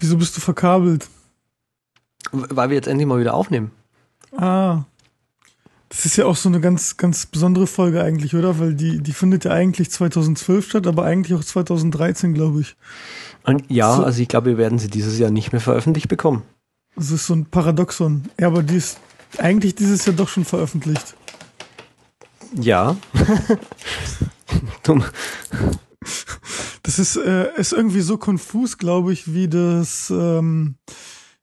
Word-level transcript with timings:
Wieso 0.00 0.16
bist 0.16 0.36
du 0.36 0.40
verkabelt? 0.40 1.08
Weil 2.32 2.70
wir 2.70 2.76
jetzt 2.76 2.88
endlich 2.88 3.06
mal 3.06 3.20
wieder 3.20 3.34
aufnehmen. 3.34 3.70
Ah. 4.36 4.84
Das 5.90 6.06
ist 6.06 6.16
ja 6.16 6.24
auch 6.24 6.36
so 6.36 6.48
eine 6.48 6.60
ganz, 6.60 6.96
ganz 6.96 7.26
besondere 7.26 7.66
Folge 7.66 8.02
eigentlich, 8.02 8.34
oder? 8.34 8.58
Weil 8.58 8.74
die, 8.74 9.00
die 9.00 9.12
findet 9.12 9.44
ja 9.44 9.50
eigentlich 9.50 9.90
2012 9.90 10.68
statt, 10.68 10.86
aber 10.86 11.04
eigentlich 11.04 11.36
auch 11.38 11.44
2013, 11.44 12.32
glaube 12.32 12.60
ich. 12.60 12.76
Und 13.44 13.64
ja, 13.68 13.96
so. 13.96 14.04
also 14.04 14.22
ich 14.22 14.28
glaube, 14.28 14.50
wir 14.50 14.58
werden 14.58 14.78
sie 14.78 14.88
dieses 14.88 15.18
Jahr 15.18 15.30
nicht 15.30 15.52
mehr 15.52 15.60
veröffentlicht 15.60 16.08
bekommen. 16.08 16.44
Das 16.96 17.10
ist 17.10 17.26
so 17.26 17.34
ein 17.34 17.46
Paradoxon. 17.46 18.24
Ja, 18.38 18.46
aber 18.46 18.62
die 18.62 18.76
ist 18.76 18.98
eigentlich 19.38 19.74
dieses 19.74 20.06
Jahr 20.06 20.14
doch 20.16 20.28
schon 20.28 20.44
veröffentlicht. 20.44 21.14
Ja. 22.54 22.96
Dumm. 24.82 25.04
Das 26.82 26.98
ist, 26.98 27.16
äh, 27.16 27.54
ist 27.56 27.72
irgendwie 27.72 28.00
so 28.00 28.16
konfus, 28.16 28.78
glaube 28.78 29.12
ich, 29.12 29.32
wie 29.34 29.48
das, 29.48 30.10
ähm, 30.10 30.76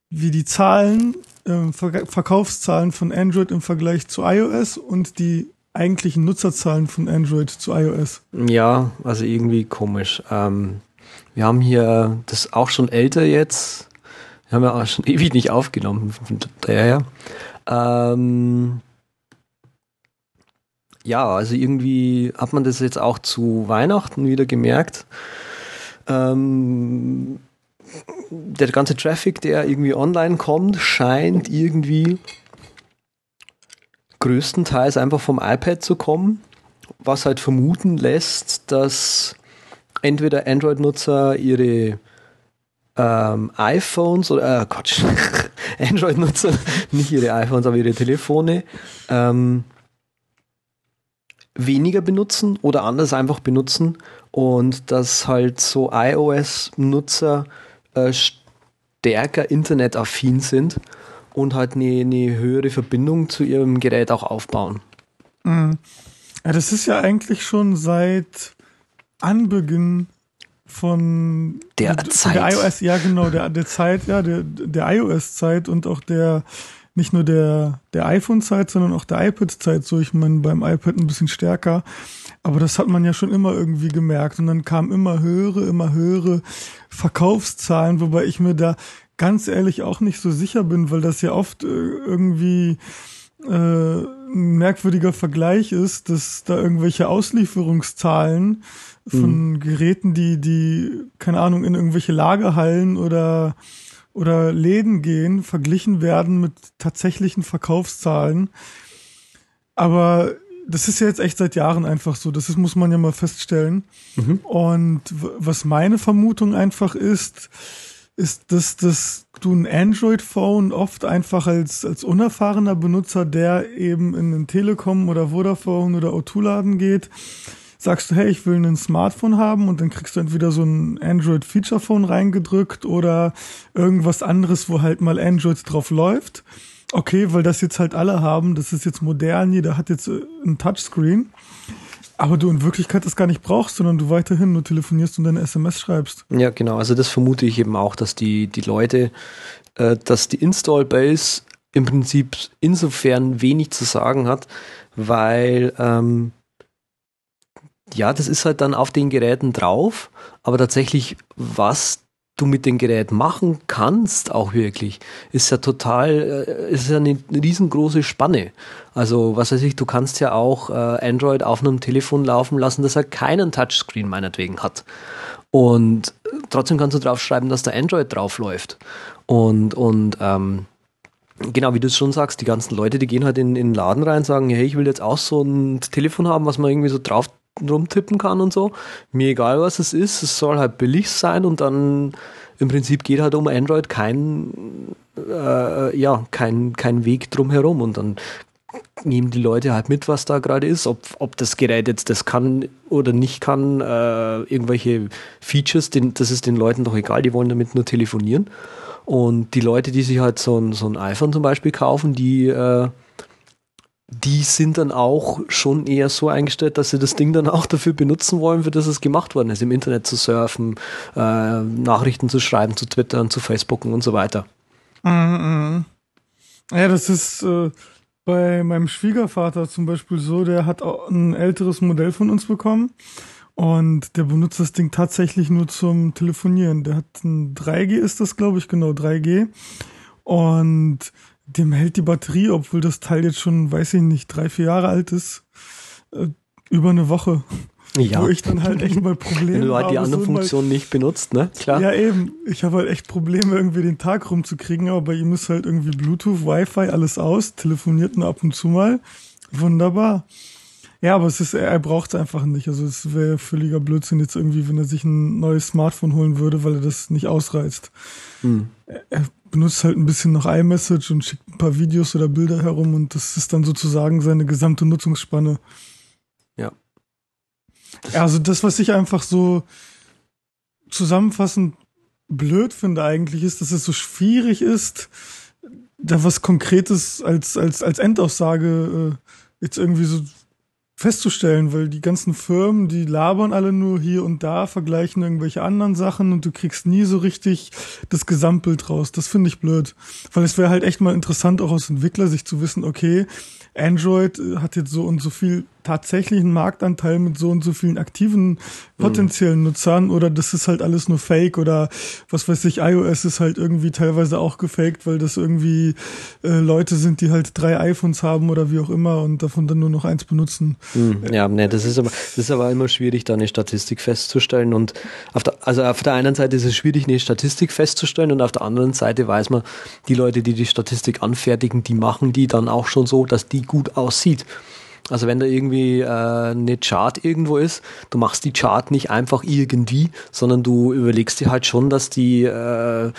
wie 0.10 0.32
die 0.32 0.46
Zahlen, 0.46 1.16
äh, 1.46 1.72
Ver 1.72 2.06
Verkaufszahlen 2.06 2.92
von 2.92 3.12
Android 3.12 3.52
im 3.52 3.62
Vergleich 3.62 4.08
zu 4.08 4.24
iOS 4.24 4.78
und 4.78 5.20
die 5.20 5.48
eigentlichen 5.74 6.26
Nutzerzahlen 6.26 6.88
von 6.88 7.08
Android 7.08 7.50
zu 7.50 7.74
iOS. 7.74 8.22
Ja, 8.34 8.92
also 9.04 9.26
irgendwie 9.26 9.64
komisch. 9.64 10.24
Ähm, 10.32 10.82
wir 11.36 11.46
haben 11.46 11.62
hier 11.62 12.18
das 12.26 12.52
auch 12.54 12.70
schon 12.70 12.90
älter 12.90 13.24
jetzt. 13.24 13.90
Wir 14.50 14.56
haben 14.56 14.64
ja 14.64 14.74
auch 14.74 14.88
schon 14.88 15.06
ewig 15.08 15.34
nicht 15.34 15.52
aufgenommen. 15.52 16.14
Daher. 16.62 17.04
Ähm, 17.68 18.82
ja, 21.08 21.26
also 21.26 21.56
irgendwie 21.56 22.34
hat 22.38 22.52
man 22.52 22.66
das 22.66 22.80
jetzt 22.80 23.00
auch 23.00 23.18
zu 23.20 23.68
Weihnachten 23.68 24.28
wieder 24.28 24.46
gemerkt. 24.46 25.06
Ähm, 26.08 27.40
der 28.30 28.68
ganze 28.68 28.96
Traffic, 28.96 29.40
der 29.40 29.66
irgendwie 29.66 29.96
online 29.96 30.36
kommt, 30.36 30.76
scheint 30.78 31.48
irgendwie 31.50 32.20
größtenteils 34.20 34.98
einfach 34.98 35.22
vom 35.22 35.40
iPad 35.42 35.82
zu 35.82 35.96
kommen, 35.96 36.42
was 37.00 37.26
halt 37.26 37.40
vermuten 37.40 37.98
lässt, 37.98 38.70
dass 38.72 39.36
entweder 40.02 40.46
Android-Nutzer 40.46 41.38
ihre 41.38 42.00
ähm, 42.98 43.52
iPhones 43.56 44.30
oder 44.30 44.62
äh, 44.62 44.66
Gott, 44.68 45.02
Android-Nutzer, 45.80 46.52
nicht 46.92 47.14
ihre 47.14 47.34
iPhones, 47.34 47.66
aber 47.66 47.78
ihre 47.78 47.94
Telefone 47.94 48.64
ähm, 49.08 49.64
weniger 51.58 52.02
benutzen 52.02 52.58
oder 52.62 52.84
anders 52.84 53.14
einfach 53.14 53.40
benutzen 53.40 53.98
und 54.32 54.92
dass 54.92 55.28
halt 55.28 55.60
so 55.60 55.90
iOS-Nutzer 55.92 57.46
äh, 57.96 58.14
stärker 58.14 59.50
internetaffin 59.50 60.40
sind 60.40 60.80
und 61.34 61.54
halt 61.54 61.76
eine, 61.76 62.02
eine 62.02 62.36
höhere 62.38 62.70
Verbindung 62.70 63.30
zu 63.30 63.44
ihrem 63.44 63.80
Gerät 63.80 64.12
auch 64.12 64.24
aufbauen. 64.24 64.82
Mhm. 65.44 65.78
Ja, 66.46 66.52
das 66.54 66.72
ist 66.72 66.86
ja 66.86 67.00
eigentlich 67.00 67.44
schon 67.44 67.76
seit 67.76 68.56
Anbeginn 69.20 70.08
von 70.66 71.60
der, 71.80 71.98
Zeit. 72.10 72.36
Der 72.36 72.52
iOS, 72.52 72.80
ja 72.82 72.98
genau, 72.98 73.30
der, 73.30 73.50
der 73.50 73.66
Zeit, 73.66 74.08
ja, 74.08 74.22
der, 74.22 74.44
der 74.44 74.92
iOS-Zeit 74.94 75.70
und 75.70 75.88
auch 75.88 76.02
der 76.02 76.44
nicht 76.98 77.14
nur 77.14 77.24
der, 77.24 77.80
der 77.94 78.08
iPhone-Zeit, 78.08 78.72
sondern 78.72 78.92
auch 78.92 79.06
der 79.06 79.26
iPad-Zeit, 79.28 79.86
so 79.86 80.00
ich 80.00 80.14
meine 80.14 80.40
beim 80.40 80.64
iPad 80.64 80.98
ein 80.98 81.08
bisschen 81.08 81.28
stärker. 81.28 81.84
Aber 82.44 82.60
das 82.60 82.80
hat 82.80 82.88
man 82.88 83.06
ja 83.06 83.14
schon 83.14 83.32
immer 83.32 83.54
irgendwie 83.54 83.90
gemerkt. 83.90 84.40
Und 84.40 84.48
dann 84.48 84.66
kamen 84.66 84.92
immer 84.92 85.22
höhere, 85.22 85.64
immer 85.66 85.94
höhere 85.94 86.42
Verkaufszahlen, 86.90 88.00
wobei 88.00 88.26
ich 88.26 88.40
mir 88.40 88.56
da 88.56 88.76
ganz 89.18 89.48
ehrlich 89.48 89.84
auch 89.84 90.00
nicht 90.00 90.20
so 90.20 90.32
sicher 90.32 90.64
bin, 90.64 90.90
weil 90.90 91.02
das 91.02 91.22
ja 91.22 91.32
oft 91.32 91.64
äh, 91.64 91.68
irgendwie 91.68 92.78
äh, 93.44 93.48
ein 93.48 94.58
merkwürdiger 94.58 95.14
Vergleich 95.14 95.72
ist, 95.72 96.10
dass 96.10 96.44
da 96.46 96.58
irgendwelche 96.58 97.08
Auslieferungszahlen 97.08 98.64
von 99.08 99.52
mhm. 99.52 99.60
Geräten, 99.60 100.14
die, 100.14 100.42
die, 100.42 101.04
keine 101.20 101.40
Ahnung, 101.40 101.64
in 101.64 101.76
irgendwelche 101.76 102.12
Lagerhallen 102.12 102.98
oder 102.98 103.56
oder 104.18 104.52
Läden 104.52 105.04
gehen, 105.04 105.44
verglichen 105.44 106.02
werden 106.02 106.42
mit 106.42 106.54
tatsächlichen 106.80 107.44
Verkaufszahlen. 107.44 108.50
Aber 109.76 110.34
das 110.68 110.88
ist 110.88 111.00
ja 111.00 111.06
jetzt 111.06 111.20
echt 111.20 111.38
seit 111.38 111.54
Jahren 111.54 111.86
einfach 111.86 112.16
so. 112.16 112.32
Das 112.32 112.50
ist, 112.50 112.58
muss 112.58 112.76
man 112.76 112.92
ja 112.92 112.98
mal 112.98 113.12
feststellen. 113.12 113.84
Mhm. 114.16 114.40
Und 114.44 115.02
was 115.14 115.66
meine 115.66 116.00
Vermutung 116.00 116.56
einfach 116.56 116.96
ist, 116.96 117.52
ist, 118.16 118.52
dass, 118.52 118.76
dass 118.76 119.28
du 119.40 119.54
ein 119.54 119.68
Android-Phone 119.68 120.72
oft 120.72 121.06
einfach 121.06 121.46
als, 121.46 121.86
als 121.86 122.04
unerfahrener 122.04 122.76
Benutzer, 122.76 123.24
der 123.24 123.78
eben 123.78 124.16
in 124.16 124.34
einen 124.34 124.48
Telekom 124.48 125.10
oder 125.10 125.28
Vodafone 125.28 125.96
oder 125.96 126.10
O2-Laden 126.10 126.80
geht, 126.80 127.12
sagst 127.88 128.12
du, 128.12 128.16
hey, 128.16 128.28
ich 128.28 128.46
will 128.46 128.56
ein 128.56 128.76
Smartphone 128.76 129.38
haben 129.38 129.70
und 129.70 129.80
dann 129.80 129.90
kriegst 129.90 130.18
du 130.18 130.20
entweder 130.20 130.52
so 130.52 130.62
ein 130.62 131.02
Android 131.02 131.46
Feature 131.46 131.80
Phone 131.80 132.04
reingedrückt 132.04 132.86
oder 132.86 133.32
irgendwas 133.74 134.22
anderes, 134.22 134.68
wo 134.68 134.82
halt 134.82 135.00
mal 135.00 135.18
Android 135.18 135.58
drauf 135.64 135.90
läuft. 135.90 136.44
Okay, 136.92 137.32
weil 137.32 137.44
das 137.44 137.62
jetzt 137.62 137.80
halt 137.80 137.96
alle 137.96 138.22
haben, 138.22 138.56
das 138.56 138.74
ist 138.74 138.84
jetzt 138.84 139.02
modern, 139.02 139.54
jeder 139.54 139.78
hat 139.78 139.90
jetzt 139.90 140.10
äh, 140.10 140.20
ein 140.46 140.58
Touchscreen. 140.58 141.30
Aber 142.18 142.36
du 142.36 142.50
in 142.50 142.62
Wirklichkeit 142.62 143.06
das 143.06 143.16
gar 143.16 143.28
nicht 143.28 143.42
brauchst, 143.42 143.78
sondern 143.78 143.98
du 143.98 144.10
weiterhin 144.10 144.52
nur 144.52 144.66
telefonierst 144.66 145.18
und 145.20 145.24
deine 145.24 145.40
SMS 145.40 145.80
schreibst. 145.80 146.26
Ja, 146.30 146.50
genau. 146.50 146.78
Also 146.78 146.94
das 146.94 147.08
vermute 147.08 147.46
ich 147.46 147.58
eben 147.58 147.78
auch, 147.78 147.96
dass 147.96 148.16
die, 148.16 148.48
die 148.48 148.62
Leute, 148.62 149.12
äh, 149.76 149.96
dass 149.96 150.28
die 150.28 150.44
Install-Base 150.44 151.44
im 151.72 151.86
Prinzip 151.86 152.36
insofern 152.60 153.42
wenig 153.42 153.72
zu 153.72 153.86
sagen 153.86 154.28
hat, 154.28 154.46
weil 154.98 155.72
ähm, 155.78 156.34
ja, 157.94 158.14
das 158.14 158.28
ist 158.28 158.46
halt 158.46 158.62
dann 158.62 158.74
auf 158.74 158.92
den 158.92 159.10
Geräten 159.10 159.54
drauf, 159.54 160.10
aber 160.44 160.58
tatsächlich, 160.58 161.18
was 161.36 162.00
du 162.38 162.46
mit 162.46 162.66
dem 162.66 162.78
Gerät 162.78 163.12
machen 163.12 163.60
kannst, 163.66 164.32
auch 164.32 164.54
wirklich, 164.54 165.00
ist 165.32 165.50
ja 165.50 165.58
total, 165.58 166.46
äh, 166.48 166.72
ist 166.72 166.90
ja 166.90 166.98
eine 166.98 167.18
riesengroße 167.34 168.04
Spanne. 168.04 168.52
Also, 168.94 169.36
was 169.36 169.52
weiß 169.52 169.64
ich, 169.64 169.76
du 169.76 169.86
kannst 169.86 170.20
ja 170.20 170.34
auch 170.34 170.70
äh, 170.70 170.74
Android 170.74 171.44
auf 171.44 171.62
einem 171.62 171.80
Telefon 171.80 172.24
laufen 172.24 172.60
lassen, 172.60 172.84
das 172.84 172.96
er 172.96 173.04
keinen 173.04 173.52
Touchscreen 173.52 174.08
meinetwegen 174.08 174.60
hat. 174.60 174.86
Und 175.50 176.14
trotzdem 176.50 176.78
kannst 176.78 176.96
du 176.96 177.00
drauf 177.00 177.20
schreiben, 177.20 177.50
dass 177.50 177.64
da 177.64 177.72
Android 177.72 178.14
drauf 178.14 178.38
läuft. 178.38 178.78
Und, 179.26 179.74
und 179.74 180.18
ähm, 180.22 180.66
Genau, 181.40 181.76
wie 181.76 181.80
du 181.80 181.86
es 181.86 181.96
schon 181.96 182.12
sagst, 182.12 182.42
die 182.42 182.46
ganzen 182.46 182.76
Leute, 182.76 182.98
die 182.98 183.06
gehen 183.06 183.24
halt 183.24 183.38
in, 183.38 183.56
in 183.56 183.68
den 183.68 183.74
Laden 183.76 184.02
rein 184.02 184.18
und 184.18 184.26
sagen, 184.26 184.50
hey, 184.50 184.66
ich 184.66 184.76
will 184.76 184.88
jetzt 184.88 185.02
auch 185.02 185.20
so 185.20 185.44
ein 185.44 185.80
Telefon 185.82 186.28
haben, 186.28 186.48
was 186.48 186.58
man 186.58 186.72
irgendwie 186.72 186.90
so 186.90 186.98
drauf 186.98 187.30
rumtippen 187.62 188.18
kann 188.18 188.42
und 188.42 188.54
so. 188.54 188.72
Mir 189.12 189.30
egal, 189.30 189.60
was 189.60 189.80
es 189.80 189.94
ist, 189.94 190.24
es 190.24 190.38
soll 190.38 190.58
halt 190.58 190.78
billig 190.78 191.10
sein 191.10 191.46
und 191.46 191.62
dann 191.62 192.14
im 192.60 192.68
Prinzip 192.68 193.04
geht 193.04 193.22
halt 193.22 193.36
um 193.36 193.48
Android 193.48 193.90
kein, 193.90 194.96
äh, 195.18 195.98
ja, 195.98 196.26
kein, 196.32 196.74
kein 196.74 197.06
Weg 197.06 197.30
drum 197.32 197.52
herum 197.52 197.82
und 197.82 197.98
dann 197.98 198.16
nehmen 199.04 199.32
die 199.32 199.42
Leute 199.42 199.74
halt 199.74 199.90
mit, 199.90 200.08
was 200.08 200.26
da 200.26 200.40
gerade 200.40 200.68
ist, 200.68 200.88
ob, 200.88 201.00
ob 201.20 201.38
das 201.38 201.58
Gerät 201.58 201.88
jetzt 201.88 202.10
das 202.10 202.26
kann 202.26 202.68
oder 202.90 203.14
nicht 203.14 203.42
kann, 203.42 203.82
äh, 203.82 204.42
irgendwelche 204.44 205.10
Features, 205.40 205.90
den, 205.90 206.14
das 206.14 206.32
ist 206.32 206.46
den 206.46 206.56
Leuten 206.56 206.84
doch 206.84 206.96
egal, 206.96 207.22
die 207.22 207.34
wollen 207.34 207.50
damit 207.50 207.76
nur 207.76 207.86
telefonieren. 207.86 208.50
Und 209.06 209.54
die 209.54 209.62
Leute, 209.62 209.92
die 209.92 210.02
sich 210.02 210.20
halt 210.20 210.38
so 210.38 210.60
ein, 210.60 210.74
so 210.74 210.88
ein 210.88 210.98
iPhone 210.98 211.32
zum 211.32 211.42
Beispiel 211.42 211.72
kaufen, 211.72 212.14
die 212.14 212.48
äh, 212.48 212.90
die 214.10 214.44
sind 214.44 214.78
dann 214.78 214.92
auch 214.92 215.42
schon 215.50 215.86
eher 215.86 216.08
so 216.08 216.30
eingestellt, 216.30 216.78
dass 216.78 216.92
sie 216.92 217.00
das 217.00 217.16
Ding 217.16 217.34
dann 217.34 217.50
auch 217.50 217.66
dafür 217.66 217.94
benutzen 217.94 218.40
wollen, 218.40 218.64
für 218.64 218.72
das 218.72 218.88
es 218.88 219.02
gemacht 219.02 219.36
worden 219.36 219.50
ist, 219.50 219.62
im 219.62 219.72
Internet 219.72 220.08
zu 220.08 220.16
surfen, 220.16 220.76
äh, 221.16 221.62
Nachrichten 221.62 222.30
zu 222.30 222.40
schreiben, 222.40 222.78
zu 222.78 222.86
twittern, 222.86 223.30
zu 223.30 223.42
Facebooken 223.42 223.94
und 223.94 224.04
so 224.04 224.14
weiter. 224.14 224.46
Mhm. 225.04 225.86
Ja, 226.72 226.88
das 226.88 227.10
ist 227.10 227.44
äh, 227.44 227.70
bei 228.24 228.64
meinem 228.64 228.88
Schwiegervater 228.88 229.68
zum 229.70 229.86
Beispiel 229.86 230.20
so, 230.20 230.46
der 230.46 230.66
hat 230.66 230.82
auch 230.82 231.10
ein 231.10 231.34
älteres 231.34 231.82
Modell 231.82 232.12
von 232.14 232.30
uns 232.30 232.46
bekommen 232.46 232.92
und 233.56 234.16
der 234.16 234.24
benutzt 234.24 234.60
das 234.60 234.72
Ding 234.72 234.92
tatsächlich 234.92 235.50
nur 235.50 235.68
zum 235.68 236.14
Telefonieren. 236.14 236.84
Der 236.84 236.98
hat 236.98 237.24
ein 237.24 237.56
3G 237.56 237.98
ist 237.98 238.20
das, 238.20 238.36
glaube 238.38 238.60
ich, 238.60 238.68
genau, 238.68 238.92
3G. 238.92 239.48
Und 240.24 241.12
dem 241.48 241.72
hält 241.72 241.96
die 241.96 242.02
Batterie, 242.02 242.50
obwohl 242.50 242.82
das 242.82 243.00
Teil 243.00 243.24
jetzt 243.24 243.40
schon, 243.40 243.72
weiß 243.72 243.96
ich 243.96 244.02
nicht, 244.02 244.28
drei, 244.28 244.50
vier 244.50 244.66
Jahre 244.66 244.90
alt 244.90 245.12
ist, 245.12 245.44
äh, 246.12 246.28
über 246.70 246.90
eine 246.90 247.10
Woche. 247.10 247.44
Ja. 247.98 248.22
Wo 248.22 248.28
ich 248.28 248.44
dann 248.44 248.62
halt 248.62 248.82
echt 248.84 249.02
mal 249.02 249.16
Probleme 249.16 249.42
habe. 249.42 249.62
Wenn 249.62 249.68
du 249.68 249.76
halt 249.76 249.92
die 249.92 249.98
andere 249.98 250.20
so 250.20 250.26
Funktion 250.26 250.68
mal, 250.68 250.74
nicht 250.74 250.90
benutzt, 250.90 251.34
ne? 251.34 251.50
Klar. 251.58 251.82
Ja, 251.82 251.94
eben. 251.94 252.34
Ich 252.46 252.64
habe 252.64 252.78
halt 252.78 252.90
echt 252.90 253.08
Probleme, 253.08 253.56
irgendwie 253.56 253.82
den 253.82 253.98
Tag 253.98 254.30
rumzukriegen, 254.30 254.90
aber 254.90 255.02
bei 255.02 255.14
ihm 255.14 255.34
ist 255.34 255.50
halt 255.50 255.66
irgendwie 255.66 255.92
Bluetooth, 255.92 256.46
Wi-Fi, 256.46 256.90
alles 256.92 257.18
aus, 257.18 257.56
telefoniert 257.56 258.16
nur 258.16 258.28
ab 258.28 258.44
und 258.44 258.54
zu 258.54 258.68
mal. 258.68 259.00
Wunderbar. 259.52 260.28
Ja, 261.02 261.16
aber 261.16 261.28
es 261.28 261.40
ist, 261.40 261.54
er 261.54 261.80
braucht 261.80 262.14
es 262.14 262.20
einfach 262.20 262.46
nicht. 262.46 262.68
Also 262.68 262.86
es 262.86 263.14
wäre 263.14 263.38
völliger 263.38 263.80
Blödsinn 263.80 264.20
jetzt 264.20 264.36
irgendwie, 264.36 264.68
wenn 264.68 264.78
er 264.78 264.86
sich 264.86 265.04
ein 265.04 265.40
neues 265.40 265.68
Smartphone 265.68 266.14
holen 266.14 266.40
würde, 266.40 266.64
weil 266.64 266.76
er 266.76 266.82
das 266.82 267.10
nicht 267.10 267.28
ausreizt. 267.28 267.92
Hm. 268.42 268.68
Er 269.10 269.24
benutzt 269.52 269.84
halt 269.84 269.98
ein 269.98 270.06
bisschen 270.06 270.32
noch 270.32 270.46
iMessage 270.46 271.12
und 271.12 271.24
schickt 271.24 271.48
ein 271.48 271.58
paar 271.58 271.78
Videos 271.78 272.16
oder 272.16 272.28
Bilder 272.28 272.62
herum 272.62 272.94
und 272.94 273.16
das 273.16 273.38
ist 273.38 273.54
dann 273.54 273.64
sozusagen 273.64 274.22
seine 274.22 274.46
gesamte 274.46 274.86
Nutzungsspanne. 274.86 275.60
Ja. 276.56 276.72
also 278.14 278.40
das, 278.40 278.64
was 278.64 278.80
ich 278.80 278.92
einfach 278.92 279.24
so 279.24 279.64
zusammenfassend 280.90 281.76
blöd 282.28 282.74
finde 282.74 283.04
eigentlich, 283.04 283.44
ist, 283.44 283.62
dass 283.62 283.72
es 283.72 283.86
so 283.86 283.94
schwierig 283.94 284.62
ist, 284.62 285.10
da 285.98 286.24
was 286.24 286.42
Konkretes 286.42 287.22
als, 287.22 287.58
als, 287.58 287.84
als 287.84 288.00
Endaussage 288.00 289.18
äh, 289.18 289.34
jetzt 289.62 289.78
irgendwie 289.78 290.06
so 290.06 290.24
festzustellen, 291.00 291.74
weil 291.74 291.90
die 291.90 292.02
ganzen 292.02 292.34
Firmen, 292.34 292.88
die 292.88 293.06
labern 293.06 293.54
alle 293.54 293.72
nur 293.72 294.00
hier 294.00 294.24
und 294.24 294.42
da, 294.42 294.66
vergleichen 294.66 295.22
irgendwelche 295.22 295.62
anderen 295.62 295.94
Sachen 295.94 296.34
und 296.34 296.44
du 296.44 296.52
kriegst 296.52 296.88
nie 296.88 297.04
so 297.04 297.20
richtig 297.20 297.70
das 298.10 298.26
Gesamtbild 298.26 298.90
raus. 298.90 299.12
Das 299.12 299.28
finde 299.28 299.48
ich 299.50 299.60
blöd. 299.60 299.94
Weil 300.34 300.44
es 300.44 300.58
wäre 300.58 300.70
halt 300.70 300.84
echt 300.84 301.00
mal 301.00 301.14
interessant, 301.14 301.62
auch 301.62 301.72
aus 301.72 301.92
Entwicklersicht 301.92 302.48
zu 302.48 302.62
wissen, 302.62 302.84
okay, 302.84 303.28
Android 303.76 304.40
äh, 304.40 304.58
hat 304.58 304.76
jetzt 304.76 304.90
so 304.90 305.04
und 305.04 305.22
so 305.22 305.30
viel 305.30 305.66
tatsächlichen 305.88 306.52
Marktanteil 306.52 307.18
mit 307.18 307.38
so 307.38 307.50
und 307.50 307.64
so 307.64 307.72
vielen 307.72 307.98
aktiven 307.98 308.60
potenziellen. 308.98 309.64
Nutzern 309.64 310.10
oder 310.10 310.30
das 310.30 310.54
ist 310.54 310.68
halt 310.68 310.82
alles 310.82 311.08
nur 311.08 311.18
Fake 311.18 311.58
oder 311.58 311.88
was 312.30 312.50
weiß 312.50 312.66
ich, 312.66 312.80
iOS 312.80 313.24
ist 313.24 313.40
halt 313.40 313.58
irgendwie 313.58 313.92
teilweise 313.92 314.38
auch 314.38 314.58
gefaked, 314.58 315.08
weil 315.08 315.18
das 315.18 315.38
irgendwie 315.38 315.96
äh, 316.44 316.60
Leute 316.60 316.98
sind, 316.98 317.22
die 317.22 317.32
halt 317.32 317.52
drei 317.54 317.80
iPhones 317.80 318.22
haben 318.22 318.50
oder 318.50 318.70
wie 318.70 318.80
auch 318.80 318.90
immer 318.90 319.22
und 319.22 319.42
davon 319.42 319.68
dann 319.68 319.80
nur 319.80 319.90
noch 319.90 320.04
eins 320.04 320.26
benutzen. 320.26 320.76
Mhm. 320.94 321.24
Ja, 321.32 321.48
ne, 321.48 321.70
das 321.70 321.86
ist 321.86 321.98
aber 321.98 322.10
das 322.10 322.38
ist 322.38 322.52
aber 322.52 322.70
immer 322.70 322.90
schwierig, 322.90 323.24
da 323.24 323.36
eine 323.36 323.48
Statistik 323.48 324.02
festzustellen 324.02 324.74
und 324.74 324.94
auf 325.32 325.44
der, 325.44 325.56
also 325.62 325.86
auf 325.86 326.04
der 326.04 326.14
einen 326.14 326.36
Seite 326.36 326.58
ist 326.58 326.66
es 326.66 326.76
schwierig, 326.76 327.08
eine 327.08 327.20
Statistik 327.20 327.72
festzustellen 327.72 328.34
und 328.34 328.42
auf 328.42 328.52
der 328.52 328.62
anderen 328.62 328.92
Seite 328.92 329.26
weiß 329.26 329.52
man, 329.52 329.64
die 330.10 330.16
Leute, 330.16 330.44
die 330.44 330.54
die 330.54 330.66
Statistik 330.66 331.24
anfertigen, 331.24 331.84
die 331.84 331.96
machen 331.96 332.34
die 332.34 332.48
dann 332.48 332.68
auch 332.68 332.88
schon 332.88 333.06
so, 333.06 333.26
dass 333.26 333.48
die 333.48 333.62
gut 333.62 333.96
aussieht. 333.96 334.46
Also 335.10 335.28
wenn 335.28 335.40
da 335.40 335.46
irgendwie 335.46 336.02
äh, 336.02 336.08
eine 336.08 336.78
Chart 336.78 337.24
irgendwo 337.24 337.58
ist, 337.58 337.82
du 338.10 338.18
machst 338.18 338.44
die 338.44 338.52
Chart 338.52 338.92
nicht 338.92 339.10
einfach 339.10 339.44
irgendwie, 339.44 340.10
sondern 340.32 340.64
du 340.64 340.94
überlegst 340.94 341.40
dir 341.40 341.50
halt 341.50 341.66
schon, 341.66 341.90
dass 341.90 342.10
die 342.10 342.44
äh, 342.44 343.12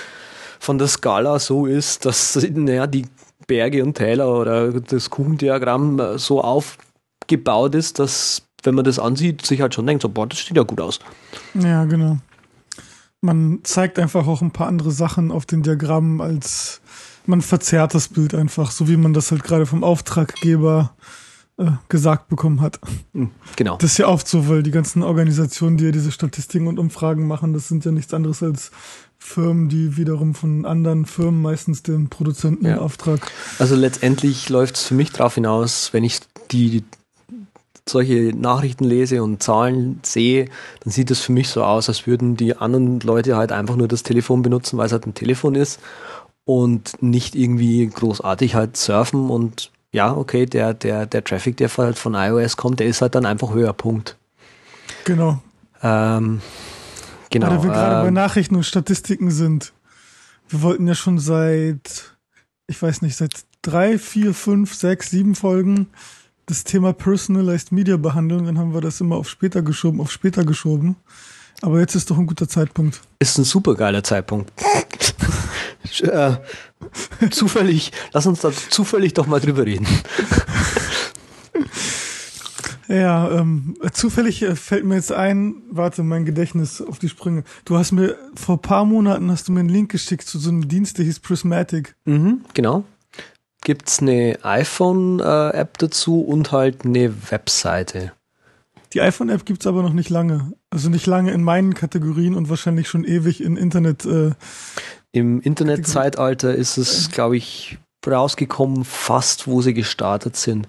von 0.61 0.79
der 0.79 0.89
Skala 0.89 1.39
so 1.39 1.67
ist, 1.67 2.05
dass 2.05 2.39
naja, 2.53 2.87
die 2.87 3.07
Berge 3.47 3.83
und 3.83 3.95
Täler 3.95 4.29
oder 4.29 4.73
das 4.81 5.09
Kuchendiagramm 5.09 5.99
äh, 5.99 6.19
so 6.19 6.43
aufgebaut 6.43 7.75
ist, 7.75 7.99
dass 7.99 8.43
wenn 8.65 8.75
man 8.75 8.85
das 8.85 8.99
ansieht, 8.99 9.47
sich 9.47 9.61
halt 9.61 9.75
schon 9.75 9.87
denkt, 9.87 10.03
so, 10.03 10.09
boah, 10.09 10.27
das 10.27 10.41
steht 10.41 10.57
ja 10.57 10.65
gut 10.65 10.81
aus. 10.81 10.99
Ja, 11.55 11.85
genau. 11.85 12.19
Man 13.21 13.61
zeigt 13.63 13.99
einfach 13.99 14.27
auch 14.27 14.43
ein 14.43 14.51
paar 14.51 14.67
andere 14.67 14.91
Sachen 14.91 15.31
auf 15.31 15.47
den 15.47 15.63
Diagrammen, 15.63 16.21
als 16.21 16.81
man 17.25 17.41
verzerrt 17.41 17.95
das 17.95 18.09
Bild 18.09 18.35
einfach, 18.35 18.71
so 18.71 18.89
wie 18.89 18.97
man 18.97 19.15
das 19.15 19.31
halt 19.31 19.45
gerade 19.45 19.65
vom 19.65 19.85
Auftraggeber 19.85 20.95
äh, 20.97 21.28
gesagt 21.89 22.29
bekommen 22.29 22.61
hat. 22.61 22.79
Hm, 23.15 23.31
genau. 23.57 23.77
Das 23.79 23.93
ist 23.93 23.99
ja 23.99 24.07
oft 24.07 24.29
so, 24.29 24.49
weil 24.49 24.63
die 24.63 24.71
ganzen 24.71 25.03
Organisationen, 25.03 25.77
die 25.77 25.87
ja 25.87 25.91
diese 25.91 26.13
Statistiken 26.13 26.69
und 26.69 26.79
Umfragen 26.79 27.27
machen, 27.27 27.53
das 27.53 27.67
sind 27.67 27.85
ja 27.85 27.91
nichts 27.91 28.15
anderes 28.15 28.43
als 28.43 28.71
Firmen, 29.19 29.69
die 29.69 29.97
wiederum 29.97 30.37
von 30.37 30.65
anderen 30.65 31.05
Firmen 31.05 31.43
meistens 31.43 31.83
den 31.83 32.09
Produzenten 32.09 32.65
ja. 32.65 32.79
Auftrag. 32.79 33.33
Also 33.59 33.75
letztendlich 33.75 34.49
läuft 34.49 34.77
es 34.77 34.85
für 34.85 34.95
mich 34.95 35.11
darauf 35.11 35.35
hinaus, 35.35 35.93
wenn 35.93 36.05
ich 36.05 36.21
die 36.53 36.85
solche 37.89 38.33
Nachrichten 38.37 38.85
lese 38.85 39.23
und 39.23 39.43
Zahlen 39.43 39.99
sehe, 40.05 40.49
dann 40.85 40.93
sieht 40.93 41.11
es 41.11 41.21
für 41.21 41.33
mich 41.33 41.49
so 41.49 41.65
aus, 41.65 41.89
als 41.89 42.07
würden 42.07 42.37
die 42.37 42.57
anderen 42.57 43.01
Leute 43.01 43.37
halt 43.37 43.51
einfach 43.51 43.77
nur 43.77 43.89
das 43.89 44.03
Telefon 44.03 44.43
benutzen, 44.43 44.79
weil 44.79 44.87
es 44.87 44.93
halt 44.93 45.07
ein 45.07 45.15
Telefon 45.15 45.55
ist 45.55 45.81
und 46.45 47.03
nicht 47.03 47.35
irgendwie 47.35 47.87
großartig 47.87 48.55
halt 48.55 48.77
surfen 48.77 49.31
und 49.31 49.73
ja, 49.93 50.15
okay, 50.15 50.47
der, 50.47 50.75
der, 50.75 51.07
der 51.07 51.25
Traffic, 51.25 51.57
der 51.57 51.69
halt 51.77 51.99
von 51.99 52.15
iOS 52.15 52.57
kommt, 52.57 52.81
der 52.81 52.87
ist 52.87 53.01
halt 53.01 53.15
dann 53.15 53.27
einfach 53.27 53.55
höher, 53.55 53.73
Punkt. 53.73 54.17
Genau. 55.05 55.41
Ähm, 55.83 56.41
genau. 57.31 57.51
Weil 57.51 57.63
wir 57.63 57.71
gerade 57.71 57.97
ähm, 58.01 58.07
bei 58.07 58.11
Nachrichten 58.11 58.57
und 58.57 58.65
Statistiken 58.65 59.31
sind. 59.31 59.73
Wir 60.49 60.63
wollten 60.63 60.87
ja 60.87 60.95
schon 60.95 61.19
seit, 61.19 62.17
ich 62.67 62.81
weiß 62.81 63.03
nicht, 63.03 63.17
seit 63.17 63.33
drei, 63.63 63.99
vier, 63.99 64.35
fünf, 64.35 64.75
sechs, 64.75 65.11
sieben 65.11 65.35
Folgen 65.35 65.89
das 66.47 66.65
Thema 66.65 66.93
Personalized 66.93 67.73
Media 67.73 67.97
behandeln. 67.97 68.47
Dann 68.47 68.59
haben 68.59 68.75
wir 68.75 68.81
das 68.81 69.01
immer 69.01 69.17
auf 69.17 69.29
später 69.29 69.63
geschoben, 69.63 70.01
auf 70.01 70.11
später 70.11 70.45
geschoben. 70.45 70.97
Aber 71.61 71.81
jetzt 71.81 71.95
ist 71.95 72.11
doch 72.11 72.19
ein 72.19 72.27
guter 72.27 72.49
Zeitpunkt. 72.49 73.01
Ist 73.19 73.39
ein 73.39 73.45
super 73.45 73.75
geiler 73.75 74.03
Zeitpunkt. 74.03 74.53
Äh, 76.03 76.37
zufällig, 77.31 77.93
lass 78.13 78.27
uns 78.27 78.41
da 78.41 78.53
zufällig 78.53 79.15
doch 79.15 79.27
mal 79.27 79.41
drüber 79.41 79.67
reden. 79.67 79.87
Ja, 82.89 83.31
ähm, 83.31 83.77
zufällig 83.93 84.43
äh, 84.43 84.57
fällt 84.57 84.85
mir 84.87 84.95
jetzt 84.95 85.13
ein, 85.13 85.57
warte, 85.71 86.03
mein 86.03 86.25
Gedächtnis 86.25 86.81
auf 86.81 86.99
die 86.99 87.11
Sprünge. 87.11 87.45
Du 87.67 87.77
hast 87.77 87.93
mir, 87.93 88.17
vor 88.35 88.63
paar 88.63 88.87
Monaten 88.87 89.31
hast 89.31 89.47
du 89.47 89.53
mir 89.53 89.61
einen 89.61 89.69
Link 89.69 89.91
geschickt 89.93 90.27
zu 90.27 90.39
so 90.39 90.49
einem 90.49 90.69
Dienst, 90.69 90.97
der 90.97 91.05
hieß 91.05 91.21
Prismatic. 91.21 91.95
Mhm, 92.07 92.45
genau. 92.55 92.85
Gibt's 93.63 94.01
eine 94.01 94.39
iPhone-App 94.43 95.77
dazu 95.77 96.23
und 96.23 96.51
halt 96.51 96.87
eine 96.87 97.13
Webseite. 97.31 98.13
Die 98.95 99.03
iPhone-App 99.03 99.45
gibt's 99.45 99.67
aber 99.67 99.83
noch 99.83 99.93
nicht 99.93 100.09
lange. 100.09 100.53
Also 100.71 100.89
nicht 100.89 101.07
lange 101.07 101.33
in 101.33 101.43
meinen 101.43 101.75
Kategorien 101.75 102.35
und 102.35 102.49
wahrscheinlich 102.49 102.89
schon 102.89 103.05
ewig 103.05 103.43
in 103.43 103.59
Internet. 103.59 104.07
Äh, 104.07 104.31
Im 105.13 105.41
Internetzeitalter 105.41 106.55
ist 106.55 106.77
es, 106.77 107.11
glaube 107.11 107.37
ich, 107.37 107.79
rausgekommen, 108.07 108.85
fast 108.85 109.47
wo 109.47 109.63
sie 109.63 109.75
gestartet 109.75 110.37
sind. 110.37 110.69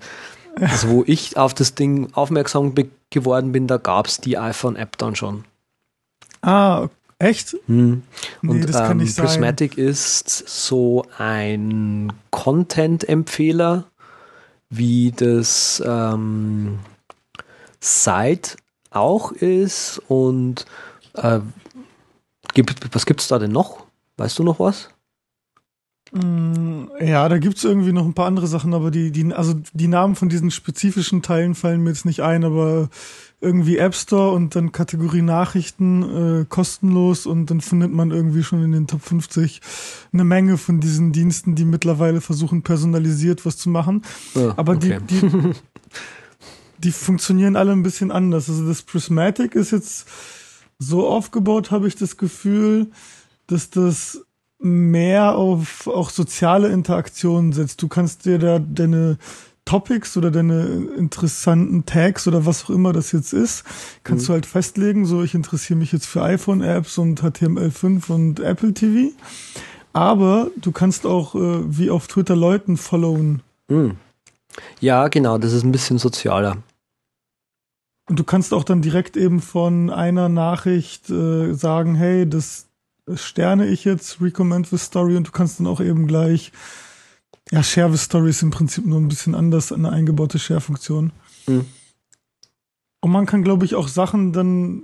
Also 0.55 0.89
wo 0.89 1.03
ich 1.05 1.37
auf 1.37 1.53
das 1.53 1.75
Ding 1.75 2.13
aufmerksam 2.13 2.73
geworden 3.09 3.51
bin, 3.51 3.67
da 3.67 3.77
gab's 3.77 4.19
die 4.19 4.37
iPhone-App 4.37 4.97
dann 4.97 5.15
schon. 5.15 5.45
Ah, 6.41 6.87
echt? 7.17 7.55
Hm. 7.67 8.03
Und 8.41 8.69
nee, 8.69 8.77
ähm, 8.77 9.13
Prismatic 9.15 9.77
ist 9.77 10.29
so 10.29 11.05
ein 11.17 12.11
Content-Empfehler, 12.31 13.85
wie 14.69 15.11
das 15.11 15.81
ähm, 15.85 16.79
Site 17.79 18.57
auch 18.91 19.31
ist 19.31 20.01
und 20.07 20.65
äh, 21.13 21.39
gibt, 22.53 22.93
was 22.93 23.05
gibt 23.05 23.21
es 23.21 23.27
da 23.27 23.39
denn 23.39 23.51
noch? 23.51 23.85
Weißt 24.19 24.37
du 24.37 24.43
noch 24.43 24.59
was? 24.59 24.89
Mm, 26.11 26.87
ja, 26.99 27.29
da 27.29 27.37
gibt 27.37 27.55
es 27.57 27.63
irgendwie 27.63 27.93
noch 27.93 28.03
ein 28.03 28.13
paar 28.13 28.25
andere 28.25 28.47
Sachen, 28.47 28.73
aber 28.73 28.91
die, 28.91 29.11
die, 29.11 29.33
also 29.33 29.53
die 29.71 29.87
Namen 29.87 30.15
von 30.15 30.27
diesen 30.27 30.51
spezifischen 30.51 31.21
Teilen 31.21 31.55
fallen 31.55 31.81
mir 31.81 31.91
jetzt 31.91 32.05
nicht 32.05 32.21
ein, 32.21 32.43
aber 32.43 32.89
irgendwie 33.39 33.77
App 33.77 33.95
Store 33.95 34.31
und 34.31 34.57
dann 34.57 34.73
Kategorie 34.73 35.21
Nachrichten 35.21 36.41
äh, 36.41 36.45
kostenlos 36.49 37.25
und 37.27 37.49
dann 37.49 37.61
findet 37.61 37.93
man 37.93 38.11
irgendwie 38.11 38.43
schon 38.43 38.61
in 38.61 38.73
den 38.73 38.87
Top 38.87 39.01
50 39.03 39.61
eine 40.11 40.25
Menge 40.25 40.57
von 40.57 40.81
diesen 40.81 41.13
Diensten, 41.13 41.55
die 41.55 41.63
mittlerweile 41.63 42.19
versuchen, 42.19 42.61
personalisiert 42.61 43.45
was 43.45 43.55
zu 43.55 43.69
machen. 43.69 44.01
Oh, 44.35 44.51
aber 44.57 44.73
okay. 44.73 44.99
die, 45.09 45.21
die, 45.21 45.53
die 46.79 46.91
funktionieren 46.91 47.55
alle 47.55 47.71
ein 47.71 47.83
bisschen 47.83 48.11
anders. 48.11 48.49
Also 48.49 48.67
das 48.67 48.81
Prismatic 48.81 49.55
ist 49.55 49.71
jetzt 49.71 50.07
so 50.77 51.07
aufgebaut, 51.07 51.71
habe 51.71 51.87
ich 51.87 51.95
das 51.95 52.17
Gefühl, 52.17 52.87
dass 53.51 53.69
das 53.69 54.25
mehr 54.59 55.35
auf 55.35 55.87
auch 55.87 56.09
soziale 56.09 56.67
Interaktionen 56.69 57.53
setzt. 57.53 57.81
Du 57.81 57.87
kannst 57.87 58.25
dir 58.25 58.39
da 58.39 58.59
deine 58.59 59.17
Topics 59.69 60.17
oder 60.17 60.31
deine 60.31 60.65
interessanten 60.97 61.85
Tags 61.85 62.27
oder 62.27 62.45
was 62.45 62.65
auch 62.65 62.69
immer 62.71 62.91
das 62.91 63.11
jetzt 63.11 63.33
ist, 63.33 63.63
kannst 64.03 64.23
mhm. 64.23 64.27
du 64.27 64.33
halt 64.33 64.45
festlegen, 64.47 65.05
so 65.05 65.21
ich 65.21 65.35
interessiere 65.35 65.77
mich 65.77 65.91
jetzt 65.91 66.07
für 66.07 66.23
iPhone-Apps 66.23 66.97
und 66.97 67.21
HTML5 67.21 68.11
und 68.11 68.39
Apple 68.39 68.73
TV. 68.73 69.13
Aber 69.93 70.49
du 70.55 70.71
kannst 70.71 71.05
auch 71.05 71.35
äh, 71.35 71.77
wie 71.77 71.91
auf 71.91 72.07
Twitter 72.07 72.35
Leuten 72.35 72.77
followen. 72.77 73.43
Mhm. 73.67 73.97
Ja, 74.79 75.07
genau, 75.07 75.37
das 75.37 75.53
ist 75.53 75.63
ein 75.63 75.71
bisschen 75.71 75.99
sozialer. 75.99 76.57
Und 78.09 78.17
du 78.17 78.23
kannst 78.23 78.55
auch 78.55 78.63
dann 78.63 78.81
direkt 78.81 79.17
eben 79.17 79.39
von 79.39 79.91
einer 79.91 80.29
Nachricht 80.29 81.11
äh, 81.11 81.53
sagen, 81.53 81.93
hey, 81.93 82.27
das 82.27 82.68
sterne 83.15 83.67
ich 83.67 83.85
jetzt, 83.85 84.21
recommend 84.21 84.67
the 84.67 84.77
story 84.77 85.15
und 85.17 85.27
du 85.27 85.31
kannst 85.31 85.59
dann 85.59 85.67
auch 85.67 85.81
eben 85.81 86.07
gleich, 86.07 86.51
ja, 87.51 87.63
share 87.63 87.91
the 87.91 87.97
story 87.97 88.29
ist 88.29 88.41
im 88.41 88.51
Prinzip 88.51 88.85
nur 88.85 88.99
ein 88.99 89.07
bisschen 89.07 89.35
anders, 89.35 89.71
eine 89.71 89.91
eingebaute 89.91 90.39
Share-Funktion. 90.39 91.11
Mhm. 91.47 91.65
Und 93.01 93.11
man 93.11 93.25
kann, 93.25 93.43
glaube 93.43 93.65
ich, 93.65 93.75
auch 93.75 93.87
Sachen 93.87 94.33
dann 94.33 94.83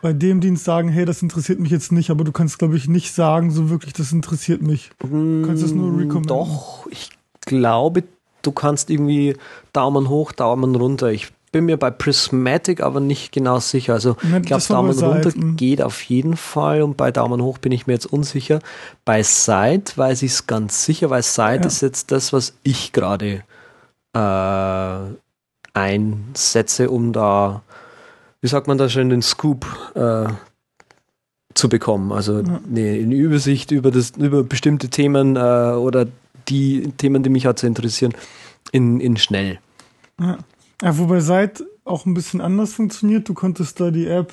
bei 0.00 0.12
dem 0.12 0.40
Dienst 0.40 0.64
sagen, 0.64 0.88
hey, 0.88 1.04
das 1.04 1.22
interessiert 1.22 1.60
mich 1.60 1.70
jetzt 1.70 1.92
nicht, 1.92 2.10
aber 2.10 2.24
du 2.24 2.32
kannst, 2.32 2.58
glaube 2.58 2.76
ich, 2.76 2.88
nicht 2.88 3.12
sagen, 3.12 3.50
so 3.50 3.70
wirklich, 3.70 3.92
das 3.92 4.12
interessiert 4.12 4.60
mich. 4.60 4.90
Du 4.98 5.42
kannst 5.46 5.62
es 5.62 5.72
nur 5.72 5.88
hm, 5.88 5.98
recommenden. 5.98 6.28
Doch, 6.28 6.86
ich 6.90 7.10
glaube, 7.40 8.04
du 8.42 8.52
kannst 8.52 8.90
irgendwie 8.90 9.36
Daumen 9.72 10.08
hoch, 10.08 10.32
Daumen 10.32 10.74
runter. 10.74 11.12
Ich 11.12 11.32
bin 11.52 11.66
mir 11.66 11.76
bei 11.76 11.90
Prismatic 11.90 12.82
aber 12.82 12.98
nicht 12.98 13.30
genau 13.30 13.60
sicher. 13.60 13.92
Also 13.92 14.16
ich 14.22 14.42
glaube, 14.42 14.64
Daumen 14.66 14.98
runter 14.98 15.30
Side, 15.30 15.46
mm. 15.46 15.56
geht 15.56 15.82
auf 15.82 16.02
jeden 16.02 16.36
Fall 16.36 16.82
und 16.82 16.96
bei 16.96 17.12
Daumen 17.12 17.42
hoch 17.42 17.58
bin 17.58 17.72
ich 17.72 17.86
mir 17.86 17.92
jetzt 17.92 18.06
unsicher. 18.06 18.60
Bei 19.04 19.22
Side 19.22 19.84
weiß 19.94 20.22
ich 20.22 20.32
es 20.32 20.46
ganz 20.46 20.84
sicher, 20.84 21.10
weil 21.10 21.22
Side 21.22 21.60
Ja. 21.60 21.66
ist 21.66 21.82
jetzt 21.82 22.10
das, 22.10 22.32
was 22.32 22.54
ich 22.62 22.92
gerade 22.92 23.44
äh, 24.14 24.98
einsetze, 25.74 26.90
um 26.90 27.12
da, 27.12 27.62
wie 28.40 28.48
sagt 28.48 28.66
man 28.66 28.78
da 28.78 28.88
schön, 28.88 29.10
den 29.10 29.22
Scoop 29.22 29.66
äh, 29.94 30.26
zu 31.54 31.68
bekommen. 31.68 32.12
Also 32.12 32.40
Ja. 32.40 32.60
eine, 32.66 32.80
eine 32.92 33.14
Übersicht 33.14 33.70
über, 33.70 33.90
das, 33.90 34.12
über 34.16 34.42
bestimmte 34.42 34.88
Themen 34.88 35.36
äh, 35.36 35.38
oder 35.38 36.06
die 36.48 36.92
Themen, 36.96 37.22
die 37.22 37.30
mich 37.30 37.46
halt 37.46 37.58
so 37.58 37.66
interessieren, 37.66 38.14
in, 38.72 39.00
in 39.00 39.16
schnell. 39.18 39.58
Ja. 40.18 40.38
Ja, 40.82 40.98
wobei 40.98 41.20
Site 41.20 41.64
auch 41.84 42.06
ein 42.06 42.14
bisschen 42.14 42.40
anders 42.40 42.74
funktioniert. 42.74 43.28
Du 43.28 43.34
konntest 43.34 43.80
da 43.80 43.90
die 43.90 44.06
App, 44.06 44.32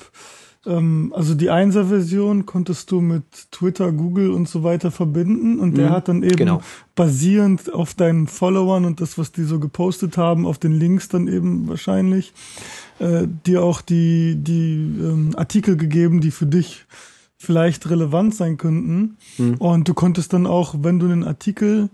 ähm, 0.66 1.12
also 1.16 1.34
die 1.34 1.50
1er-Version 1.50 2.44
konntest 2.44 2.90
du 2.90 3.00
mit 3.00 3.24
Twitter, 3.50 3.92
Google 3.92 4.30
und 4.30 4.48
so 4.48 4.62
weiter 4.62 4.90
verbinden 4.90 5.58
und 5.58 5.76
der 5.76 5.88
Mhm, 5.88 5.92
hat 5.92 6.08
dann 6.08 6.22
eben 6.22 6.36
genau. 6.36 6.60
basierend 6.94 7.72
auf 7.72 7.94
deinen 7.94 8.26
Followern 8.26 8.84
und 8.84 9.00
das, 9.00 9.16
was 9.16 9.32
die 9.32 9.44
so 9.44 9.58
gepostet 9.58 10.16
haben, 10.18 10.46
auf 10.46 10.58
den 10.58 10.72
Links 10.72 11.08
dann 11.08 11.28
eben 11.28 11.68
wahrscheinlich, 11.68 12.32
äh, 12.98 13.26
dir 13.46 13.62
auch 13.62 13.80
die, 13.80 14.36
die 14.36 14.74
ähm, 14.74 15.30
Artikel 15.36 15.76
gegeben, 15.76 16.20
die 16.20 16.30
für 16.30 16.46
dich 16.46 16.84
vielleicht 17.38 17.88
relevant 17.88 18.34
sein 18.34 18.58
könnten. 18.58 19.16
Mhm. 19.38 19.54
Und 19.54 19.88
du 19.88 19.94
konntest 19.94 20.34
dann 20.34 20.46
auch, 20.46 20.74
wenn 20.82 20.98
du 20.98 21.06
einen 21.06 21.24
Artikel 21.24 21.88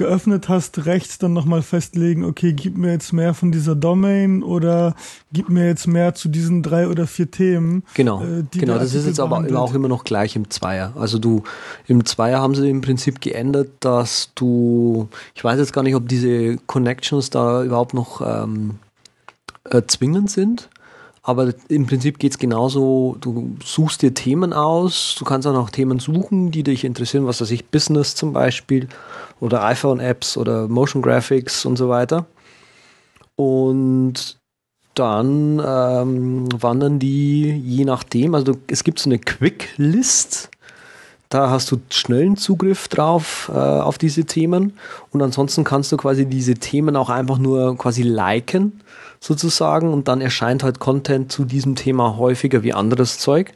geöffnet 0.00 0.48
hast, 0.48 0.86
rechts 0.86 1.18
dann 1.18 1.34
nochmal 1.34 1.60
festlegen, 1.60 2.24
okay, 2.24 2.54
gib 2.54 2.78
mir 2.78 2.90
jetzt 2.90 3.12
mehr 3.12 3.34
von 3.34 3.52
dieser 3.52 3.76
Domain 3.76 4.42
oder 4.42 4.96
gib 5.30 5.50
mir 5.50 5.66
jetzt 5.66 5.86
mehr 5.86 6.14
zu 6.14 6.30
diesen 6.30 6.62
drei 6.62 6.88
oder 6.88 7.06
vier 7.06 7.30
Themen. 7.30 7.84
Genau, 7.92 8.22
äh, 8.22 8.44
genau. 8.50 8.78
Das 8.78 8.94
ist 8.94 9.06
jetzt 9.06 9.20
aber 9.20 9.44
auch 9.54 9.74
immer 9.74 9.88
noch 9.88 10.04
gleich 10.04 10.36
im 10.36 10.48
Zweier. 10.48 10.94
Also 10.96 11.18
du, 11.18 11.42
im 11.86 12.06
Zweier 12.06 12.40
haben 12.40 12.54
sie 12.54 12.70
im 12.70 12.80
Prinzip 12.80 13.20
geändert, 13.20 13.68
dass 13.80 14.30
du, 14.34 15.08
ich 15.34 15.44
weiß 15.44 15.58
jetzt 15.58 15.74
gar 15.74 15.82
nicht, 15.82 15.94
ob 15.94 16.08
diese 16.08 16.56
Connections 16.66 17.28
da 17.28 17.62
überhaupt 17.62 17.92
noch 17.92 18.22
ähm, 18.22 18.78
äh, 19.64 19.82
zwingend 19.86 20.30
sind. 20.30 20.70
Aber 21.22 21.52
im 21.68 21.86
Prinzip 21.86 22.18
geht's 22.18 22.38
genauso, 22.38 23.16
du 23.20 23.56
suchst 23.62 24.00
dir 24.00 24.14
Themen 24.14 24.54
aus, 24.54 25.16
du 25.18 25.24
kannst 25.26 25.46
auch 25.46 25.52
noch 25.52 25.68
Themen 25.68 25.98
suchen, 25.98 26.50
die 26.50 26.62
dich 26.62 26.84
interessieren, 26.84 27.26
was 27.26 27.42
weiß 27.42 27.50
ich, 27.50 27.66
Business 27.66 28.14
zum 28.14 28.32
Beispiel 28.32 28.88
oder 29.38 29.64
iPhone-Apps 29.64 30.38
oder 30.38 30.66
Motion 30.66 31.02
Graphics 31.02 31.66
und 31.66 31.76
so 31.76 31.90
weiter. 31.90 32.24
Und 33.36 34.38
dann 34.94 35.62
ähm, 35.64 36.48
wandern 36.62 36.98
die 36.98 37.50
je 37.50 37.84
nachdem, 37.84 38.34
also 38.34 38.56
es 38.66 38.82
gibt 38.82 38.98
so 38.98 39.08
eine 39.08 39.18
Quick-List, 39.18 40.50
da 41.30 41.48
hast 41.48 41.70
du 41.70 41.80
schnellen 41.90 42.36
Zugriff 42.36 42.88
drauf 42.88 43.50
äh, 43.54 43.56
auf 43.56 43.98
diese 43.98 44.24
Themen 44.24 44.74
und 45.10 45.22
ansonsten 45.22 45.64
kannst 45.64 45.90
du 45.92 45.96
quasi 45.96 46.26
diese 46.26 46.54
Themen 46.54 46.96
auch 46.96 47.08
einfach 47.08 47.38
nur 47.38 47.78
quasi 47.78 48.02
liken 48.02 48.82
sozusagen 49.20 49.92
und 49.92 50.08
dann 50.08 50.20
erscheint 50.20 50.64
halt 50.64 50.80
Content 50.80 51.30
zu 51.30 51.44
diesem 51.44 51.76
Thema 51.76 52.16
häufiger 52.16 52.62
wie 52.62 52.74
anderes 52.74 53.18
Zeug. 53.18 53.52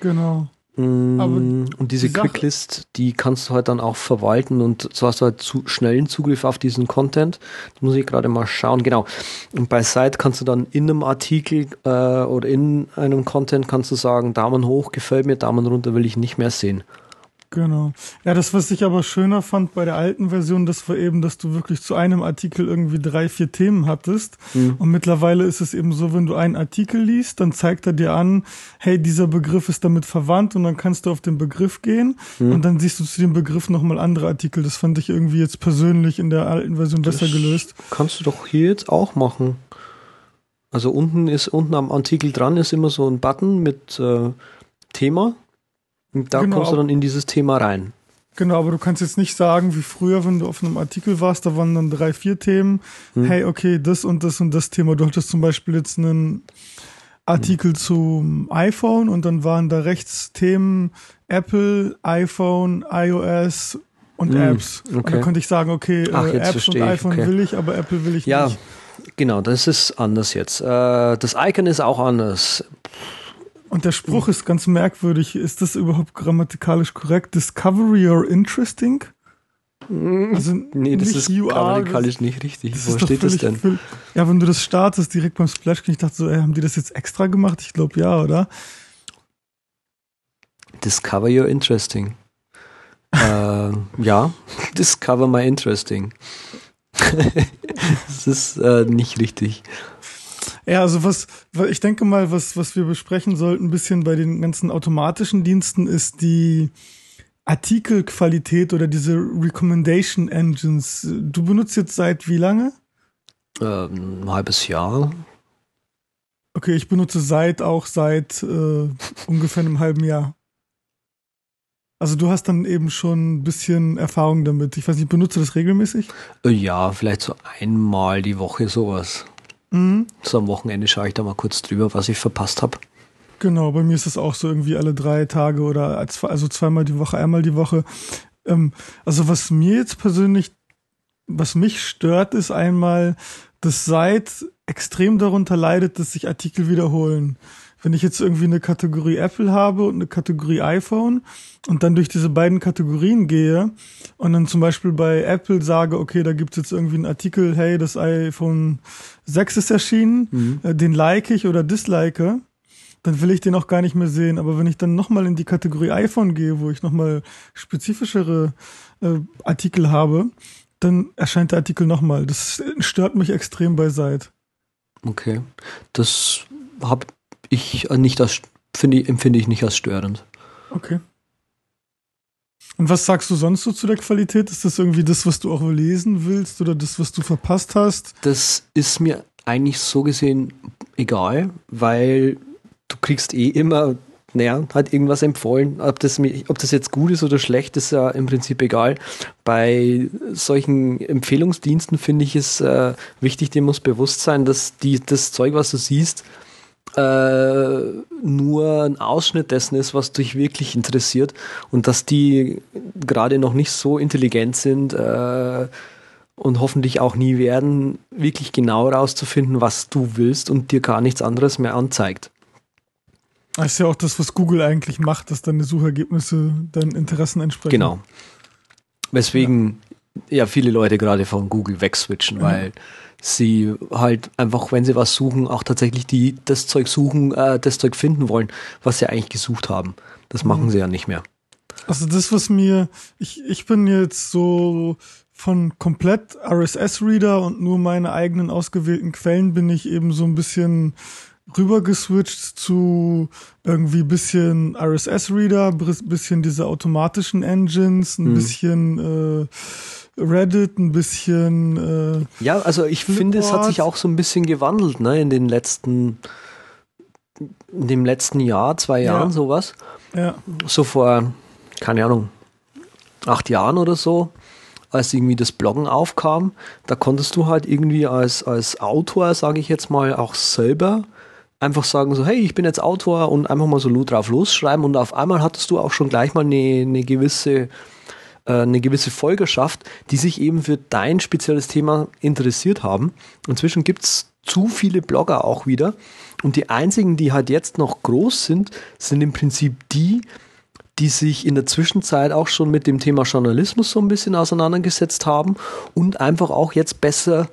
Genau. 0.00 0.48
Mm, 0.76 1.20
Aber 1.20 1.36
und 1.36 1.92
diese 1.92 2.08
die 2.08 2.12
Quicklist, 2.12 2.88
die 2.96 3.12
kannst 3.12 3.48
du 3.48 3.54
halt 3.54 3.68
dann 3.68 3.80
auch 3.80 3.96
verwalten 3.96 4.60
und 4.60 4.88
so 4.92 5.06
hast 5.06 5.20
du 5.20 5.26
halt 5.26 5.40
zu 5.40 5.62
schnellen 5.66 6.08
Zugriff 6.08 6.44
auf 6.44 6.58
diesen 6.58 6.88
Content. 6.88 7.38
Das 7.74 7.82
muss 7.82 7.94
ich 7.94 8.06
gerade 8.06 8.28
mal 8.28 8.46
schauen. 8.46 8.82
Genau. 8.82 9.06
Und 9.52 9.68
bei 9.68 9.82
Site 9.82 10.18
kannst 10.18 10.40
du 10.40 10.44
dann 10.44 10.66
in 10.72 10.84
einem 10.84 11.04
Artikel 11.04 11.68
äh, 11.84 11.88
oder 11.88 12.48
in 12.48 12.88
einem 12.96 13.24
Content 13.24 13.68
kannst 13.68 13.90
du 13.92 13.94
sagen, 13.94 14.34
Daumen 14.34 14.66
hoch, 14.66 14.90
gefällt 14.90 15.26
mir, 15.26 15.36
Daumen 15.36 15.66
runter 15.66 15.94
will 15.94 16.04
ich 16.04 16.16
nicht 16.16 16.38
mehr 16.38 16.50
sehen. 16.50 16.82
Genau. 17.54 17.92
Ja, 18.24 18.34
das, 18.34 18.52
was 18.52 18.70
ich 18.70 18.84
aber 18.84 19.02
schöner 19.02 19.40
fand 19.40 19.74
bei 19.74 19.84
der 19.84 19.94
alten 19.94 20.30
Version, 20.30 20.66
das 20.66 20.88
war 20.88 20.96
eben, 20.96 21.22
dass 21.22 21.38
du 21.38 21.54
wirklich 21.54 21.80
zu 21.82 21.94
einem 21.94 22.22
Artikel 22.22 22.66
irgendwie 22.66 22.98
drei, 22.98 23.28
vier 23.28 23.52
Themen 23.52 23.86
hattest. 23.86 24.38
Mhm. 24.54 24.74
Und 24.78 24.90
mittlerweile 24.90 25.44
ist 25.44 25.60
es 25.60 25.72
eben 25.72 25.92
so, 25.92 26.12
wenn 26.12 26.26
du 26.26 26.34
einen 26.34 26.56
Artikel 26.56 27.00
liest, 27.00 27.40
dann 27.40 27.52
zeigt 27.52 27.86
er 27.86 27.92
dir 27.92 28.12
an, 28.12 28.44
hey, 28.78 28.98
dieser 29.00 29.28
Begriff 29.28 29.68
ist 29.68 29.84
damit 29.84 30.04
verwandt 30.04 30.56
und 30.56 30.64
dann 30.64 30.76
kannst 30.76 31.06
du 31.06 31.10
auf 31.10 31.20
den 31.20 31.38
Begriff 31.38 31.80
gehen 31.82 32.18
Mhm. 32.38 32.52
und 32.52 32.64
dann 32.64 32.80
siehst 32.80 32.98
du 33.00 33.04
zu 33.04 33.20
dem 33.20 33.32
Begriff 33.32 33.70
nochmal 33.70 33.98
andere 33.98 34.26
Artikel. 34.26 34.62
Das 34.62 34.76
fand 34.76 34.98
ich 34.98 35.08
irgendwie 35.08 35.38
jetzt 35.38 35.60
persönlich 35.60 36.18
in 36.18 36.30
der 36.30 36.46
alten 36.48 36.76
Version 36.76 37.02
besser 37.02 37.26
Das 37.26 37.32
gelöst. 37.32 37.74
Kannst 37.90 38.18
du 38.20 38.24
doch 38.24 38.46
hier 38.46 38.68
jetzt 38.68 38.88
auch 38.88 39.14
machen. 39.14 39.56
Also 40.70 40.90
unten 40.90 41.28
ist, 41.28 41.46
unten 41.46 41.74
am 41.74 41.92
Artikel 41.92 42.32
dran 42.32 42.56
ist 42.56 42.72
immer 42.72 42.90
so 42.90 43.08
ein 43.08 43.20
Button 43.20 43.62
mit 43.62 44.00
äh, 44.00 44.30
Thema. 44.92 45.34
Und 46.14 46.32
da 46.32 46.40
Genau, 46.40 46.56
kommst 46.56 46.72
du 46.72 46.76
dann 46.76 46.88
in 46.88 47.00
dieses 47.00 47.26
Thema 47.26 47.56
rein. 47.58 47.92
Genau, 48.36 48.58
aber 48.58 48.72
du 48.72 48.78
kannst 48.78 49.00
jetzt 49.00 49.16
nicht 49.18 49.36
sagen, 49.36 49.76
wie 49.76 49.82
früher, 49.82 50.24
wenn 50.24 50.40
du 50.40 50.46
auf 50.48 50.62
einem 50.64 50.76
Artikel 50.76 51.20
warst, 51.20 51.46
da 51.46 51.56
waren 51.56 51.74
dann 51.74 51.90
drei, 51.90 52.12
vier 52.12 52.38
Themen. 52.38 52.80
Hm. 53.14 53.24
Hey, 53.26 53.44
okay, 53.44 53.78
das 53.80 54.04
und 54.04 54.24
das 54.24 54.40
und 54.40 54.52
das 54.52 54.70
Thema. 54.70 54.96
Du 54.96 55.06
hattest 55.06 55.28
zum 55.28 55.40
Beispiel 55.40 55.74
jetzt 55.74 55.98
einen 55.98 56.42
Artikel 57.26 57.70
Hm. 57.70 57.74
zum 57.76 58.48
iPhone 58.52 59.08
und 59.08 59.24
dann 59.24 59.44
waren 59.44 59.68
da 59.68 59.80
rechts 59.80 60.32
Themen 60.32 60.90
Apple, 61.28 61.96
iPhone, 62.02 62.84
iOS 62.90 63.78
und 64.16 64.34
Hm, 64.34 64.42
Apps. 64.54 64.82
Und 64.88 64.98
okay. 64.98 65.12
dann 65.12 65.20
konnte 65.22 65.38
ich 65.40 65.46
sagen, 65.46 65.70
okay, 65.70 66.08
Ach, 66.12 66.26
äh, 66.26 66.36
Apps 66.38 66.68
und 66.68 66.80
iPhone 66.80 67.12
okay. 67.12 67.26
will 67.26 67.40
ich, 67.40 67.56
aber 67.56 67.76
Apple 67.78 68.04
will 68.04 68.16
ich 68.16 68.26
Ja, 68.26 68.46
nicht. 68.46 68.58
genau, 69.16 69.40
das 69.42 69.66
ist 69.68 69.92
anders 69.92 70.34
jetzt. 70.34 70.60
Äh, 70.60 70.64
das 70.64 71.34
Icon 71.38 71.66
ist 71.66 71.80
auch 71.80 71.98
anders. 72.00 72.64
Und 73.74 73.84
der 73.84 73.90
Spruch 73.90 74.28
ist 74.28 74.46
ganz 74.46 74.68
merkwürdig. 74.68 75.34
Ist 75.34 75.60
das 75.60 75.74
überhaupt 75.74 76.14
grammatikalisch 76.14 76.94
korrekt? 76.94 77.34
Discovery 77.34 78.06
or 78.06 78.24
interesting? 78.24 79.02
Also 79.90 80.54
Nee, 80.74 80.94
das 80.96 81.08
ist 81.08 81.26
grammatikalisch 81.26 82.20
nicht 82.20 82.44
richtig. 82.44 82.70
Das 82.70 82.86
Wo 82.86 82.98
steht 83.00 83.24
das 83.24 83.36
denn? 83.38 83.56
völlig- 83.56 83.80
Ja, 84.14 84.28
wenn 84.28 84.38
du 84.38 84.46
das 84.46 84.62
startest 84.62 85.12
direkt 85.12 85.38
beim 85.38 85.48
Splash, 85.48 85.82
ich 85.88 85.96
dachte 85.98 86.14
so, 86.14 86.28
ey, 86.28 86.36
haben 86.40 86.54
die 86.54 86.60
das 86.60 86.76
jetzt 86.76 86.94
extra 86.94 87.26
gemacht? 87.26 87.62
Ich 87.62 87.72
glaube 87.72 87.98
ja, 87.98 88.22
oder? 88.22 88.48
Discover 90.84 91.26
your 91.28 91.48
interesting. 91.48 92.14
äh, 93.10 93.72
ja, 93.98 94.32
discover 94.78 95.26
my 95.26 95.44
interesting. 95.44 96.14
das 98.06 98.28
ist 98.28 98.56
äh, 98.56 98.84
nicht 98.84 99.18
richtig. 99.18 99.64
Ja, 100.66 100.80
also 100.80 101.04
was, 101.04 101.26
wa- 101.52 101.66
ich 101.66 101.80
denke 101.80 102.04
mal, 102.04 102.30
was, 102.30 102.56
was 102.56 102.74
wir 102.76 102.84
besprechen 102.84 103.36
sollten, 103.36 103.66
ein 103.66 103.70
bisschen 103.70 104.02
bei 104.04 104.14
den 104.16 104.40
ganzen 104.40 104.70
automatischen 104.70 105.44
Diensten, 105.44 105.86
ist 105.86 106.22
die 106.22 106.70
Artikelqualität 107.44 108.72
oder 108.72 108.86
diese 108.86 109.14
Recommendation 109.16 110.28
Engines. 110.28 111.06
Du 111.10 111.44
benutzt 111.44 111.76
jetzt 111.76 111.94
seit 111.94 112.28
wie 112.28 112.38
lange? 112.38 112.72
Ähm, 113.60 114.22
ein 114.22 114.30
halbes 114.30 114.66
Jahr. 114.68 115.12
Okay, 116.56 116.74
ich 116.74 116.88
benutze 116.88 117.20
seit 117.20 117.60
auch 117.60 117.84
seit 117.86 118.42
äh, 118.42 118.88
ungefähr 119.26 119.62
einem 119.62 119.80
halben 119.80 120.04
Jahr. 120.04 120.34
Also 121.98 122.16
du 122.16 122.28
hast 122.28 122.44
dann 122.44 122.64
eben 122.64 122.90
schon 122.90 123.34
ein 123.36 123.44
bisschen 123.44 123.98
Erfahrung 123.98 124.44
damit. 124.44 124.76
Ich 124.76 124.86
weiß 124.86 124.96
nicht, 124.96 125.08
benutzt 125.08 125.36
du 125.36 125.40
das 125.40 125.54
regelmäßig? 125.54 126.08
Äh, 126.44 126.50
ja, 126.50 126.92
vielleicht 126.92 127.22
so 127.22 127.34
einmal 127.60 128.22
die 128.22 128.38
Woche 128.38 128.68
sowas. 128.68 129.24
Mhm. 129.74 130.06
So 130.22 130.38
am 130.38 130.46
Wochenende 130.46 130.86
schaue 130.88 131.08
ich 131.08 131.14
da 131.14 131.22
mal 131.22 131.34
kurz 131.34 131.62
drüber, 131.62 131.92
was 131.94 132.08
ich 132.08 132.18
verpasst 132.18 132.62
habe. 132.62 132.78
Genau, 133.40 133.72
bei 133.72 133.82
mir 133.82 133.94
ist 133.94 134.06
es 134.06 134.16
auch 134.16 134.34
so 134.34 134.48
irgendwie 134.48 134.76
alle 134.76 134.94
drei 134.94 135.26
Tage 135.26 135.62
oder 135.62 135.98
als- 135.98 136.22
also 136.24 136.48
zweimal 136.48 136.84
die 136.84 136.98
Woche, 136.98 137.18
einmal 137.18 137.42
die 137.42 137.54
Woche. 137.54 137.84
Ähm, 138.46 138.72
also 139.04 139.28
was 139.28 139.50
mir 139.50 139.74
jetzt 139.76 139.98
persönlich, 139.98 140.52
was 141.26 141.54
mich 141.54 141.82
stört, 141.82 142.34
ist 142.34 142.50
einmal, 142.50 143.16
dass 143.60 143.84
Site 143.84 144.30
extrem 144.66 145.18
darunter 145.18 145.56
leidet, 145.56 145.98
dass 145.98 146.12
sich 146.12 146.28
Artikel 146.28 146.68
wiederholen. 146.68 147.36
Wenn 147.84 147.92
ich 147.92 148.00
jetzt 148.00 148.20
irgendwie 148.20 148.44
eine 148.44 148.60
Kategorie 148.60 149.18
Apple 149.18 149.52
habe 149.52 149.84
und 149.84 149.96
eine 149.96 150.06
Kategorie 150.06 150.62
iPhone 150.62 151.22
und 151.68 151.82
dann 151.82 151.94
durch 151.94 152.08
diese 152.08 152.30
beiden 152.30 152.58
Kategorien 152.58 153.28
gehe 153.28 153.70
und 154.16 154.32
dann 154.32 154.46
zum 154.46 154.60
Beispiel 154.60 154.90
bei 154.90 155.22
Apple 155.22 155.60
sage, 155.60 155.98
okay, 155.98 156.22
da 156.22 156.32
gibt's 156.32 156.56
jetzt 156.56 156.72
irgendwie 156.72 156.94
einen 156.94 157.06
Artikel, 157.06 157.54
hey, 157.54 157.76
das 157.76 157.98
iPhone 157.98 158.78
6 159.26 159.58
ist 159.58 159.70
erschienen, 159.70 160.60
äh, 160.62 160.74
den 160.74 160.94
like 160.94 161.30
ich 161.30 161.46
oder 161.46 161.62
dislike, 161.62 162.40
dann 163.02 163.20
will 163.20 163.30
ich 163.30 163.42
den 163.42 163.54
auch 163.54 163.66
gar 163.66 163.82
nicht 163.82 163.94
mehr 163.94 164.08
sehen. 164.08 164.38
Aber 164.38 164.58
wenn 164.58 164.66
ich 164.66 164.78
dann 164.78 164.94
nochmal 164.94 165.26
in 165.26 165.36
die 165.36 165.44
Kategorie 165.44 165.90
iPhone 165.90 166.34
gehe, 166.34 166.60
wo 166.60 166.70
ich 166.70 166.82
nochmal 166.82 167.22
spezifischere 167.52 168.54
äh, 169.02 169.20
Artikel 169.44 169.90
habe, 169.90 170.30
dann 170.80 171.10
erscheint 171.16 171.52
der 171.52 171.58
Artikel 171.58 171.86
nochmal. 171.86 172.24
Das 172.24 172.62
stört 172.78 173.14
mich 173.14 173.28
extrem 173.28 173.76
bei. 173.76 173.90
Okay. 175.02 175.42
Das 175.92 176.40
habe 176.82 177.06
ich 177.48 177.90
äh, 177.90 177.98
nicht 177.98 178.20
als, 178.20 178.40
finde 178.76 179.06
empfinde 179.06 179.38
ich 179.38 179.48
nicht 179.48 179.62
als 179.62 179.76
störend. 179.76 180.24
Okay. 180.70 181.00
Und 182.76 182.88
was 182.88 183.06
sagst 183.06 183.30
du 183.30 183.36
sonst 183.36 183.62
so 183.62 183.72
zu 183.72 183.86
der 183.86 183.96
Qualität? 183.96 184.50
Ist 184.50 184.64
das 184.64 184.78
irgendwie 184.78 185.04
das, 185.04 185.26
was 185.26 185.38
du 185.38 185.52
auch 185.52 185.62
lesen 185.62 186.26
willst 186.26 186.60
oder 186.60 186.74
das, 186.74 186.98
was 186.98 187.12
du 187.12 187.22
verpasst 187.22 187.76
hast? 187.76 188.14
Das 188.22 188.64
ist 188.74 189.00
mir 189.00 189.24
eigentlich 189.44 189.78
so 189.78 190.02
gesehen 190.02 190.52
egal, 190.96 191.50
weil 191.68 192.36
du 192.88 192.96
kriegst 193.00 193.32
eh 193.32 193.48
immer, 193.48 193.94
naja, 194.32 194.66
hat 194.74 194.92
irgendwas 194.92 195.22
empfohlen. 195.22 195.80
Ob 195.80 196.00
das, 196.00 196.20
ob 196.48 196.58
das 196.58 196.72
jetzt 196.72 196.90
gut 196.90 197.12
ist 197.12 197.22
oder 197.22 197.38
schlecht, 197.38 197.76
ist 197.76 197.92
ja 197.92 198.10
im 198.10 198.26
Prinzip 198.26 198.60
egal. 198.60 198.96
Bei 199.44 200.08
solchen 200.32 201.00
Empfehlungsdiensten 201.00 201.98
finde 201.98 202.24
ich 202.24 202.34
es 202.34 202.60
äh, 202.60 202.94
wichtig, 203.20 203.50
dem 203.50 203.64
muss 203.64 203.78
bewusst 203.78 204.20
sein, 204.20 204.44
dass 204.44 204.76
die, 204.78 204.98
das 204.98 205.30
Zeug, 205.30 205.54
was 205.54 205.70
du 205.70 205.76
siehst, 205.76 206.24
äh, 206.96 207.80
nur 208.22 208.84
ein 208.84 209.00
Ausschnitt 209.00 209.50
dessen 209.50 209.74
ist, 209.74 209.94
was 209.94 210.12
dich 210.12 210.36
wirklich 210.36 210.76
interessiert 210.76 211.34
und 211.70 211.88
dass 211.88 212.04
die 212.04 212.62
gerade 212.94 213.38
noch 213.38 213.52
nicht 213.52 213.72
so 213.72 213.98
intelligent 213.98 214.54
sind 214.54 214.92
äh, 214.92 215.66
und 216.36 216.60
hoffentlich 216.60 217.00
auch 217.00 217.16
nie 217.16 217.38
werden, 217.38 217.98
wirklich 218.10 218.52
genau 218.52 218.88
rauszufinden, 218.88 219.60
was 219.60 219.88
du 219.88 220.10
willst 220.14 220.50
und 220.50 220.72
dir 220.72 220.80
gar 220.80 221.00
nichts 221.00 221.22
anderes 221.22 221.58
mehr 221.58 221.74
anzeigt. 221.74 222.30
Das 223.54 223.66
ist 223.66 223.78
ja 223.78 223.86
auch 223.86 223.94
das, 223.94 224.18
was 224.18 224.34
Google 224.34 224.62
eigentlich 224.62 224.98
macht, 224.98 225.30
dass 225.30 225.42
deine 225.42 225.64
Suchergebnisse 225.64 226.52
deinen 226.72 226.96
Interessen 226.96 227.40
entsprechen. 227.40 227.70
Genau. 227.70 228.00
Weswegen 229.12 229.80
ja, 230.28 230.38
ja 230.38 230.46
viele 230.46 230.70
Leute 230.72 230.98
gerade 230.98 231.24
von 231.24 231.48
Google 231.48 231.80
wegswitchen, 231.80 232.38
mhm. 232.38 232.42
weil 232.42 232.72
sie 233.24 233.74
halt 233.90 234.30
einfach, 234.36 234.70
wenn 234.70 234.84
sie 234.84 234.94
was 234.94 235.14
suchen, 235.14 235.48
auch 235.48 235.62
tatsächlich 235.62 236.06
die, 236.06 236.36
das 236.44 236.66
Zeug 236.66 236.88
suchen, 236.88 237.32
äh, 237.32 237.58
das 237.58 237.78
Zeug 237.78 237.96
finden 237.96 238.28
wollen, 238.28 238.48
was 238.82 238.98
sie 238.98 239.06
eigentlich 239.06 239.30
gesucht 239.30 239.70
haben. 239.70 239.94
Das 240.28 240.44
machen 240.44 240.66
mhm. 240.66 240.70
sie 240.70 240.78
ja 240.78 240.86
nicht 240.86 241.08
mehr. 241.08 241.22
Also 241.86 242.06
das, 242.06 242.32
was 242.32 242.50
mir, 242.50 242.88
ich, 243.18 243.42
ich 243.48 243.64
bin 243.64 243.86
jetzt 243.86 244.30
so 244.30 244.96
von 245.32 245.78
komplett 245.78 246.36
RSS-Reader 246.36 247.40
und 247.40 247.60
nur 247.60 247.78
meine 247.78 248.12
eigenen 248.12 248.50
ausgewählten 248.50 249.12
Quellen 249.12 249.54
bin 249.54 249.70
ich 249.70 249.88
eben 249.88 250.12
so 250.12 250.24
ein 250.24 250.34
bisschen 250.34 250.94
rübergeswitcht 251.56 252.58
zu 252.58 253.28
irgendwie 253.64 254.02
bisschen 254.02 254.76
RSS-Reader, 254.76 255.72
bisschen 255.72 256.42
diese 256.42 256.66
automatischen 256.66 257.42
Engines, 257.42 258.18
ein 258.18 258.30
mhm. 258.30 258.34
bisschen 258.34 258.98
äh, 258.98 259.46
Reddit, 260.16 260.78
ein 260.78 260.92
bisschen. 260.92 262.26
Äh, 262.40 262.44
ja, 262.44 262.60
also 262.60 262.84
ich 262.84 263.04
Flipboard. 263.04 263.18
finde, 263.18 263.38
es 263.38 263.52
hat 263.52 263.64
sich 263.64 263.82
auch 263.82 263.96
so 263.96 264.08
ein 264.08 264.16
bisschen 264.16 264.46
gewandelt, 264.46 265.00
ne, 265.00 265.20
in 265.20 265.30
den 265.30 265.48
letzten, 265.48 266.18
in 267.38 267.88
dem 267.88 268.04
letzten 268.04 268.40
Jahr, 268.40 268.76
zwei 268.76 269.02
Jahren, 269.02 269.30
ja. 269.30 269.34
sowas. 269.34 269.74
Ja. 270.14 270.34
So 270.66 270.84
vor, 270.84 271.32
keine 271.80 272.04
Ahnung, 272.04 272.28
acht 273.26 273.50
Jahren 273.50 273.78
oder 273.78 273.96
so, 273.96 274.30
als 274.90 275.12
irgendwie 275.12 275.36
das 275.36 275.50
Bloggen 275.50 275.88
aufkam, 275.88 276.52
da 276.86 276.94
konntest 276.94 277.34
du 277.34 277.46
halt 277.46 277.66
irgendwie 277.66 278.06
als, 278.06 278.44
als 278.44 278.80
Autor, 278.80 279.34
sage 279.34 279.58
ich 279.58 279.68
jetzt 279.68 279.90
mal, 279.90 280.14
auch 280.14 280.34
selber 280.34 281.04
einfach 281.60 281.84
sagen 281.84 282.14
so, 282.14 282.24
hey, 282.24 282.38
ich 282.38 282.54
bin 282.54 282.64
jetzt 282.64 282.82
Autor 282.82 283.32
und 283.32 283.48
einfach 283.48 283.66
mal 283.66 283.80
so 283.80 284.04
drauf 284.04 284.28
losschreiben 284.28 284.84
und 284.84 284.96
auf 284.96 285.14
einmal 285.14 285.42
hattest 285.42 285.70
du 285.70 285.78
auch 285.78 285.92
schon 285.92 286.08
gleich 286.08 286.34
mal 286.34 286.42
eine, 286.42 286.82
eine 286.82 287.02
gewisse 287.02 287.68
eine 288.44 288.80
gewisse 288.80 289.10
Folgerschaft, 289.10 289.84
die 290.10 290.16
sich 290.16 290.40
eben 290.40 290.62
für 290.62 290.76
dein 290.76 291.20
spezielles 291.20 291.68
Thema 291.68 292.08
interessiert 292.20 292.82
haben. 292.82 293.14
Inzwischen 293.48 293.84
gibt 293.84 294.04
es 294.04 294.32
zu 294.42 294.68
viele 294.68 295.00
Blogger 295.00 295.44
auch 295.44 295.66
wieder. 295.66 295.94
Und 296.42 296.56
die 296.56 296.68
einzigen, 296.68 297.16
die 297.16 297.32
halt 297.32 297.48
jetzt 297.48 297.78
noch 297.78 298.02
groß 298.02 298.44
sind, 298.44 298.70
sind 298.98 299.22
im 299.22 299.32
Prinzip 299.32 299.88
die, 299.90 300.20
die 300.98 301.08
sich 301.08 301.46
in 301.46 301.54
der 301.54 301.66
Zwischenzeit 301.66 302.32
auch 302.32 302.48
schon 302.48 302.70
mit 302.70 302.86
dem 302.86 303.00
Thema 303.00 303.22
Journalismus 303.22 303.90
so 303.90 304.00
ein 304.00 304.08
bisschen 304.08 304.34
auseinandergesetzt 304.34 305.26
haben 305.26 305.56
und 305.94 306.20
einfach 306.20 306.50
auch 306.50 306.74
jetzt 306.74 307.00
besser 307.00 307.48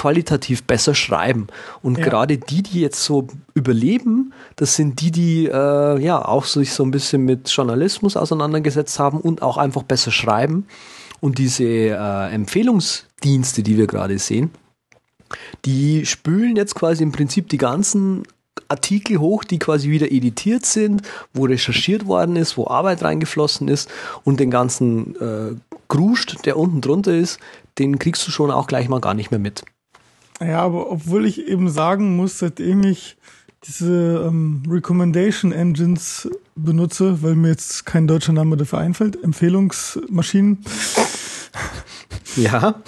qualitativ 0.00 0.62
besser 0.64 0.94
schreiben. 0.94 1.48
Und 1.82 1.98
ja. 1.98 2.04
gerade 2.04 2.38
die, 2.38 2.62
die 2.62 2.80
jetzt 2.80 3.04
so 3.04 3.28
überleben, 3.52 4.32
das 4.56 4.74
sind 4.74 5.02
die, 5.02 5.10
die 5.10 5.44
äh, 5.44 6.02
ja 6.02 6.24
auch 6.24 6.46
sich 6.46 6.72
so 6.72 6.82
ein 6.84 6.90
bisschen 6.90 7.26
mit 7.26 7.50
Journalismus 7.50 8.16
auseinandergesetzt 8.16 8.98
haben 8.98 9.20
und 9.20 9.42
auch 9.42 9.58
einfach 9.58 9.82
besser 9.82 10.10
schreiben. 10.10 10.66
Und 11.20 11.36
diese 11.36 11.64
äh, 11.64 12.32
Empfehlungsdienste, 12.32 13.62
die 13.62 13.76
wir 13.76 13.86
gerade 13.86 14.18
sehen, 14.18 14.50
die 15.66 16.06
spülen 16.06 16.56
jetzt 16.56 16.74
quasi 16.74 17.02
im 17.02 17.12
Prinzip 17.12 17.50
die 17.50 17.58
ganzen 17.58 18.22
Artikel 18.68 19.18
hoch, 19.18 19.44
die 19.44 19.58
quasi 19.58 19.90
wieder 19.90 20.10
editiert 20.10 20.64
sind, 20.64 21.02
wo 21.34 21.44
recherchiert 21.44 22.06
worden 22.06 22.36
ist, 22.36 22.56
wo 22.56 22.68
Arbeit 22.68 23.02
reingeflossen 23.02 23.68
ist 23.68 23.90
und 24.24 24.40
den 24.40 24.50
ganzen 24.50 25.14
äh, 25.20 25.56
Gruscht, 25.88 26.46
der 26.46 26.56
unten 26.56 26.80
drunter 26.80 27.14
ist, 27.14 27.38
den 27.78 27.98
kriegst 27.98 28.26
du 28.26 28.30
schon 28.30 28.50
auch 28.50 28.66
gleich 28.66 28.88
mal 28.88 29.00
gar 29.02 29.12
nicht 29.12 29.30
mehr 29.30 29.40
mit. 29.40 29.62
Ja, 30.40 30.62
aber 30.62 30.90
obwohl 30.90 31.26
ich 31.26 31.46
eben 31.46 31.68
sagen 31.68 32.16
muss, 32.16 32.38
seitdem 32.38 32.82
ich 32.82 33.16
diese 33.64 34.24
ähm, 34.26 34.62
Recommendation 34.66 35.52
Engines 35.52 36.28
benutze, 36.54 37.22
weil 37.22 37.34
mir 37.34 37.48
jetzt 37.48 37.84
kein 37.84 38.06
deutscher 38.06 38.32
Name 38.32 38.56
dafür 38.56 38.78
einfällt, 38.78 39.22
Empfehlungsmaschinen. 39.22 40.64
Ja. 42.36 42.80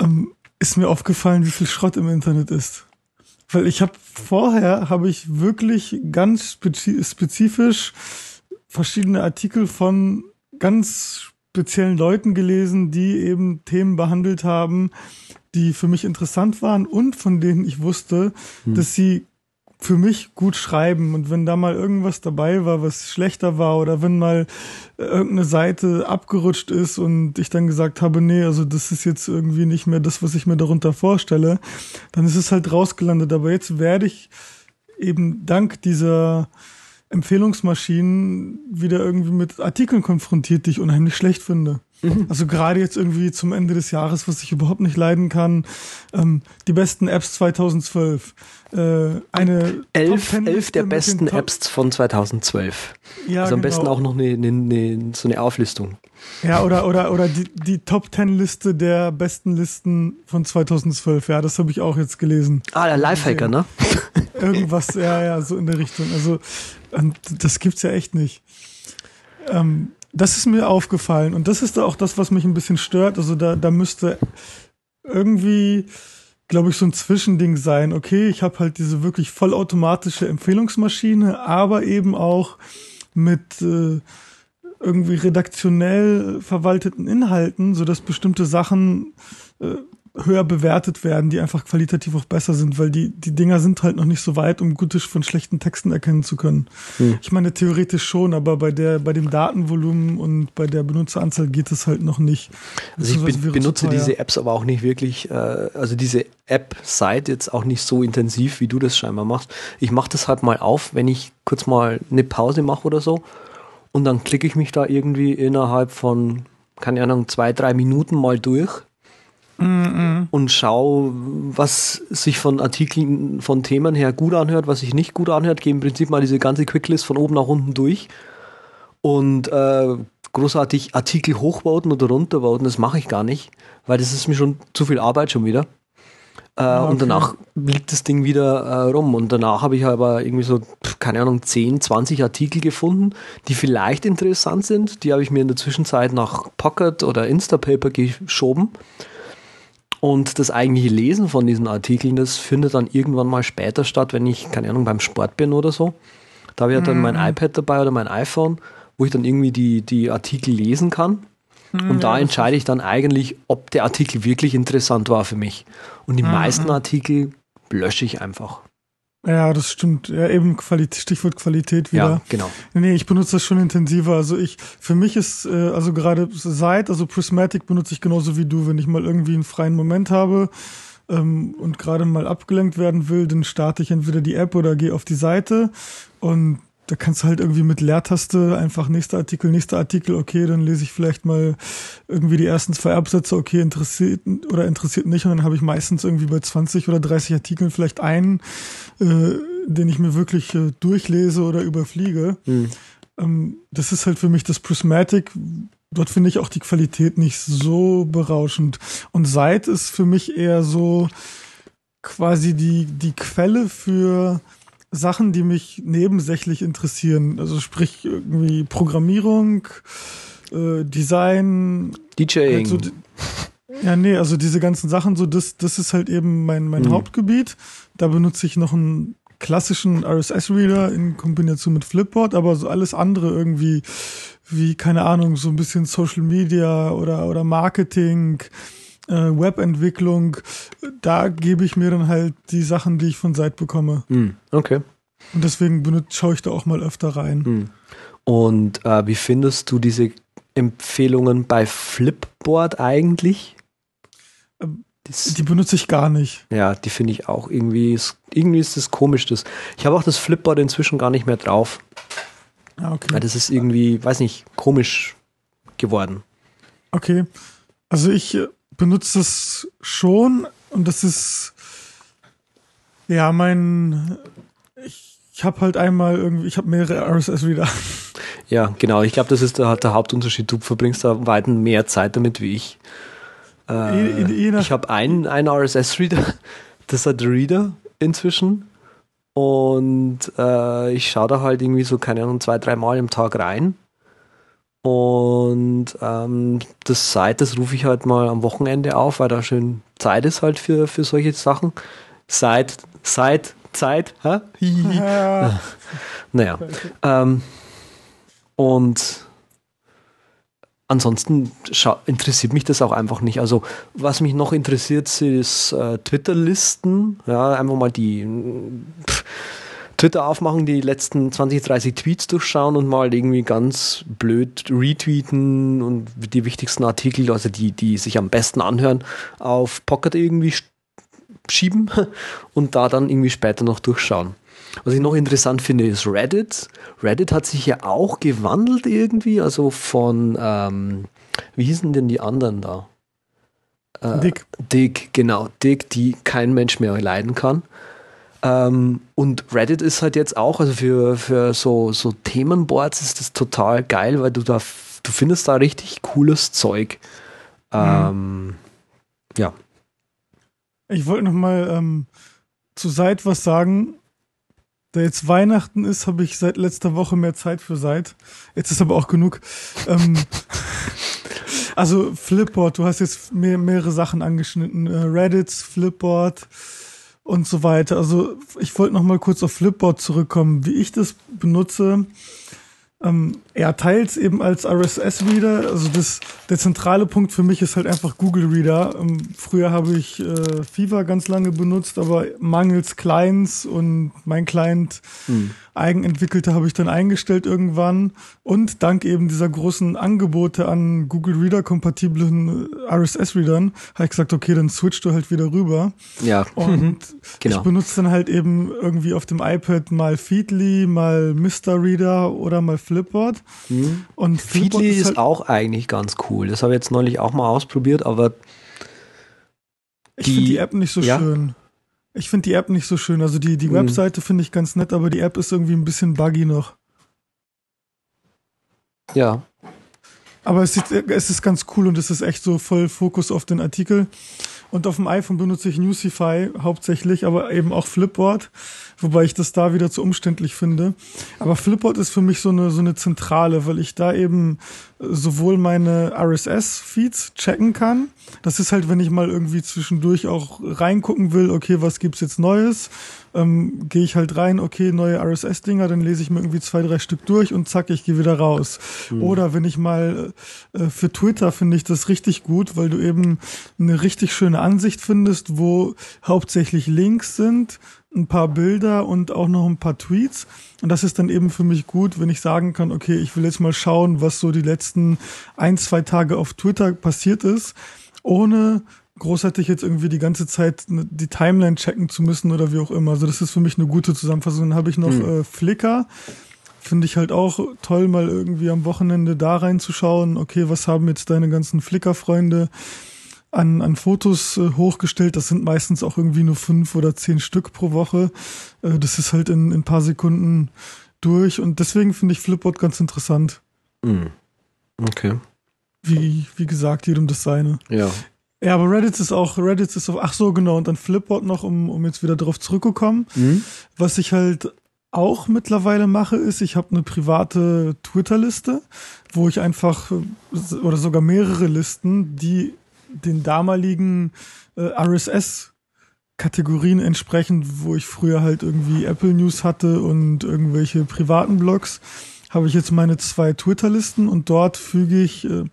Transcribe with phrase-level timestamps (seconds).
[0.00, 2.86] ähm, ist mir aufgefallen, wie viel Schrott im Internet ist.
[3.50, 7.92] Weil ich habe vorher habe ich wirklich ganz spezifisch
[8.66, 10.24] verschiedene Artikel von
[10.58, 14.90] ganz speziellen Leuten gelesen, die eben Themen behandelt haben,
[15.54, 18.32] die für mich interessant waren und von denen ich wusste,
[18.64, 18.74] hm.
[18.74, 19.26] dass sie
[19.80, 21.14] für mich gut schreiben.
[21.14, 24.46] Und wenn da mal irgendwas dabei war, was schlechter war, oder wenn mal
[24.96, 29.66] irgendeine Seite abgerutscht ist und ich dann gesagt habe, nee, also das ist jetzt irgendwie
[29.66, 31.60] nicht mehr das, was ich mir darunter vorstelle,
[32.12, 33.32] dann ist es halt rausgelandet.
[33.32, 34.30] Aber jetzt werde ich
[34.98, 36.48] eben dank dieser
[37.10, 41.80] Empfehlungsmaschinen wieder irgendwie mit Artikeln konfrontiert, die ich unheimlich schlecht finde.
[42.02, 42.26] Mhm.
[42.28, 45.64] Also gerade jetzt irgendwie zum Ende des Jahres, was ich überhaupt nicht leiden kann,
[46.12, 48.34] ähm, die besten Apps 2012.
[48.72, 52.94] Äh, eine elf, elf der besten Apps von 2012.
[53.26, 53.68] Ja, also am genau.
[53.68, 55.96] besten auch noch eine, eine, eine, so eine Auflistung.
[56.42, 61.28] Ja, oder, oder, oder die, die Top Ten Liste der besten Listen von 2012.
[61.28, 62.62] Ja, das habe ich auch jetzt gelesen.
[62.72, 63.64] Ah, der Lifehacker, ne?
[64.40, 66.06] Irgendwas, ja, ja, so in der Richtung.
[66.12, 66.38] Also,
[67.38, 68.42] das gibt's ja echt nicht.
[69.50, 73.18] Ähm, das ist mir aufgefallen und das ist auch das, was mich ein bisschen stört.
[73.18, 74.18] Also da, da müsste
[75.04, 75.86] irgendwie,
[76.48, 77.92] glaube ich, so ein Zwischending sein.
[77.92, 82.58] Okay, ich habe halt diese wirklich vollautomatische Empfehlungsmaschine, aber eben auch
[83.14, 84.00] mit äh,
[84.80, 89.14] irgendwie redaktionell verwalteten Inhalten, so dass bestimmte Sachen
[89.60, 89.74] äh,
[90.24, 93.96] höher bewertet werden, die einfach qualitativ auch besser sind, weil die, die Dinger sind halt
[93.96, 96.66] noch nicht so weit, um gute von schlechten Texten erkennen zu können.
[96.96, 97.18] Hm.
[97.22, 101.70] Ich meine, theoretisch schon, aber bei der, bei dem Datenvolumen und bei der Benutzeranzahl geht
[101.70, 102.50] es halt noch nicht.
[102.96, 107.52] Also ich be benutze diese Apps aber auch nicht wirklich, äh, also diese App-Site jetzt
[107.52, 109.54] auch nicht so intensiv, wie du das scheinbar machst.
[109.78, 113.22] Ich mache das halt mal auf, wenn ich kurz mal eine Pause mache oder so.
[113.92, 116.42] Und dann klicke ich mich da irgendwie innerhalb von,
[116.80, 118.82] keine Ahnung, zwei, drei Minuten mal durch
[119.60, 120.28] Mhm.
[120.30, 125.28] und schau, was sich von Artikeln, von Themen her gut anhört, was sich nicht gut
[125.28, 128.08] anhört, gehe im Prinzip mal diese ganze Quicklist von oben nach unten durch
[129.00, 129.96] und äh,
[130.32, 133.50] großartig Artikel hochbauten oder runterbauten, das mache ich gar nicht,
[133.86, 135.66] weil das ist mir schon zu viel Arbeit schon wieder.
[136.58, 136.90] Äh, okay.
[136.90, 139.14] Und danach liegt das Ding wieder äh, rum.
[139.14, 140.60] Und danach habe ich aber irgendwie so,
[140.98, 143.14] keine Ahnung, 10, 20 Artikel gefunden,
[143.46, 145.04] die vielleicht interessant sind.
[145.04, 148.70] Die habe ich mir in der Zwischenzeit nach Pocket oder Instapaper geschoben.
[150.00, 154.26] Und das eigentliche Lesen von diesen Artikeln, das findet dann irgendwann mal später statt, wenn
[154.26, 155.94] ich, keine Ahnung, beim Sport bin oder so.
[156.54, 156.84] Da habe ich mhm.
[156.84, 157.28] dann mein mhm.
[157.28, 158.58] iPad dabei oder mein iPhone,
[158.96, 161.26] wo ich dann irgendwie die, die Artikel lesen kann.
[161.72, 165.64] Mhm, und da entscheide ich dann eigentlich, ob der Artikel wirklich interessant war für mich.
[166.06, 166.32] Und die mhm.
[166.32, 167.30] meisten Artikel
[167.70, 168.60] lösche ich einfach.
[169.26, 170.08] Ja, das stimmt.
[170.08, 172.04] Ja, eben Qualität, Stichwort Qualität wieder.
[172.04, 172.50] Ja, genau.
[172.72, 174.14] Nee, ich benutze das schon intensiver.
[174.14, 178.46] Also ich, für mich ist, äh, also gerade Site, also Prismatic benutze ich genauso wie
[178.46, 180.50] du, wenn ich mal irgendwie einen freien Moment habe
[181.08, 184.94] ähm, und gerade mal abgelenkt werden will, dann starte ich entweder die App oder gehe
[184.94, 185.70] auf die Seite
[186.20, 190.62] und da kannst du halt irgendwie mit Leertaste einfach nächster Artikel, nächster Artikel, okay, dann
[190.62, 191.54] lese ich vielleicht mal
[192.08, 196.02] irgendwie die ersten zwei Absätze, okay, interessiert oder interessiert nicht und dann habe ich meistens
[196.04, 198.40] irgendwie bei 20 oder 30 Artikeln vielleicht einen,
[199.00, 199.34] äh,
[199.66, 202.38] den ich mir wirklich äh, durchlese oder überfliege.
[202.46, 202.70] Mhm.
[203.18, 205.30] Ähm, das ist halt für mich das Prismatic.
[205.90, 208.78] Dort finde ich auch die Qualität nicht so berauschend.
[209.12, 211.08] Und Site ist für mich eher so
[212.00, 214.40] quasi die, die Quelle für
[214.90, 217.38] Sachen, die mich nebensächlich interessieren.
[217.38, 219.68] Also sprich irgendwie Programmierung,
[220.50, 222.54] äh, Design, DJing.
[222.54, 222.78] Halt so,
[223.82, 226.92] ja, nee, also diese ganzen Sachen, so das, das ist halt eben mein, mein mhm.
[226.92, 227.56] Hauptgebiet.
[227.96, 233.28] Da benutze ich noch einen klassischen RSS-Reader in Kombination mit Flipboard, aber so alles andere
[233.28, 233.82] irgendwie,
[234.48, 238.42] wie, keine Ahnung, so ein bisschen Social Media oder, oder Marketing,
[239.08, 240.36] äh, Webentwicklung,
[241.00, 244.04] da gebe ich mir dann halt die Sachen, die ich von Site bekomme.
[244.08, 244.80] Mm, okay.
[245.34, 247.38] Und deswegen schaue ich da auch mal öfter rein.
[247.38, 247.70] Mm.
[248.24, 250.10] Und äh, wie findest du diese
[250.54, 253.56] Empfehlungen bei Flipboard eigentlich?
[254.60, 256.46] Ähm, die benutze ich gar nicht.
[256.52, 257.98] Ja, die finde ich auch irgendwie,
[258.32, 259.26] irgendwie ist das komisch.
[259.26, 259.44] Das,
[259.76, 261.80] ich habe auch das Flipboard inzwischen gar nicht mehr drauf.
[262.76, 263.08] Ah, okay.
[263.12, 265.16] Weil das ist irgendwie, weiß nicht, komisch
[265.78, 266.22] geworden.
[266.90, 267.24] Okay.
[267.88, 271.52] Also ich äh, benutze es schon und das ist
[273.08, 274.16] ja mein
[274.82, 277.68] ich, ich habe halt einmal irgendwie ich habe mehrere RSS Reader.
[278.50, 279.02] Ja, genau.
[279.02, 280.50] Ich glaube, das ist der, der, Hauptunterschied.
[280.50, 282.78] Du verbringst da weit mehr Zeit damit wie ich.
[283.68, 286.24] Äh, je, je ich habe einen, einen RSS Reader,
[286.86, 288.66] das hat Reader inzwischen
[289.34, 293.38] und äh, ich schaue da halt irgendwie so keine Ahnung zwei drei Mal im Tag
[293.38, 293.74] rein
[294.82, 299.82] und ähm, das Site, das rufe ich halt mal am Wochenende auf, weil da schön
[299.98, 301.72] Zeit ist halt für, für solche Sachen.
[302.28, 304.40] Site, Site, Zeit, hä?
[304.60, 305.60] Ja.
[306.32, 306.58] naja.
[307.02, 307.42] Ähm,
[308.56, 309.26] und
[310.88, 311.52] ansonsten
[312.06, 313.40] interessiert mich das auch einfach nicht.
[313.40, 313.62] Also,
[313.94, 317.20] was mich noch interessiert, ist äh, Twitter-Listen.
[317.26, 318.26] Ja, einfach mal die.
[319.08, 319.24] Pff,
[319.98, 326.06] Twitter aufmachen, die letzten 20, 30 Tweets durchschauen und mal irgendwie ganz blöd retweeten und
[326.16, 329.02] die wichtigsten Artikel, also die, die sich am besten anhören,
[329.40, 330.54] auf Pocket irgendwie
[331.50, 331.90] schieben
[332.54, 334.36] und da dann irgendwie später noch durchschauen.
[334.84, 336.68] Was ich noch interessant finde, ist Reddit.
[337.02, 341.06] Reddit hat sich ja auch gewandelt irgendwie, also von, ähm,
[341.56, 342.88] wie hießen denn die anderen da?
[344.00, 344.46] Äh, Dick.
[344.72, 345.48] Dick, genau.
[345.60, 347.64] Dick, die kein Mensch mehr leiden kann.
[348.42, 353.32] Ähm, und Reddit ist halt jetzt auch, also für, für so, so Themenboards ist das
[353.32, 354.58] total geil, weil du da,
[355.02, 356.98] du findest da richtig cooles Zeug.
[357.72, 358.54] Ähm, mhm.
[359.36, 359.52] Ja.
[360.88, 362.06] Ich wollte noch mal ähm,
[362.74, 363.94] zu Seit was sagen.
[364.92, 368.16] Da jetzt Weihnachten ist, habe ich seit letzter Woche mehr Zeit für Seit.
[368.54, 369.40] Jetzt ist aber auch genug.
[369.86, 370.16] ähm,
[371.76, 374.86] also Flipboard, du hast jetzt mehr, mehrere Sachen angeschnitten.
[374.86, 376.48] Äh, Reddits, Flipboard,
[377.28, 377.98] und so weiter.
[377.98, 382.06] Also ich wollte noch mal kurz auf Flipboard zurückkommen, wie ich das benutze.
[383.02, 385.70] Ähm, ja, teils eben als RSS-Reader.
[385.70, 388.94] Also das, der zentrale Punkt für mich ist halt einfach Google Reader.
[389.00, 395.02] Ähm, früher habe ich äh, Fever ganz lange benutzt, aber mangels Clients und mein Client
[395.26, 395.50] hm.
[395.74, 398.12] eigenentwickelte habe ich dann eingestellt irgendwann.
[398.44, 404.32] Und dank eben dieser großen Angebote an Google Reader kompatiblen äh, RSS-Readern habe ich gesagt,
[404.32, 405.92] okay, dann switchst du halt wieder rüber.
[406.20, 406.46] Ja.
[406.54, 406.98] Und
[407.40, 407.56] genau.
[407.56, 411.82] ich benutze dann halt eben irgendwie auf dem iPad mal Feedly, mal Mr.
[411.82, 413.42] Reader oder mal Flipboard.
[413.68, 414.06] Mhm.
[414.14, 416.48] Und Feedly ist, halt ist auch eigentlich ganz cool.
[416.48, 418.34] Das habe ich jetzt neulich auch mal ausprobiert, aber
[420.16, 421.18] ich finde die App nicht so ja?
[421.18, 421.54] schön.
[422.14, 423.22] Ich finde die App nicht so schön.
[423.22, 423.74] Also die, die mhm.
[423.74, 426.76] Webseite finde ich ganz nett, aber die App ist irgendwie ein bisschen buggy noch.
[429.14, 429.42] Ja.
[430.44, 433.44] Aber es, sieht, es ist ganz cool und es ist echt so voll Fokus auf
[433.44, 434.06] den Artikel.
[434.70, 438.50] Und auf dem iPhone benutze ich Newsify hauptsächlich, aber eben auch Flipboard,
[438.98, 440.94] wobei ich das da wieder zu umständlich finde.
[441.38, 444.58] Aber Flipboard ist für mich so eine, so eine Zentrale, weil ich da eben
[444.98, 448.08] sowohl meine RSS-Feeds checken kann.
[448.42, 452.38] Das ist halt, wenn ich mal irgendwie zwischendurch auch reingucken will, okay, was gibt's jetzt
[452.38, 452.90] Neues?
[453.34, 456.98] Ähm, gehe ich halt rein, okay, neue RSS-Dinger, dann lese ich mir irgendwie zwei, drei
[456.98, 458.80] Stück durch und zack, ich gehe wieder raus.
[459.10, 459.22] Mhm.
[459.22, 460.32] Oder wenn ich mal
[460.72, 463.38] äh, für Twitter finde ich das richtig gut, weil du eben
[463.78, 467.78] eine richtig schöne Ansicht findest, wo hauptsächlich Links sind,
[468.14, 470.46] ein paar Bilder und auch noch ein paar Tweets.
[470.82, 473.44] Und das ist dann eben für mich gut, wenn ich sagen kann, okay, ich will
[473.44, 475.18] jetzt mal schauen, was so die letzten
[475.56, 477.74] ein, zwei Tage auf Twitter passiert ist,
[478.22, 478.82] ohne
[479.18, 483.12] großartig jetzt irgendwie die ganze Zeit die Timeline checken zu müssen oder wie auch immer.
[483.12, 484.70] Also das ist für mich eine gute Zusammenfassung.
[484.70, 485.40] Dann habe ich noch mhm.
[485.40, 486.06] äh, Flickr.
[486.80, 490.36] Finde ich halt auch toll, mal irgendwie am Wochenende da reinzuschauen.
[490.36, 492.70] Okay, was haben jetzt deine ganzen Flickr-Freunde
[493.50, 495.36] an, an Fotos äh, hochgestellt.
[495.36, 498.30] Das sind meistens auch irgendwie nur fünf oder zehn Stück pro Woche.
[498.82, 500.70] Äh, das ist halt in, in ein paar Sekunden
[501.20, 503.60] durch und deswegen finde ich Flipboard ganz interessant.
[504.04, 504.26] Mm.
[505.02, 505.34] Okay.
[506.02, 507.78] Wie, wie gesagt, jedem das seine.
[507.88, 508.10] Ja.
[508.62, 511.62] Ja, aber Reddit ist auch, Reddit ist so, ach so, genau, und dann Flipboard noch,
[511.62, 513.26] um, um jetzt wieder darauf zurückzukommen.
[513.36, 513.62] Mhm.
[513.96, 514.72] Was ich halt
[515.12, 518.82] auch mittlerweile mache, ist, ich habe eine private Twitter-Liste,
[519.32, 522.74] wo ich einfach, äh, oder sogar mehrere Listen, die
[523.08, 524.32] den damaligen
[524.76, 525.72] äh, RSS
[526.36, 532.00] Kategorien entsprechend, wo ich früher halt irgendwie Apple News hatte und irgendwelche privaten Blogs,
[532.50, 535.64] habe ich jetzt meine zwei Twitter-Listen und dort füge ich äh,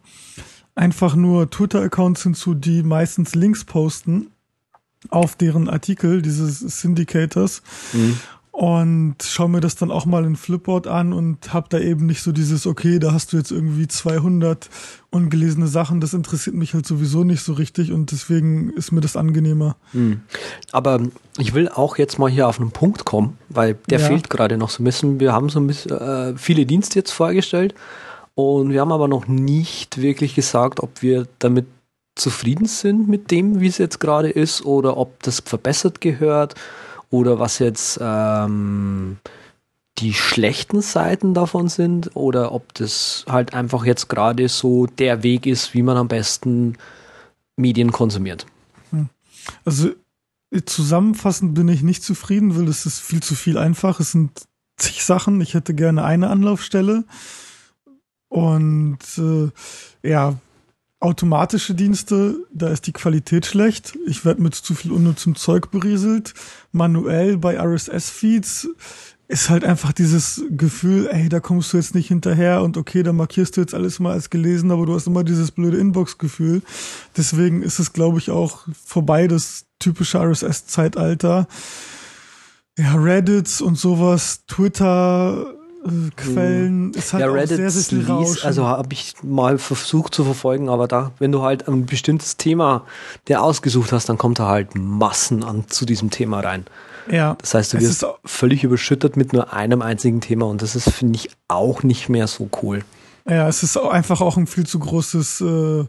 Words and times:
einfach 0.74 1.15
nur 1.15 1.50
Twitter-Accounts 1.50 2.24
hinzu, 2.24 2.56
die 2.56 2.82
meistens 2.82 3.36
Links 3.36 3.63
posten 3.63 4.32
auf 5.10 5.36
deren 5.36 5.69
Artikel 5.69 6.24
dieses 6.24 6.60
Syndicators. 6.60 7.62
Mhm 7.93 8.19
und 8.56 9.18
schaue 9.22 9.50
mir 9.50 9.60
das 9.60 9.76
dann 9.76 9.91
auch 9.91 10.06
mal 10.06 10.24
in 10.24 10.38
Flipboard 10.38 10.88
an 10.88 11.12
und 11.12 11.54
habe 11.54 11.68
da 11.68 11.78
eben 11.78 12.06
nicht 12.06 12.22
so 12.22 12.32
dieses, 12.32 12.65
okay, 12.65 13.00
da 13.00 13.12
hast 13.12 13.34
du 13.34 13.38
jetzt 13.38 13.52
irgendwie 13.52 13.86
200 13.86 14.70
ungelesene 15.12 15.68
Sachen, 15.68 16.00
das 16.00 16.13
interessiert 16.13 16.56
mich 16.56 16.74
halt 16.74 16.86
sowieso 16.86 17.26
nicht 17.26 17.44
so 17.44 17.52
richtig 17.52 17.91
und 17.91 18.12
deswegen 18.12 18.70
ist 18.70 18.94
mir 18.94 19.02
das 19.02 19.18
angenehmer. 19.18 19.76
Mhm. 19.91 20.22
Aber 20.72 21.02
ich 21.38 21.54
will 21.54 21.68
auch 21.68 21.98
jetzt 21.98 22.18
mal 22.18 22.30
hier 22.30 22.48
auf 22.48 22.62
einen 22.62 22.72
Punkt 22.72 23.04
kommen, 23.04 23.38
weil 23.50 23.76
der 23.89 24.00
ja. 24.00 24.08
fehlt 24.08 24.30
gerade 24.30 24.58
noch 24.58 24.70
so 24.70 24.84
ein 24.84 24.86
bisschen. 24.86 25.20
Wir 25.20 25.34
haben 25.34 25.50
so 25.50 25.60
ein 25.60 25.68
bisschen 25.68 25.91
äh, 25.91 26.38
viele 26.38 26.65
Dienste 26.65 27.00
jetzt 27.00 27.12
vorgestellt 27.12 27.76
und 28.36 28.72
wir 28.72 28.80
haben 28.80 28.94
aber 28.94 29.10
noch 29.10 29.28
nicht 29.28 30.02
wirklich 30.02 30.34
gesagt, 30.34 30.80
ob 30.80 31.02
wir 31.02 31.28
damit 31.39 31.65
zufrieden 32.15 32.68
sind 32.68 33.10
mit 33.10 33.32
dem, 33.32 33.60
wie 33.60 33.68
es 33.68 33.80
jetzt 33.80 34.00
gerade 34.00 34.30
ist 34.30 34.65
oder 34.65 34.96
ob 34.96 35.22
das 35.24 35.41
verbessert 35.41 36.00
gehört 36.00 36.56
oder 37.15 37.39
was 37.39 37.60
jetzt 37.60 37.99
ähm, 38.01 39.17
die 39.97 40.13
schlechten 40.13 40.82
Seiten 40.82 41.34
davon 41.34 41.69
sind 41.69 42.15
oder 42.15 42.51
ob 42.51 42.73
das 42.73 43.25
halt 43.28 43.54
einfach 43.54 43.86
jetzt 43.86 44.10
gerade 44.10 44.49
so 44.49 44.88
der 44.88 45.23
Weg 45.23 45.45
ist, 45.45 45.73
wie 45.73 45.84
man 45.84 45.97
am 45.97 46.08
besten 46.08 46.78
Medien 47.56 47.91
konsumiert. 47.91 48.45
Hm. 48.91 49.10
Also 49.63 49.91
zusammenfassend 50.65 51.54
bin 51.54 51.69
ich 51.69 51.82
nicht 51.82 52.04
zufrieden, 52.04 52.58
weil 52.58 52.67
es 52.67 52.86
ist 52.86 52.99
viel 52.99 53.23
zu 53.23 53.36
viel 53.36 53.58
einfach. 53.58 53.99
Es 53.99 54.12
sind 54.12 54.43
zig 54.78 55.04
Sachen. 55.04 55.39
Ich 55.41 55.54
hätte 55.54 55.73
gerne 55.73 56.04
eine 56.04 56.30
Anlaufstelle. 56.30 57.06
Und 58.28 58.99
äh, 59.17 59.49
ja, 60.08 60.36
automatische 61.06 61.76
Dienste, 61.76 62.36
da 62.54 62.70
ist 62.70 62.88
die 62.88 62.91
Qualität 62.91 63.46
schlecht. 63.46 63.98
Ich 64.06 64.26
werde 64.26 64.41
mit 64.41 64.56
zu 64.56 64.76
viel 64.76 64.91
unnützem 64.91 65.36
Zeug 65.36 65.72
berieselt. 65.72 66.34
Manuell 66.72 67.38
bei 67.38 67.58
RSS-Feeds 67.58 68.70
ist 69.28 69.50
halt 69.50 69.63
einfach 69.63 69.91
dieses 69.91 70.44
Gefühl, 70.52 71.08
ey, 71.12 71.30
da 71.30 71.39
kommst 71.39 71.74
du 71.74 71.78
jetzt 71.78 71.96
nicht 71.96 72.08
hinterher 72.08 72.62
und 72.62 72.78
okay, 72.78 73.02
da 73.02 73.13
markierst 73.13 73.58
du 73.58 73.62
jetzt 73.62 73.74
alles 73.74 74.00
mal 74.00 74.13
als 74.13 74.30
gelesen, 74.30 74.72
aber 74.72 74.86
du 74.86 74.94
hast 74.94 75.08
immer 75.08 75.24
dieses 75.24 75.52
blöde 75.52 75.78
Inbox-Gefühl. 75.78 76.62
Deswegen 77.18 77.63
ist 77.63 77.80
es, 77.80 77.94
glaube 77.94 78.20
ich, 78.20 78.30
auch 78.30 78.68
vorbei, 78.86 79.28
das 79.28 79.65
typische 79.80 80.20
RSS-Zeitalter. 80.20 81.48
Ja, 82.78 82.96
Reddits 82.96 83.62
und 83.62 83.78
sowas, 83.78 84.46
Twitter, 84.48 85.56
Quellen 86.15 86.93
ist 86.93 87.13
halt 87.13 87.21
ja, 87.21 87.32
Reddit 87.32 87.58
sehr, 87.58 87.69
sehr 87.69 87.84
viel 87.84 88.06
Rauschen. 88.10 88.45
Also 88.45 88.65
habe 88.65 88.93
ich 88.93 89.15
mal 89.24 89.58
versucht 89.58 90.13
zu 90.13 90.24
verfolgen, 90.24 90.69
aber 90.69 90.88
da, 90.88 91.12
wenn 91.19 91.32
du 91.32 91.41
halt 91.41 91.67
ein 91.67 91.86
bestimmtes 91.86 92.38
Thema 92.38 92.86
dir 93.28 93.41
ausgesucht 93.41 93.91
hast, 93.91 94.10
dann 94.10 94.17
kommt 94.17 94.39
da 94.39 94.48
halt 94.48 94.76
Massen 94.76 95.43
an 95.43 95.65
zu 95.67 95.86
diesem 95.86 96.10
Thema 96.10 96.39
rein. 96.39 96.65
Ja. 97.10 97.36
Das 97.39 97.54
heißt, 97.54 97.74
du 97.74 97.82
wirst 97.82 98.06
völlig 98.26 98.63
überschüttet 98.63 99.15
mit 99.15 99.34
nur 99.34 99.54
einem 99.54 99.82
einzigen 99.82 100.21
Thema 100.21 100.48
und 100.48 100.62
das 100.62 100.76
ist, 100.76 100.89
finde 100.89 101.17
ich, 101.17 101.30
auch 101.48 101.84
nicht 101.84 102.10
mehr 102.10 102.28
so 102.28 102.50
cool. 102.63 102.84
Ja, 103.28 103.48
es 103.48 103.63
ist 103.63 103.76
auch 103.78 103.89
einfach 103.89 104.21
auch 104.21 104.38
ein 104.38 104.45
viel 104.45 104.67
zu 104.67 104.78
großes 104.78 105.41
äh, 105.41 105.86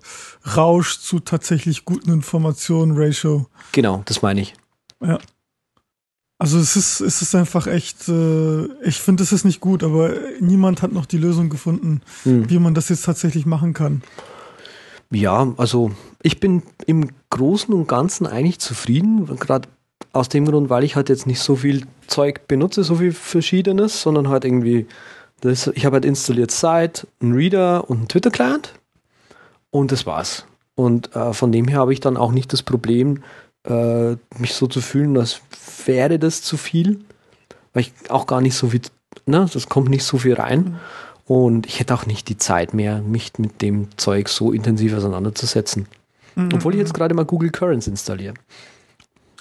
Rausch 0.57 0.99
zu 1.01 1.21
tatsächlich 1.21 1.85
guten 1.85 2.11
Informationen 2.11 2.97
Ratio. 2.97 3.47
Genau, 3.73 4.03
das 4.07 4.23
meine 4.23 4.41
ich. 4.41 4.55
Ja. 5.03 5.19
Also 6.39 6.59
es 6.59 6.77
ist, 6.77 7.01
es 7.01 7.23
ist 7.23 7.35
einfach 7.35 7.67
echt, 7.67 8.09
äh, 8.09 8.67
ich 8.83 9.01
finde, 9.01 9.23
es 9.23 9.33
ist 9.33 9.45
nicht 9.45 9.61
gut, 9.61 9.83
aber 9.83 10.13
niemand 10.41 10.83
hat 10.83 10.93
noch 10.93 11.07
die 11.07 11.17
Lösung 11.17 11.49
gefunden, 11.49 12.03
hm. 12.25 12.51
wie 12.51 12.59
man 12.59 12.75
das 12.75 12.91
jetzt 12.91 13.07
tatsächlich 13.07 13.47
machen 13.47 13.73
kann. 13.73 14.03
Ja, 15.11 15.55
also 15.57 15.93
ich 16.23 16.41
bin 16.41 16.63
im 16.87 17.09
Großen 17.31 17.73
und 17.73 17.89
Ganzen 17.89 18.27
eigentlich 18.27 18.59
zufrieden, 18.59 19.25
gerade 19.39 19.69
aus 20.13 20.29
dem 20.29 20.47
Grund, 20.47 20.69
weil 20.69 20.85
ich 20.85 20.97
halt 20.97 21.09
jetzt 21.09 21.27
nicht 21.27 21.41
so 21.41 21.57
viel 21.57 21.87
Zeug 22.07 22.49
benutze, 22.49 22.85
so 22.85 22.97
viel 22.97 23.13
Verschiedenes, 23.13 24.03
sondern 24.03 24.29
halt 24.29 24.45
irgendwie, 24.45 24.87
das, 25.41 25.69
ich 25.69 25.87
habe 25.87 25.95
halt 25.95 26.05
installiert 26.05 26.51
Site, 26.51 27.07
einen 27.21 27.35
Reader 27.35 27.89
und 27.89 27.99
einen 27.99 28.09
Twitter-Client 28.09 28.75
und 29.71 29.93
das 29.93 30.07
war's. 30.07 30.45
Und 30.75 31.15
äh, 31.17 31.33
von 31.33 31.53
dem 31.53 31.69
her 31.69 31.79
habe 31.79 31.93
ich 31.93 32.01
dann 32.01 32.17
auch 32.17 32.33
nicht 32.33 32.53
das 32.53 32.63
Problem, 32.63 33.23
äh, 33.67 34.17
mich 34.39 34.55
so 34.55 34.67
zu 34.67 34.81
fühlen, 34.81 35.17
als 35.17 35.41
wäre 35.85 36.19
das 36.19 36.43
zu 36.43 36.57
viel, 36.57 37.01
weil 37.73 37.83
ich 37.83 37.93
auch 38.09 38.27
gar 38.27 38.41
nicht 38.41 38.55
so 38.55 38.69
viel, 38.69 38.81
ne, 39.27 39.49
das 39.53 39.69
kommt 39.69 39.89
nicht 39.89 40.05
so 40.05 40.19
viel 40.19 40.35
rein. 40.35 40.77
Und 41.27 41.67
ich 41.67 41.81
hätte 41.81 41.93
auch 41.95 42.07
nicht 42.07 42.29
die 42.29 42.39
Zeit 42.39 42.73
mehr, 42.73 43.03
mich 43.03 43.33
mit 43.39 43.61
dem 43.61 43.89
Zeug 43.97 44.29
so 44.29 44.53
intensiv 44.53 44.95
auseinanderzusetzen. 44.95 45.89
Mhm. 46.37 46.51
Obwohl 46.55 46.75
ich 46.75 46.79
jetzt 46.79 46.95
gerade 46.95 47.15
mal 47.15 47.25
Google 47.25 47.51
Currents 47.51 47.89
installiere. 47.89 48.35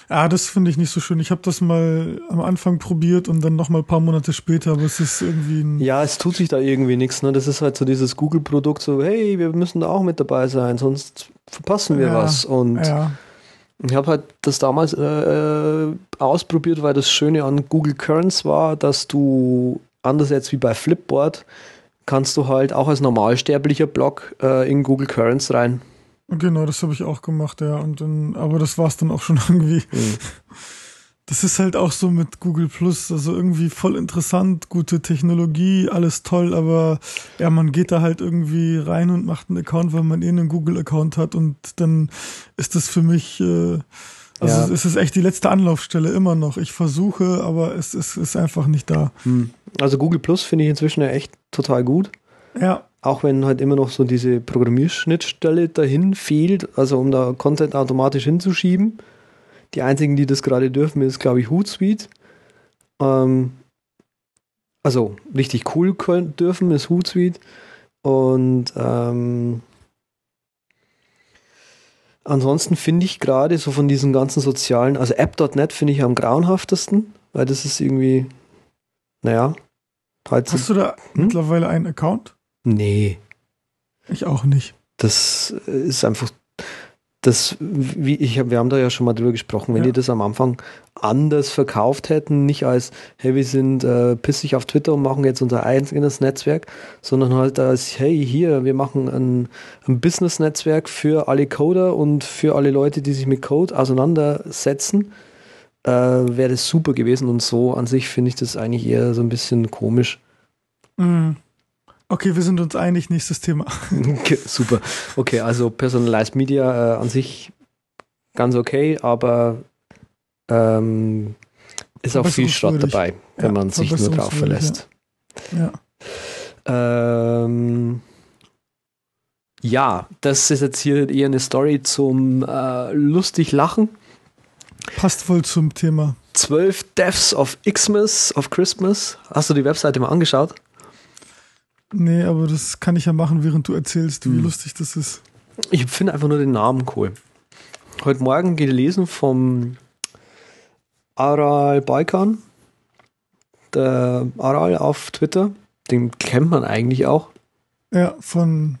Ja, 0.08 0.28
das 0.28 0.46
finde 0.46 0.70
ich 0.70 0.76
nicht 0.76 0.90
so 0.90 1.00
schön. 1.00 1.18
Ich 1.18 1.30
habe 1.30 1.40
das 1.42 1.60
mal 1.60 2.20
am 2.28 2.40
Anfang 2.40 2.78
probiert 2.78 3.28
und 3.28 3.44
dann 3.44 3.56
noch 3.56 3.68
mal 3.68 3.78
ein 3.78 3.84
paar 3.84 4.00
Monate 4.00 4.32
später, 4.32 4.72
aber 4.72 4.82
es 4.82 5.00
ist 5.00 5.20
irgendwie 5.20 5.62
ein 5.62 5.80
Ja, 5.80 6.02
es 6.02 6.18
tut 6.18 6.36
sich 6.36 6.48
da 6.48 6.58
irgendwie 6.58 6.96
nichts. 6.96 7.22
Ne? 7.22 7.32
Das 7.32 7.48
ist 7.48 7.60
halt 7.60 7.76
so 7.76 7.84
dieses 7.84 8.16
Google-Produkt, 8.16 8.82
so 8.82 9.02
hey, 9.02 9.38
wir 9.38 9.50
müssen 9.50 9.80
da 9.80 9.88
auch 9.88 10.02
mit 10.02 10.20
dabei 10.20 10.46
sein, 10.46 10.78
sonst 10.78 11.30
verpassen 11.48 11.98
wir 11.98 12.06
ja, 12.06 12.14
was. 12.14 12.44
Und 12.44 12.76
ja. 12.76 13.12
Ich 13.84 13.94
habe 13.94 14.06
halt 14.06 14.22
das 14.42 14.58
damals 14.58 14.94
äh, 14.94 15.02
äh, 15.02 15.96
ausprobiert, 16.18 16.82
weil 16.82 16.94
das 16.94 17.10
Schöne 17.10 17.44
an 17.44 17.68
Google 17.68 17.94
Currents 17.94 18.44
war, 18.44 18.74
dass 18.76 19.06
du, 19.06 19.80
anders 20.02 20.30
jetzt 20.30 20.50
wie 20.52 20.56
bei 20.56 20.74
Flipboard, 20.74 21.44
kannst 22.06 22.36
du 22.36 22.48
halt 22.48 22.72
auch 22.72 22.88
als 22.88 23.00
normalsterblicher 23.00 23.86
Blog 23.86 24.34
äh, 24.42 24.70
in 24.70 24.82
Google 24.82 25.06
Currents 25.06 25.52
rein. 25.52 25.82
Genau, 26.28 26.66
das 26.66 26.82
habe 26.82 26.92
ich 26.92 27.02
auch 27.02 27.22
gemacht, 27.22 27.60
ja. 27.60 27.76
Und 27.76 28.00
dann, 28.00 28.34
aber 28.36 28.58
das 28.58 28.78
war 28.78 28.86
es 28.86 28.96
dann 28.96 29.10
auch 29.10 29.22
schon 29.22 29.38
irgendwie. 29.48 29.82
Mhm. 29.92 30.18
Das 31.26 31.42
ist 31.42 31.58
halt 31.58 31.74
auch 31.74 31.90
so 31.90 32.10
mit 32.10 32.38
Google 32.38 32.68
Plus, 32.68 33.10
also 33.10 33.34
irgendwie 33.34 33.68
voll 33.68 33.96
interessant, 33.96 34.68
gute 34.68 35.00
Technologie, 35.00 35.88
alles 35.90 36.22
toll, 36.22 36.54
aber 36.54 37.00
ja, 37.38 37.50
man 37.50 37.72
geht 37.72 37.90
da 37.90 38.00
halt 38.00 38.20
irgendwie 38.20 38.78
rein 38.78 39.10
und 39.10 39.26
macht 39.26 39.50
einen 39.50 39.58
Account, 39.58 39.92
weil 39.92 40.04
man 40.04 40.22
eh 40.22 40.28
einen 40.28 40.48
Google-Account 40.48 41.16
hat 41.16 41.34
und 41.34 41.56
dann 41.76 42.10
ist 42.56 42.76
das 42.76 42.88
für 42.88 43.02
mich, 43.02 43.40
äh, 43.40 43.78
also 44.38 44.54
ja. 44.54 44.68
es 44.72 44.84
ist 44.84 44.94
echt 44.94 45.16
die 45.16 45.20
letzte 45.20 45.50
Anlaufstelle 45.50 46.10
immer 46.10 46.36
noch. 46.36 46.58
Ich 46.58 46.70
versuche, 46.70 47.42
aber 47.42 47.74
es, 47.74 47.94
es 47.94 48.16
ist 48.16 48.36
einfach 48.36 48.68
nicht 48.68 48.88
da. 48.88 49.10
Hm. 49.24 49.50
Also 49.80 49.98
Google 49.98 50.20
Plus 50.20 50.42
finde 50.42 50.64
ich 50.64 50.70
inzwischen 50.70 51.00
ja 51.00 51.08
echt 51.08 51.32
total 51.50 51.82
gut. 51.82 52.10
Ja. 52.60 52.84
Auch 53.00 53.24
wenn 53.24 53.44
halt 53.44 53.60
immer 53.60 53.76
noch 53.76 53.90
so 53.90 54.04
diese 54.04 54.40
Programmierschnittstelle 54.40 55.68
dahin 55.70 56.14
fehlt, 56.14 56.68
also 56.78 56.98
um 56.98 57.10
da 57.10 57.34
Content 57.36 57.74
automatisch 57.74 58.24
hinzuschieben. 58.24 58.98
Die 59.74 59.82
einzigen, 59.82 60.16
die 60.16 60.26
das 60.26 60.42
gerade 60.42 60.70
dürfen, 60.70 61.02
ist, 61.02 61.18
glaube 61.18 61.40
ich, 61.40 61.50
Hootsuite. 61.50 62.08
Ähm, 63.00 63.52
also 64.82 65.16
richtig 65.34 65.74
cool 65.74 65.94
können, 65.94 66.36
dürfen 66.36 66.70
ist 66.70 66.90
Hootsuite. 66.90 67.40
Und 68.02 68.72
ähm, 68.76 69.62
ansonsten 72.22 72.76
finde 72.76 73.04
ich 73.04 73.18
gerade 73.18 73.58
so 73.58 73.72
von 73.72 73.88
diesen 73.88 74.12
ganzen 74.12 74.40
sozialen, 74.40 74.96
also 74.96 75.14
App.net 75.14 75.72
finde 75.72 75.92
ich 75.92 76.02
am 76.02 76.14
grauenhaftesten, 76.14 77.12
weil 77.32 77.46
das 77.46 77.64
ist 77.64 77.80
irgendwie, 77.80 78.26
naja. 79.22 79.54
Halt 80.30 80.52
Hast 80.52 80.68
du 80.68 80.74
da 80.74 80.96
hm? 81.14 81.24
mittlerweile 81.24 81.68
einen 81.68 81.88
Account? 81.88 82.36
Nee. 82.64 83.18
Ich 84.08 84.24
auch 84.24 84.44
nicht. 84.44 84.74
Das 84.98 85.50
ist 85.50 86.04
einfach 86.04 86.30
das, 87.26 87.56
wie 87.60 88.14
ich, 88.14 88.50
wir 88.50 88.58
haben 88.58 88.70
da 88.70 88.78
ja 88.78 88.90
schon 88.90 89.04
mal 89.04 89.12
drüber 89.12 89.32
gesprochen, 89.32 89.74
wenn 89.74 89.82
ja. 89.82 89.86
die 89.86 89.92
das 89.92 90.08
am 90.08 90.20
Anfang 90.20 90.60
anders 90.94 91.50
verkauft 91.50 92.08
hätten, 92.08 92.46
nicht 92.46 92.64
als, 92.64 92.90
hey, 93.16 93.34
wir 93.34 93.44
sind 93.44 93.84
äh, 93.84 94.16
pissig 94.16 94.54
auf 94.54 94.64
Twitter 94.64 94.94
und 94.94 95.02
machen 95.02 95.24
jetzt 95.24 95.42
unser 95.42 95.66
eigenes 95.66 96.20
Netzwerk, 96.20 96.66
sondern 97.02 97.34
halt 97.34 97.58
als, 97.58 97.98
hey, 97.98 98.24
hier, 98.24 98.64
wir 98.64 98.74
machen 98.74 99.08
ein, 99.08 99.48
ein 99.86 100.00
Business-Netzwerk 100.00 100.88
für 100.88 101.28
alle 101.28 101.46
Coder 101.46 101.96
und 101.96 102.24
für 102.24 102.54
alle 102.54 102.70
Leute, 102.70 103.02
die 103.02 103.12
sich 103.12 103.26
mit 103.26 103.42
Code 103.42 103.76
auseinandersetzen, 103.76 105.12
äh, 105.82 105.90
wäre 105.90 106.50
das 106.50 106.68
super 106.68 106.92
gewesen 106.92 107.28
und 107.28 107.42
so 107.42 107.74
an 107.74 107.86
sich 107.86 108.08
finde 108.08 108.28
ich 108.28 108.36
das 108.36 108.56
eigentlich 108.56 108.86
eher 108.86 109.14
so 109.14 109.20
ein 109.20 109.28
bisschen 109.28 109.70
komisch. 109.70 110.20
Mhm. 110.96 111.36
Okay, 112.08 112.36
wir 112.36 112.42
sind 112.42 112.60
uns 112.60 112.76
einig, 112.76 113.10
nächstes 113.10 113.40
Thema. 113.40 113.66
Okay, 113.90 114.38
super. 114.44 114.80
Okay, 115.16 115.40
also 115.40 115.70
Personalized 115.70 116.36
Media 116.36 116.94
äh, 116.94 116.96
an 116.98 117.08
sich 117.08 117.52
ganz 118.36 118.54
okay, 118.54 118.98
aber 119.02 119.56
ähm, 120.48 121.34
ist 122.02 122.16
auch 122.16 122.26
viel 122.26 122.48
Schrott 122.48 122.80
dabei, 122.80 123.14
wenn 123.36 123.46
ja, 123.46 123.52
man 123.52 123.70
sich 123.70 123.90
nur 123.90 124.10
drauf 124.10 124.32
verlässt. 124.32 124.88
Ja. 125.52 125.72
Ja. 126.68 127.44
Ähm, 127.44 128.02
ja, 129.62 130.08
das 130.20 130.50
ist 130.50 130.60
jetzt 130.60 130.78
hier 130.78 131.08
eher 131.08 131.26
eine 131.26 131.40
Story 131.40 131.82
zum 131.82 132.44
äh, 132.44 132.92
lustig 132.92 133.50
Lachen. 133.50 133.88
Passt 134.96 135.28
wohl 135.28 135.42
zum 135.42 135.74
Thema. 135.74 136.14
12 136.34 136.94
Deaths 136.94 137.34
of 137.34 137.58
Xmas 137.68 138.36
of 138.36 138.50
Christmas. 138.50 139.18
Hast 139.30 139.50
du 139.50 139.54
die 139.54 139.64
Webseite 139.64 139.98
mal 139.98 140.08
angeschaut? 140.08 140.54
Nee, 141.92 142.24
aber 142.24 142.46
das 142.46 142.80
kann 142.80 142.96
ich 142.96 143.04
ja 143.04 143.12
machen, 143.12 143.44
während 143.44 143.68
du 143.68 143.74
erzählst, 143.74 144.26
wie 144.26 144.36
hm. 144.36 144.42
lustig 144.42 144.74
das 144.74 144.96
ist. 144.96 145.22
Ich 145.70 145.86
finde 145.86 146.12
einfach 146.12 146.28
nur 146.28 146.38
den 146.38 146.52
Namen 146.52 146.84
cool. 146.96 147.12
Heute 148.04 148.22
Morgen 148.22 148.56
gelesen 148.56 149.06
vom 149.06 149.76
Aral 151.14 151.80
Balkan. 151.80 152.38
Der 153.72 154.26
Aral 154.38 154.76
auf 154.76 155.10
Twitter. 155.10 155.50
Den 155.90 156.10
kennt 156.18 156.50
man 156.50 156.64
eigentlich 156.64 157.06
auch. 157.06 157.30
Ja, 157.92 158.14
von 158.20 158.78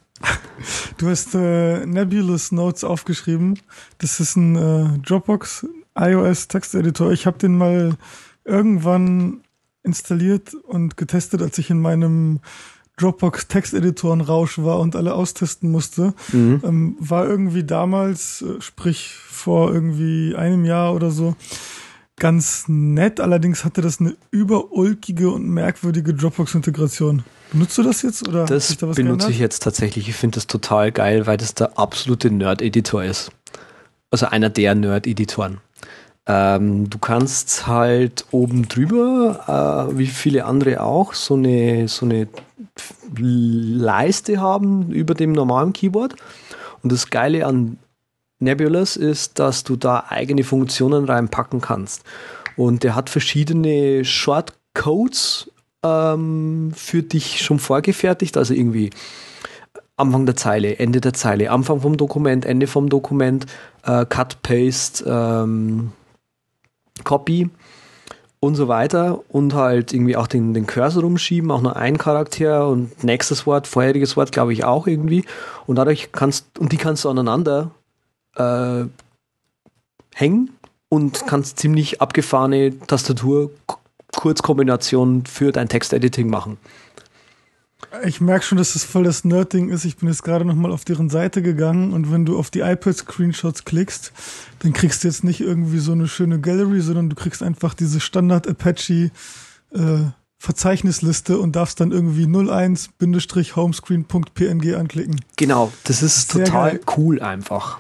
Du 0.98 1.10
hast 1.10 1.36
äh, 1.36 1.86
Nebulous 1.86 2.52
Notes 2.52 2.84
aufgeschrieben. 2.84 3.60
Das 4.00 4.20
ist 4.20 4.36
ein 4.36 4.56
äh, 4.56 5.00
Dropbox 5.00 5.66
iOS 5.96 6.48
Texteditor. 6.48 7.12
Ich 7.12 7.26
habe 7.26 7.38
den 7.38 7.58
mal 7.58 7.96
irgendwann 8.46 9.42
installiert 9.84 10.54
und 10.54 10.98
getestet, 10.98 11.42
als 11.42 11.58
ich 11.58 11.70
in 11.70 11.80
meinem 11.80 12.40
Dropbox 13.00 13.48
Texteditoren 13.48 14.22
Rausch 14.22 14.60
war 14.60 14.80
und 14.80 14.96
alle 14.96 15.14
austesten 15.14 15.72
musste. 15.72 16.14
Mhm. 16.32 16.62
Ähm, 16.64 16.98
war 17.00 17.26
irgendwie 17.26 17.64
damals, 17.64 18.42
äh, 18.42 18.62
sprich 18.62 19.14
vor 19.14 19.74
irgendwie 19.74 20.36
einem 20.36 20.66
Jahr 20.66 20.94
oder 20.94 21.12
so, 21.12 21.36
ganz 22.18 22.66
nett. 22.68 23.20
Allerdings 23.20 23.64
hatte 23.64 23.82
das 23.82 24.00
eine 24.00 24.16
überulkige 24.32 25.32
und 25.32 25.48
merkwürdige 25.48 26.14
Dropbox-Integration. 26.14 27.24
Benutzt 27.52 27.78
du 27.78 27.84
das 27.84 28.02
jetzt? 28.02 28.28
Oder 28.28 28.46
das 28.46 28.68
da 28.78 28.86
benutze 28.88 29.04
geändert? 29.04 29.30
ich 29.30 29.40
jetzt 29.40 29.64
tatsächlich. 29.64 30.10
Ich 30.10 30.16
finde 30.16 30.36
das 30.36 30.48
total 30.48 30.92
geil, 30.92 31.26
weil 31.26 31.38
das 31.38 31.56
der 31.56 31.80
absolute 31.80 32.30
Nerd-Editor 32.30 33.04
ist. 33.04 33.32
Also 34.12 34.28
einer 34.28 34.50
der 34.50 34.76
Nerd-Editoren. 34.76 35.60
Ähm, 36.28 36.90
du 36.90 37.00
kannst 37.00 37.66
halt 37.66 38.26
oben 38.30 38.68
drüber, 38.68 39.90
äh, 39.90 39.98
wie 39.98 40.06
viele 40.06 40.46
andere 40.46 40.84
auch, 40.84 41.14
so 41.14 41.34
eine, 41.34 41.88
so 41.88 42.06
eine 42.06 42.28
Leiste 43.18 44.40
haben 44.40 44.92
über 44.92 45.14
dem 45.14 45.32
normalen 45.32 45.74
Keyboard. 45.74 46.16
Und 46.82 46.92
das 46.92 47.10
Geile 47.10 47.46
an 47.46 47.78
Nebulous 48.40 48.96
ist, 48.96 49.40
dass 49.40 49.64
du 49.64 49.76
da 49.76 50.06
eigene 50.10 50.44
Funktionen 50.44 51.06
reinpacken 51.06 51.62
kannst. 51.62 52.04
Und 52.56 52.84
der 52.84 52.96
hat 52.96 53.10
verschiedene 53.10 54.06
Shortcodes 54.06 55.52
ähm, 55.84 56.72
für 56.76 57.04
dich 57.04 57.42
schon 57.42 57.60
vorgefertigt, 57.60 58.38
also 58.38 58.54
irgendwie 58.54 58.90
Anfang 59.98 60.26
der 60.26 60.36
Zeile, 60.36 60.80
Ende 60.80 61.02
der 61.02 61.14
Zeile, 61.14 61.52
Anfang 61.52 61.82
vom 61.82 61.98
Dokument, 61.98 62.46
Ende 62.46 62.68
vom 62.68 62.90
Dokument, 62.90 63.46
äh, 63.84 64.06
Cut, 64.06 64.42
Paste, 64.42 65.04
ähm, 65.06 65.92
Copy 67.04 67.50
und 68.42 68.56
so 68.56 68.68
weiter 68.68 69.22
und 69.30 69.54
halt 69.54 69.94
irgendwie 69.94 70.16
auch 70.16 70.28
den, 70.28 70.54
den 70.54 70.66
Cursor 70.66 71.04
rumschieben, 71.04 71.52
auch 71.52 71.62
nur 71.62 71.76
ein 71.76 71.98
Charakter 71.98 72.68
und 72.70 73.04
nächstes 73.04 73.46
Wort, 73.46 73.68
vorheriges 73.68 74.16
Wort, 74.16 74.32
glaube 74.32 74.54
ich 74.54 74.64
auch 74.64 74.88
irgendwie 74.88 75.26
und 75.66 75.76
dadurch 75.76 76.12
kannst, 76.12 76.58
und 76.58 76.72
die 76.72 76.78
kannst 76.78 77.04
du 77.04 77.10
aneinander 77.10 77.72
äh, 78.36 78.86
hängen 80.16 80.52
und 80.88 81.28
kannst 81.28 81.60
ziemlich 81.60 82.02
abgefahrene 82.02 82.80
Tastatur 82.88 83.52
Kurzkombination 84.16 85.26
für 85.26 85.52
dein 85.52 85.70
Textediting 85.70 86.30
machen. 86.30 86.58
Ich 88.06 88.22
merke 88.22 88.46
schon, 88.46 88.58
dass 88.58 88.74
das 88.74 88.84
voll 88.84 89.04
das 89.04 89.26
Nerd-Ding 89.26 89.70
ist. 89.70 89.84
Ich 89.84 89.98
bin 89.98 90.10
jetzt 90.10 90.24
gerade 90.24 90.46
nochmal 90.46 90.72
auf 90.72 90.86
deren 90.86 91.10
Seite 91.10 91.42
gegangen 91.42 91.92
und 91.94 92.12
wenn 92.12 92.24
du 92.26 92.38
auf 92.38 92.52
die 92.52 92.60
iPad-Screenshots 92.60 93.66
klickst, 93.66 94.12
dann 94.60 94.74
kriegst 94.74 95.04
du 95.04 95.08
jetzt 95.08 95.24
nicht 95.24 95.42
irgendwie 95.42 95.80
so 95.80 95.94
eine 95.94 96.08
schöne 96.08 96.40
Gallery, 96.40 96.82
sondern 96.82 97.10
du 97.10 97.16
kriegst 97.16 97.42
einfach 97.42 97.74
diese 97.74 98.00
Standard 98.00 98.48
Apache 98.48 99.10
äh, 99.74 100.02
Verzeichnisliste 100.38 101.40
und 101.40 101.56
darfst 101.56 101.80
dann 101.82 101.92
irgendwie 101.92 102.26
01-homescreen.png 102.26 104.76
anklicken. 104.76 105.20
Genau, 105.36 105.72
das 105.84 106.02
ist 106.02 106.32
Sehr 106.32 106.46
total 106.46 106.72
geil. 106.72 106.80
cool 106.96 107.22
einfach. 107.22 107.80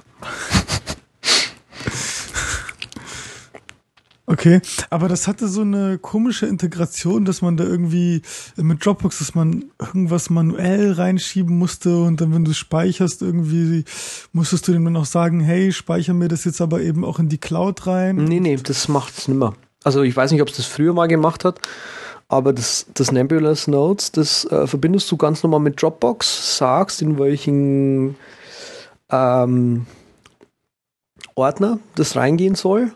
Okay, 4.32 4.61
aber 4.91 5.07
das 5.07 5.27
hatte 5.27 5.47
so 5.47 5.61
eine 5.61 5.97
komische 5.97 6.45
Integration, 6.45 7.25
dass 7.25 7.41
man 7.41 7.57
da 7.57 7.63
irgendwie 7.63 8.21
mit 8.57 8.86
Dropbox, 8.86 9.17
dass 9.17 9.34
man 9.34 9.65
irgendwas 9.80 10.30
manuell 10.30 10.91
reinschieben 10.91 11.57
musste 11.57 12.03
und 12.03 12.21
dann, 12.21 12.32
wenn 12.32 12.45
du 12.45 12.53
speicherst, 12.53 13.23
irgendwie 13.23 13.86
musstest 14.32 14.67
du 14.67 14.71
dem 14.71 14.86
dann 14.86 14.97
auch 14.97 15.05
sagen, 15.05 15.39
hey, 15.39 15.71
speicher 15.71 16.13
mir 16.13 16.27
das 16.27 16.45
jetzt 16.45 16.61
aber 16.61 16.80
eben 16.82 17.03
auch 17.03 17.17
in 17.17 17.27
die 17.27 17.39
Cloud 17.39 17.88
rein. 17.88 18.17
Nee, 18.17 18.39
nee, 18.39 18.55
das 18.55 18.88
macht's 18.88 19.27
nimmer. 19.27 19.55
Also 19.84 20.03
ich 20.03 20.15
weiß 20.15 20.32
nicht, 20.32 20.43
ob 20.43 20.49
es 20.49 20.57
das 20.57 20.67
früher 20.67 20.93
mal 20.93 21.07
gemacht 21.07 21.43
hat, 21.43 21.59
aber 22.27 22.53
das, 22.53 22.86
das 22.93 23.11
Nebulous 23.11 23.65
Notes, 23.65 24.11
das 24.11 24.45
äh, 24.45 24.67
verbindest 24.67 25.11
du 25.11 25.17
ganz 25.17 25.41
normal 25.41 25.61
mit 25.61 25.82
Dropbox, 25.82 26.59
sagst, 26.59 27.01
in 27.01 27.17
welchen 27.17 28.15
ähm, 29.09 29.88
Ordner 31.34 31.80
das 31.95 32.15
reingehen 32.15 32.53
soll 32.53 32.93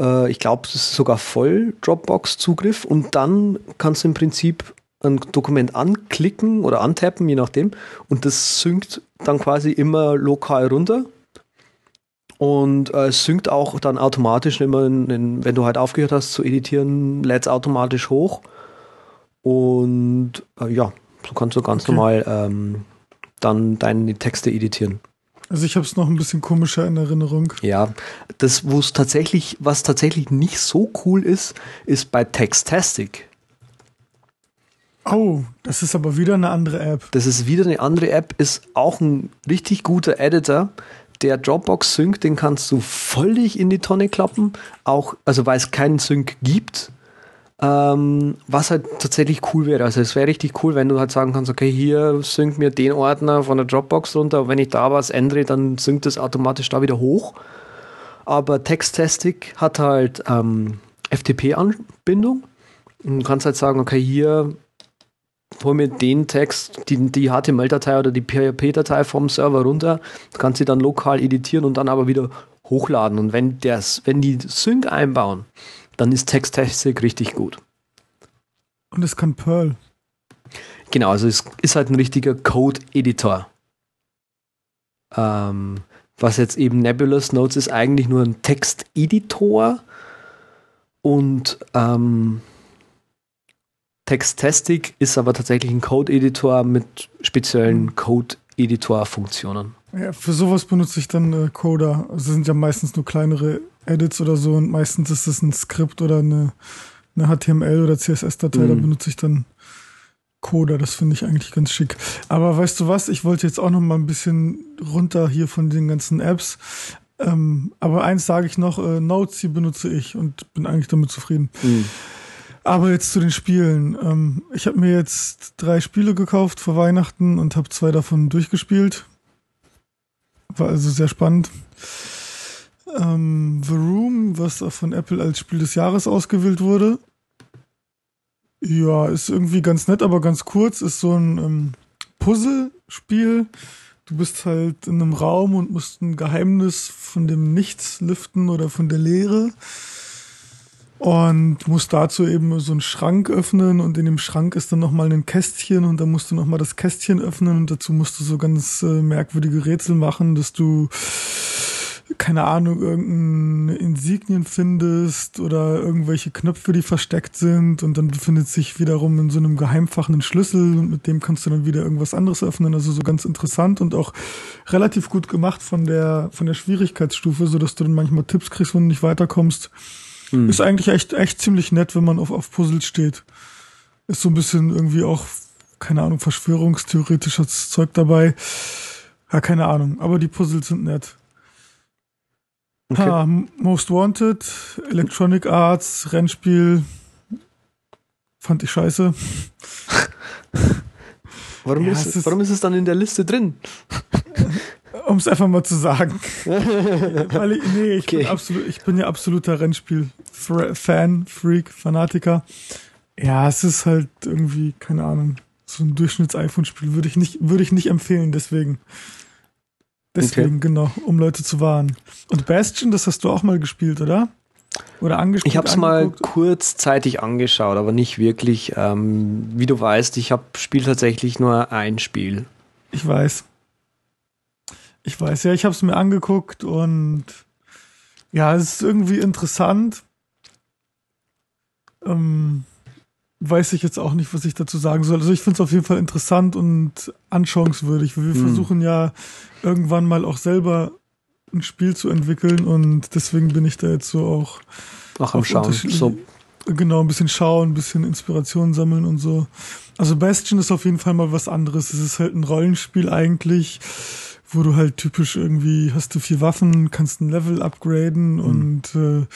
äh, 0.00 0.30
ich 0.30 0.38
glaube, 0.38 0.62
es 0.66 0.74
ist 0.74 0.94
sogar 0.94 1.18
voll 1.18 1.74
Dropbox-Zugriff 1.82 2.84
und 2.84 3.14
dann 3.14 3.58
kannst 3.78 4.04
du 4.04 4.08
im 4.08 4.14
Prinzip 4.14 4.74
ein 5.02 5.20
Dokument 5.32 5.74
anklicken 5.74 6.64
oder 6.64 6.80
antappen, 6.80 7.28
je 7.28 7.34
nachdem, 7.34 7.70
und 8.08 8.24
das 8.24 8.60
synkt 8.60 9.02
dann 9.18 9.38
quasi 9.38 9.70
immer 9.70 10.16
lokal 10.16 10.66
runter. 10.66 11.04
Und 12.38 12.94
äh, 12.94 13.08
es 13.08 13.24
synkt 13.24 13.50
auch 13.50 13.78
dann 13.80 13.98
automatisch 13.98 14.62
immer, 14.62 14.86
in, 14.86 15.10
in, 15.10 15.44
wenn 15.44 15.54
du 15.54 15.66
halt 15.66 15.76
aufgehört 15.76 16.12
hast 16.12 16.32
zu 16.32 16.42
editieren, 16.42 17.22
lädt 17.22 17.42
es 17.42 17.48
automatisch 17.48 18.08
hoch. 18.08 18.40
Und 19.42 20.32
äh, 20.58 20.72
ja, 20.72 20.92
so 21.26 21.34
kannst 21.34 21.56
du 21.56 21.62
ganz 21.62 21.82
okay. 21.82 21.92
normal 21.92 22.24
ähm, 22.26 22.84
dann 23.40 23.78
deine 23.78 24.14
Texte 24.14 24.50
editieren. 24.50 25.00
Also 25.50 25.66
ich 25.66 25.74
habe 25.74 25.84
es 25.84 25.96
noch 25.96 26.08
ein 26.08 26.14
bisschen 26.14 26.40
komischer 26.40 26.86
in 26.86 26.96
Erinnerung. 26.96 27.52
Ja, 27.60 27.92
das, 28.38 28.70
wo 28.70 28.78
es 28.78 28.92
tatsächlich, 28.92 29.56
was 29.58 29.82
tatsächlich 29.82 30.30
nicht 30.30 30.60
so 30.60 30.92
cool 31.04 31.24
ist, 31.24 31.54
ist 31.86 32.12
bei 32.12 32.22
Textastic. 32.22 33.28
Oh, 35.04 35.42
das 35.64 35.82
ist 35.82 35.96
aber 35.96 36.16
wieder 36.16 36.34
eine 36.34 36.50
andere 36.50 36.78
App. 36.78 37.10
Das 37.10 37.26
ist 37.26 37.48
wieder 37.48 37.64
eine 37.64 37.80
andere 37.80 38.10
App, 38.10 38.32
ist 38.38 38.62
auch 38.74 39.00
ein 39.00 39.30
richtig 39.48 39.82
guter 39.82 40.20
Editor. 40.20 40.68
Der 41.20 41.36
Dropbox 41.36 41.96
Sync, 41.96 42.20
den 42.20 42.36
kannst 42.36 42.70
du 42.70 42.78
völlig 42.78 43.58
in 43.58 43.70
die 43.70 43.80
Tonne 43.80 44.08
klappen, 44.08 44.52
auch, 44.84 45.16
also 45.24 45.46
weil 45.46 45.56
es 45.56 45.72
keinen 45.72 45.98
Sync 45.98 46.36
gibt 46.42 46.92
ähm, 47.62 48.36
was 48.46 48.70
halt 48.70 48.86
tatsächlich 49.00 49.40
cool 49.52 49.66
wäre. 49.66 49.84
Also 49.84 50.00
es 50.00 50.16
wäre 50.16 50.26
richtig 50.26 50.62
cool, 50.62 50.74
wenn 50.74 50.88
du 50.88 50.98
halt 50.98 51.10
sagen 51.10 51.32
kannst, 51.32 51.50
okay, 51.50 51.70
hier 51.70 52.20
sync 52.22 52.58
mir 52.58 52.70
den 52.70 52.92
Ordner 52.92 53.42
von 53.42 53.58
der 53.58 53.66
Dropbox 53.66 54.16
runter. 54.16 54.48
Wenn 54.48 54.58
ich 54.58 54.68
da 54.68 54.90
was 54.90 55.10
ändere, 55.10 55.44
dann 55.44 55.76
synkt 55.78 56.06
es 56.06 56.18
automatisch 56.18 56.68
da 56.68 56.80
wieder 56.80 56.98
hoch. 56.98 57.34
Aber 58.24 58.64
Textastic 58.64 59.54
hat 59.56 59.78
halt 59.78 60.22
ähm, 60.28 60.78
FTP-Anbindung. 61.10 62.44
Du 63.02 63.22
kannst 63.22 63.46
halt 63.46 63.56
sagen, 63.56 63.80
okay, 63.80 64.00
hier 64.00 64.54
hol 65.64 65.74
mir 65.74 65.88
den 65.88 66.26
Text, 66.26 66.88
die, 66.88 67.10
die 67.10 67.30
HTML-Datei 67.30 67.98
oder 67.98 68.10
die 68.10 68.22
PHP-Datei 68.22 69.04
vom 69.04 69.28
Server 69.28 69.62
runter, 69.62 70.00
du 70.32 70.38
kannst 70.38 70.58
sie 70.58 70.64
dann 70.64 70.80
lokal 70.80 71.20
editieren 71.20 71.64
und 71.64 71.76
dann 71.76 71.88
aber 71.88 72.06
wieder 72.06 72.30
hochladen. 72.68 73.18
Und 73.18 73.32
wenn, 73.32 73.58
das, 73.58 74.02
wenn 74.04 74.20
die 74.20 74.38
Sync 74.40 74.90
einbauen, 74.90 75.44
dann 76.00 76.12
ist 76.12 76.30
Textastic 76.30 77.02
richtig 77.02 77.34
gut. 77.34 77.58
Und 78.88 79.02
es 79.02 79.16
kann 79.16 79.34
Perl. 79.34 79.76
Genau, 80.90 81.10
also 81.10 81.28
es 81.28 81.44
ist 81.60 81.76
halt 81.76 81.90
ein 81.90 81.94
richtiger 81.94 82.34
Code-Editor. 82.34 83.50
Ähm, 85.14 85.76
was 86.16 86.38
jetzt 86.38 86.56
eben 86.56 86.78
Nebulous 86.78 87.32
Notes 87.32 87.56
ist 87.56 87.70
eigentlich 87.70 88.08
nur 88.08 88.22
ein 88.22 88.40
Texteditor 88.40 89.80
und 91.02 91.58
ähm, 91.74 92.40
Textastic 94.06 94.94
ist 94.98 95.18
aber 95.18 95.34
tatsächlich 95.34 95.70
ein 95.70 95.82
Code-Editor 95.82 96.64
mit 96.64 97.10
speziellen. 97.20 97.94
Code-Editor-Funktionen. 97.94 99.74
Ja, 99.92 100.12
für 100.12 100.32
sowas 100.32 100.64
benutze 100.64 101.00
ich 101.00 101.08
dann 101.08 101.32
äh, 101.32 101.48
Coda. 101.52 102.06
Also 102.10 102.32
sind 102.32 102.46
ja 102.46 102.54
meistens 102.54 102.94
nur 102.94 103.04
kleinere 103.04 103.60
Edits 103.86 104.20
oder 104.20 104.36
so 104.36 104.54
und 104.54 104.70
meistens 104.70 105.10
ist 105.10 105.26
es 105.26 105.42
ein 105.42 105.52
Skript 105.52 106.00
oder 106.02 106.18
eine, 106.18 106.52
eine 107.16 107.26
HTML 107.26 107.82
oder 107.82 107.98
CSS-Datei, 107.98 108.60
mhm. 108.60 108.68
da 108.68 108.74
benutze 108.74 109.10
ich 109.10 109.16
dann 109.16 109.44
Coda, 110.40 110.78
das 110.78 110.94
finde 110.94 111.14
ich 111.14 111.24
eigentlich 111.24 111.52
ganz 111.52 111.70
schick. 111.70 111.96
Aber 112.28 112.56
weißt 112.56 112.80
du 112.80 112.88
was, 112.88 113.08
ich 113.08 113.24
wollte 113.24 113.46
jetzt 113.46 113.60
auch 113.60 113.70
noch 113.70 113.80
mal 113.80 113.96
ein 113.96 114.06
bisschen 114.06 114.64
runter 114.80 115.28
hier 115.28 115.48
von 115.48 115.68
den 115.68 115.88
ganzen 115.88 116.20
Apps. 116.20 116.58
Ähm, 117.18 117.74
aber 117.80 118.04
eins 118.04 118.24
sage 118.24 118.46
ich 118.46 118.56
noch, 118.56 118.78
äh, 118.78 119.00
Notes, 119.00 119.40
die 119.40 119.48
benutze 119.48 119.90
ich 119.90 120.16
und 120.16 120.52
bin 120.54 120.66
eigentlich 120.66 120.88
damit 120.88 121.10
zufrieden. 121.10 121.50
Mhm. 121.62 121.84
Aber 122.64 122.90
jetzt 122.90 123.12
zu 123.12 123.20
den 123.20 123.30
Spielen. 123.30 123.96
Ähm, 124.02 124.42
ich 124.52 124.66
habe 124.66 124.78
mir 124.78 124.92
jetzt 124.92 125.54
drei 125.58 125.80
Spiele 125.80 126.14
gekauft 126.14 126.60
vor 126.60 126.76
Weihnachten 126.76 127.38
und 127.38 127.56
habe 127.56 127.68
zwei 127.68 127.90
davon 127.90 128.30
durchgespielt. 128.30 129.06
War 130.56 130.68
also 130.68 130.90
sehr 130.90 131.08
spannend. 131.08 131.50
Ähm, 132.98 133.62
The 133.64 133.74
Room, 133.74 134.38
was 134.38 134.64
von 134.68 134.92
Apple 134.92 135.22
als 135.22 135.38
Spiel 135.38 135.60
des 135.60 135.74
Jahres 135.74 136.06
ausgewählt 136.06 136.60
wurde. 136.60 136.98
Ja, 138.62 139.06
ist 139.06 139.30
irgendwie 139.30 139.62
ganz 139.62 139.88
nett, 139.88 140.02
aber 140.02 140.20
ganz 140.20 140.44
kurz. 140.44 140.82
Ist 140.82 141.00
so 141.00 141.16
ein 141.16 141.38
ähm, 141.38 141.72
Puzzle-Spiel. 142.18 143.46
Du 144.04 144.16
bist 144.16 144.44
halt 144.44 144.86
in 144.86 145.00
einem 145.00 145.12
Raum 145.12 145.54
und 145.54 145.70
musst 145.70 146.02
ein 146.02 146.16
Geheimnis 146.16 146.88
von 146.88 147.28
dem 147.28 147.54
Nichts 147.54 148.00
lüften 148.00 148.48
oder 148.48 148.68
von 148.68 148.88
der 148.88 148.98
Leere. 148.98 149.52
Und 151.00 151.66
musst 151.66 151.94
dazu 151.94 152.26
eben 152.26 152.60
so 152.60 152.72
einen 152.72 152.82
Schrank 152.82 153.30
öffnen 153.30 153.80
und 153.80 153.96
in 153.96 154.04
dem 154.04 154.18
Schrank 154.18 154.54
ist 154.54 154.70
dann 154.70 154.80
nochmal 154.80 155.10
ein 155.10 155.24
Kästchen 155.24 155.84
und 155.84 155.98
dann 155.98 156.10
musst 156.10 156.30
du 156.30 156.34
nochmal 156.34 156.58
das 156.58 156.76
Kästchen 156.76 157.22
öffnen 157.22 157.56
und 157.56 157.70
dazu 157.70 157.94
musst 157.94 158.20
du 158.20 158.24
so 158.24 158.36
ganz 158.36 158.82
äh, 158.82 159.00
merkwürdige 159.00 159.64
Rätsel 159.64 159.94
machen, 159.94 160.34
dass 160.34 160.52
du 160.52 160.90
keine 162.18 162.44
Ahnung, 162.44 162.82
irgendeine 162.82 163.78
Insignien 163.78 164.44
findest 164.44 165.40
oder 165.40 165.80
irgendwelche 165.80 166.30
Knöpfe, 166.30 166.72
die 166.72 166.82
versteckt 166.82 167.34
sind 167.34 167.82
und 167.82 167.96
dann 167.96 168.08
befindet 168.08 168.46
sich 168.46 168.78
wiederum 168.78 169.18
in 169.18 169.30
so 169.30 169.38
einem 169.38 169.56
Geheimfach 169.56 170.10
ein 170.10 170.20
Schlüssel 170.20 170.76
und 170.76 170.90
mit 170.90 171.06
dem 171.06 171.20
kannst 171.20 171.46
du 171.46 171.50
dann 171.50 171.64
wieder 171.64 171.82
irgendwas 171.82 172.12
anderes 172.12 172.42
öffnen. 172.42 172.74
Also 172.74 172.92
so 172.92 173.00
ganz 173.00 173.24
interessant 173.24 173.80
und 173.80 173.94
auch 173.94 174.12
relativ 174.66 175.08
gut 175.08 175.28
gemacht 175.28 175.62
von 175.62 175.86
der, 175.86 176.28
von 176.32 176.46
der 176.46 176.54
Schwierigkeitsstufe, 176.54 177.46
so 177.46 177.58
dass 177.58 177.74
du 177.74 177.84
dann 177.84 177.94
manchmal 177.94 178.24
Tipps 178.24 178.50
kriegst, 178.50 178.74
wenn 178.74 178.82
du 178.82 178.88
nicht 178.88 179.02
weiterkommst. 179.02 179.70
Hm. 180.30 180.48
Ist 180.48 180.60
eigentlich 180.60 180.88
echt, 180.88 181.12
echt 181.12 181.40
ziemlich 181.40 181.72
nett, 181.72 181.94
wenn 181.94 182.04
man 182.04 182.18
auf, 182.18 182.30
auf 182.30 182.50
Puzzles 182.50 182.84
steht. 182.84 183.24
Ist 184.06 184.22
so 184.22 184.28
ein 184.28 184.34
bisschen 184.34 184.70
irgendwie 184.70 185.04
auch, 185.04 185.24
keine 185.78 186.02
Ahnung, 186.02 186.18
verschwörungstheoretisches 186.18 187.70
Zeug 187.70 187.90
dabei. 187.92 188.34
Ja, 189.32 189.40
keine 189.40 189.66
Ahnung, 189.66 190.00
aber 190.00 190.18
die 190.18 190.28
Puzzles 190.28 190.68
sind 190.68 190.84
nett. 190.84 191.16
Okay. 192.90 193.02
Ha, 193.02 193.26
Most 193.56 193.90
Wanted, 193.90 194.44
Electronic 194.90 195.46
Arts, 195.46 196.12
Rennspiel. 196.12 196.82
Fand 198.40 198.62
ich 198.64 198.70
scheiße. 198.70 199.14
warum, 201.64 201.86
ja, 201.86 201.92
ist, 201.92 202.06
ist, 202.06 202.26
warum 202.26 202.40
ist 202.40 202.50
es 202.50 202.58
dann 202.58 202.74
in 202.74 202.84
der 202.84 202.96
Liste 202.96 203.24
drin? 203.24 203.54
Um 205.10 205.18
es 205.18 205.28
einfach 205.28 205.48
mal 205.48 205.64
zu 205.64 205.74
sagen. 205.74 206.18
Weil 206.44 207.52
ich, 207.52 207.62
nee, 207.74 207.92
ich, 207.94 208.04
okay. 208.04 208.18
bin 208.18 208.26
absolut, 208.26 208.68
ich 208.68 208.82
bin 208.82 208.96
ja 208.96 209.06
absoluter 209.06 209.60
Rennspiel-Fan, 209.60 211.26
Freak, 211.26 211.70
Fanatiker. 211.70 212.44
Ja, 213.18 213.48
es 213.48 213.64
ist 213.64 213.86
halt 213.86 214.08
irgendwie, 214.24 214.72
keine 214.78 215.04
Ahnung, 215.04 215.36
so 215.66 215.84
ein 215.84 215.94
Durchschnitts-iPhone-Spiel 215.94 216.94
würde 216.94 217.08
ich 217.08 217.16
nicht, 217.16 217.38
würde 217.40 217.62
ich 217.62 217.72
nicht 217.72 217.88
empfehlen, 217.88 218.32
deswegen. 218.32 218.78
Deswegen, 220.14 220.56
okay. 220.56 220.60
genau, 220.60 220.90
um 221.06 221.18
Leute 221.18 221.44
zu 221.44 221.60
warnen. 221.60 221.96
Und 222.30 222.46
Bastion, 222.46 222.90
das 222.90 223.06
hast 223.06 223.22
du 223.22 223.30
auch 223.30 223.42
mal 223.42 223.58
gespielt, 223.58 224.00
oder? 224.00 224.28
Oder 225.00 225.18
angespielt? 225.18 225.52
Ich 225.52 225.56
habe 225.56 225.68
es 225.68 225.76
mal 225.76 226.10
kurzzeitig 226.10 227.22
angeschaut, 227.22 227.76
aber 227.76 227.92
nicht 227.92 228.18
wirklich. 228.18 228.74
Ähm, 228.76 229.50
wie 229.54 229.66
du 229.66 229.78
weißt, 229.78 230.16
ich 230.16 230.32
habe 230.32 230.44
spiele 230.56 230.84
tatsächlich 230.84 231.38
nur 231.38 231.72
ein 231.72 231.98
Spiel. 231.98 232.46
Ich 232.92 233.06
weiß. 233.06 233.44
Ich 235.02 235.20
weiß, 235.20 235.44
ja, 235.44 235.52
ich 235.52 235.64
habe 235.64 235.74
es 235.74 235.82
mir 235.82 235.96
angeguckt 235.96 236.64
und 236.64 237.24
ja, 238.32 238.54
es 238.54 238.74
ist 238.74 238.82
irgendwie 238.82 239.18
interessant. 239.18 240.02
Ähm, 242.04 242.64
weiß 243.40 243.72
ich 243.72 243.82
jetzt 243.82 243.98
auch 243.98 244.12
nicht, 244.12 244.32
was 244.34 244.44
ich 244.44 244.54
dazu 244.54 244.78
sagen 244.78 245.04
soll. 245.04 245.18
Also 245.18 245.32
ich 245.32 245.40
finde 245.40 245.56
es 245.56 245.60
auf 245.60 245.72
jeden 245.72 245.84
Fall 245.84 245.98
interessant 245.98 246.54
und 246.56 247.12
anschauungswürdig. 247.30 248.16
Wir 248.16 248.34
hm. 248.34 248.46
versuchen 248.46 248.80
ja 248.82 249.12
irgendwann 249.62 250.04
mal 250.04 250.24
auch 250.24 250.36
selber 250.36 250.92
ein 251.52 251.62
Spiel 251.62 251.96
zu 251.96 252.10
entwickeln 252.10 252.64
und 252.64 253.14
deswegen 253.14 253.48
bin 253.48 253.64
ich 253.64 253.76
da 253.76 253.88
jetzt 253.88 254.08
so 254.08 254.24
auch, 254.26 254.60
auch 255.18 255.34
am 255.34 255.44
Schauen. 255.44 255.72
So. 255.72 256.16
Genau, 256.76 257.00
ein 257.00 257.08
bisschen 257.08 257.28
schauen, 257.28 257.70
ein 257.70 257.74
bisschen 257.74 258.04
Inspiration 258.04 258.74
sammeln 258.74 259.04
und 259.04 259.18
so. 259.18 259.46
Also 259.98 260.14
Bastion 260.14 260.60
ist 260.60 260.70
auf 260.70 260.84
jeden 260.84 260.98
Fall 260.98 261.14
mal 261.14 261.32
was 261.32 261.48
anderes. 261.48 261.92
Es 261.92 262.00
ist 262.00 262.18
halt 262.20 262.34
ein 262.34 262.44
Rollenspiel 262.44 263.08
eigentlich, 263.08 263.80
wo 264.48 264.62
du 264.62 264.76
halt 264.76 264.96
typisch 264.96 265.36
irgendwie 265.36 265.92
hast 265.92 266.14
du 266.14 266.20
vier 266.20 266.40
Waffen, 266.40 266.90
kannst 266.90 267.20
ein 267.20 267.30
Level 267.30 267.62
upgraden 267.62 268.34
mhm. 268.34 268.40
und 268.40 268.94
äh, 268.94 269.26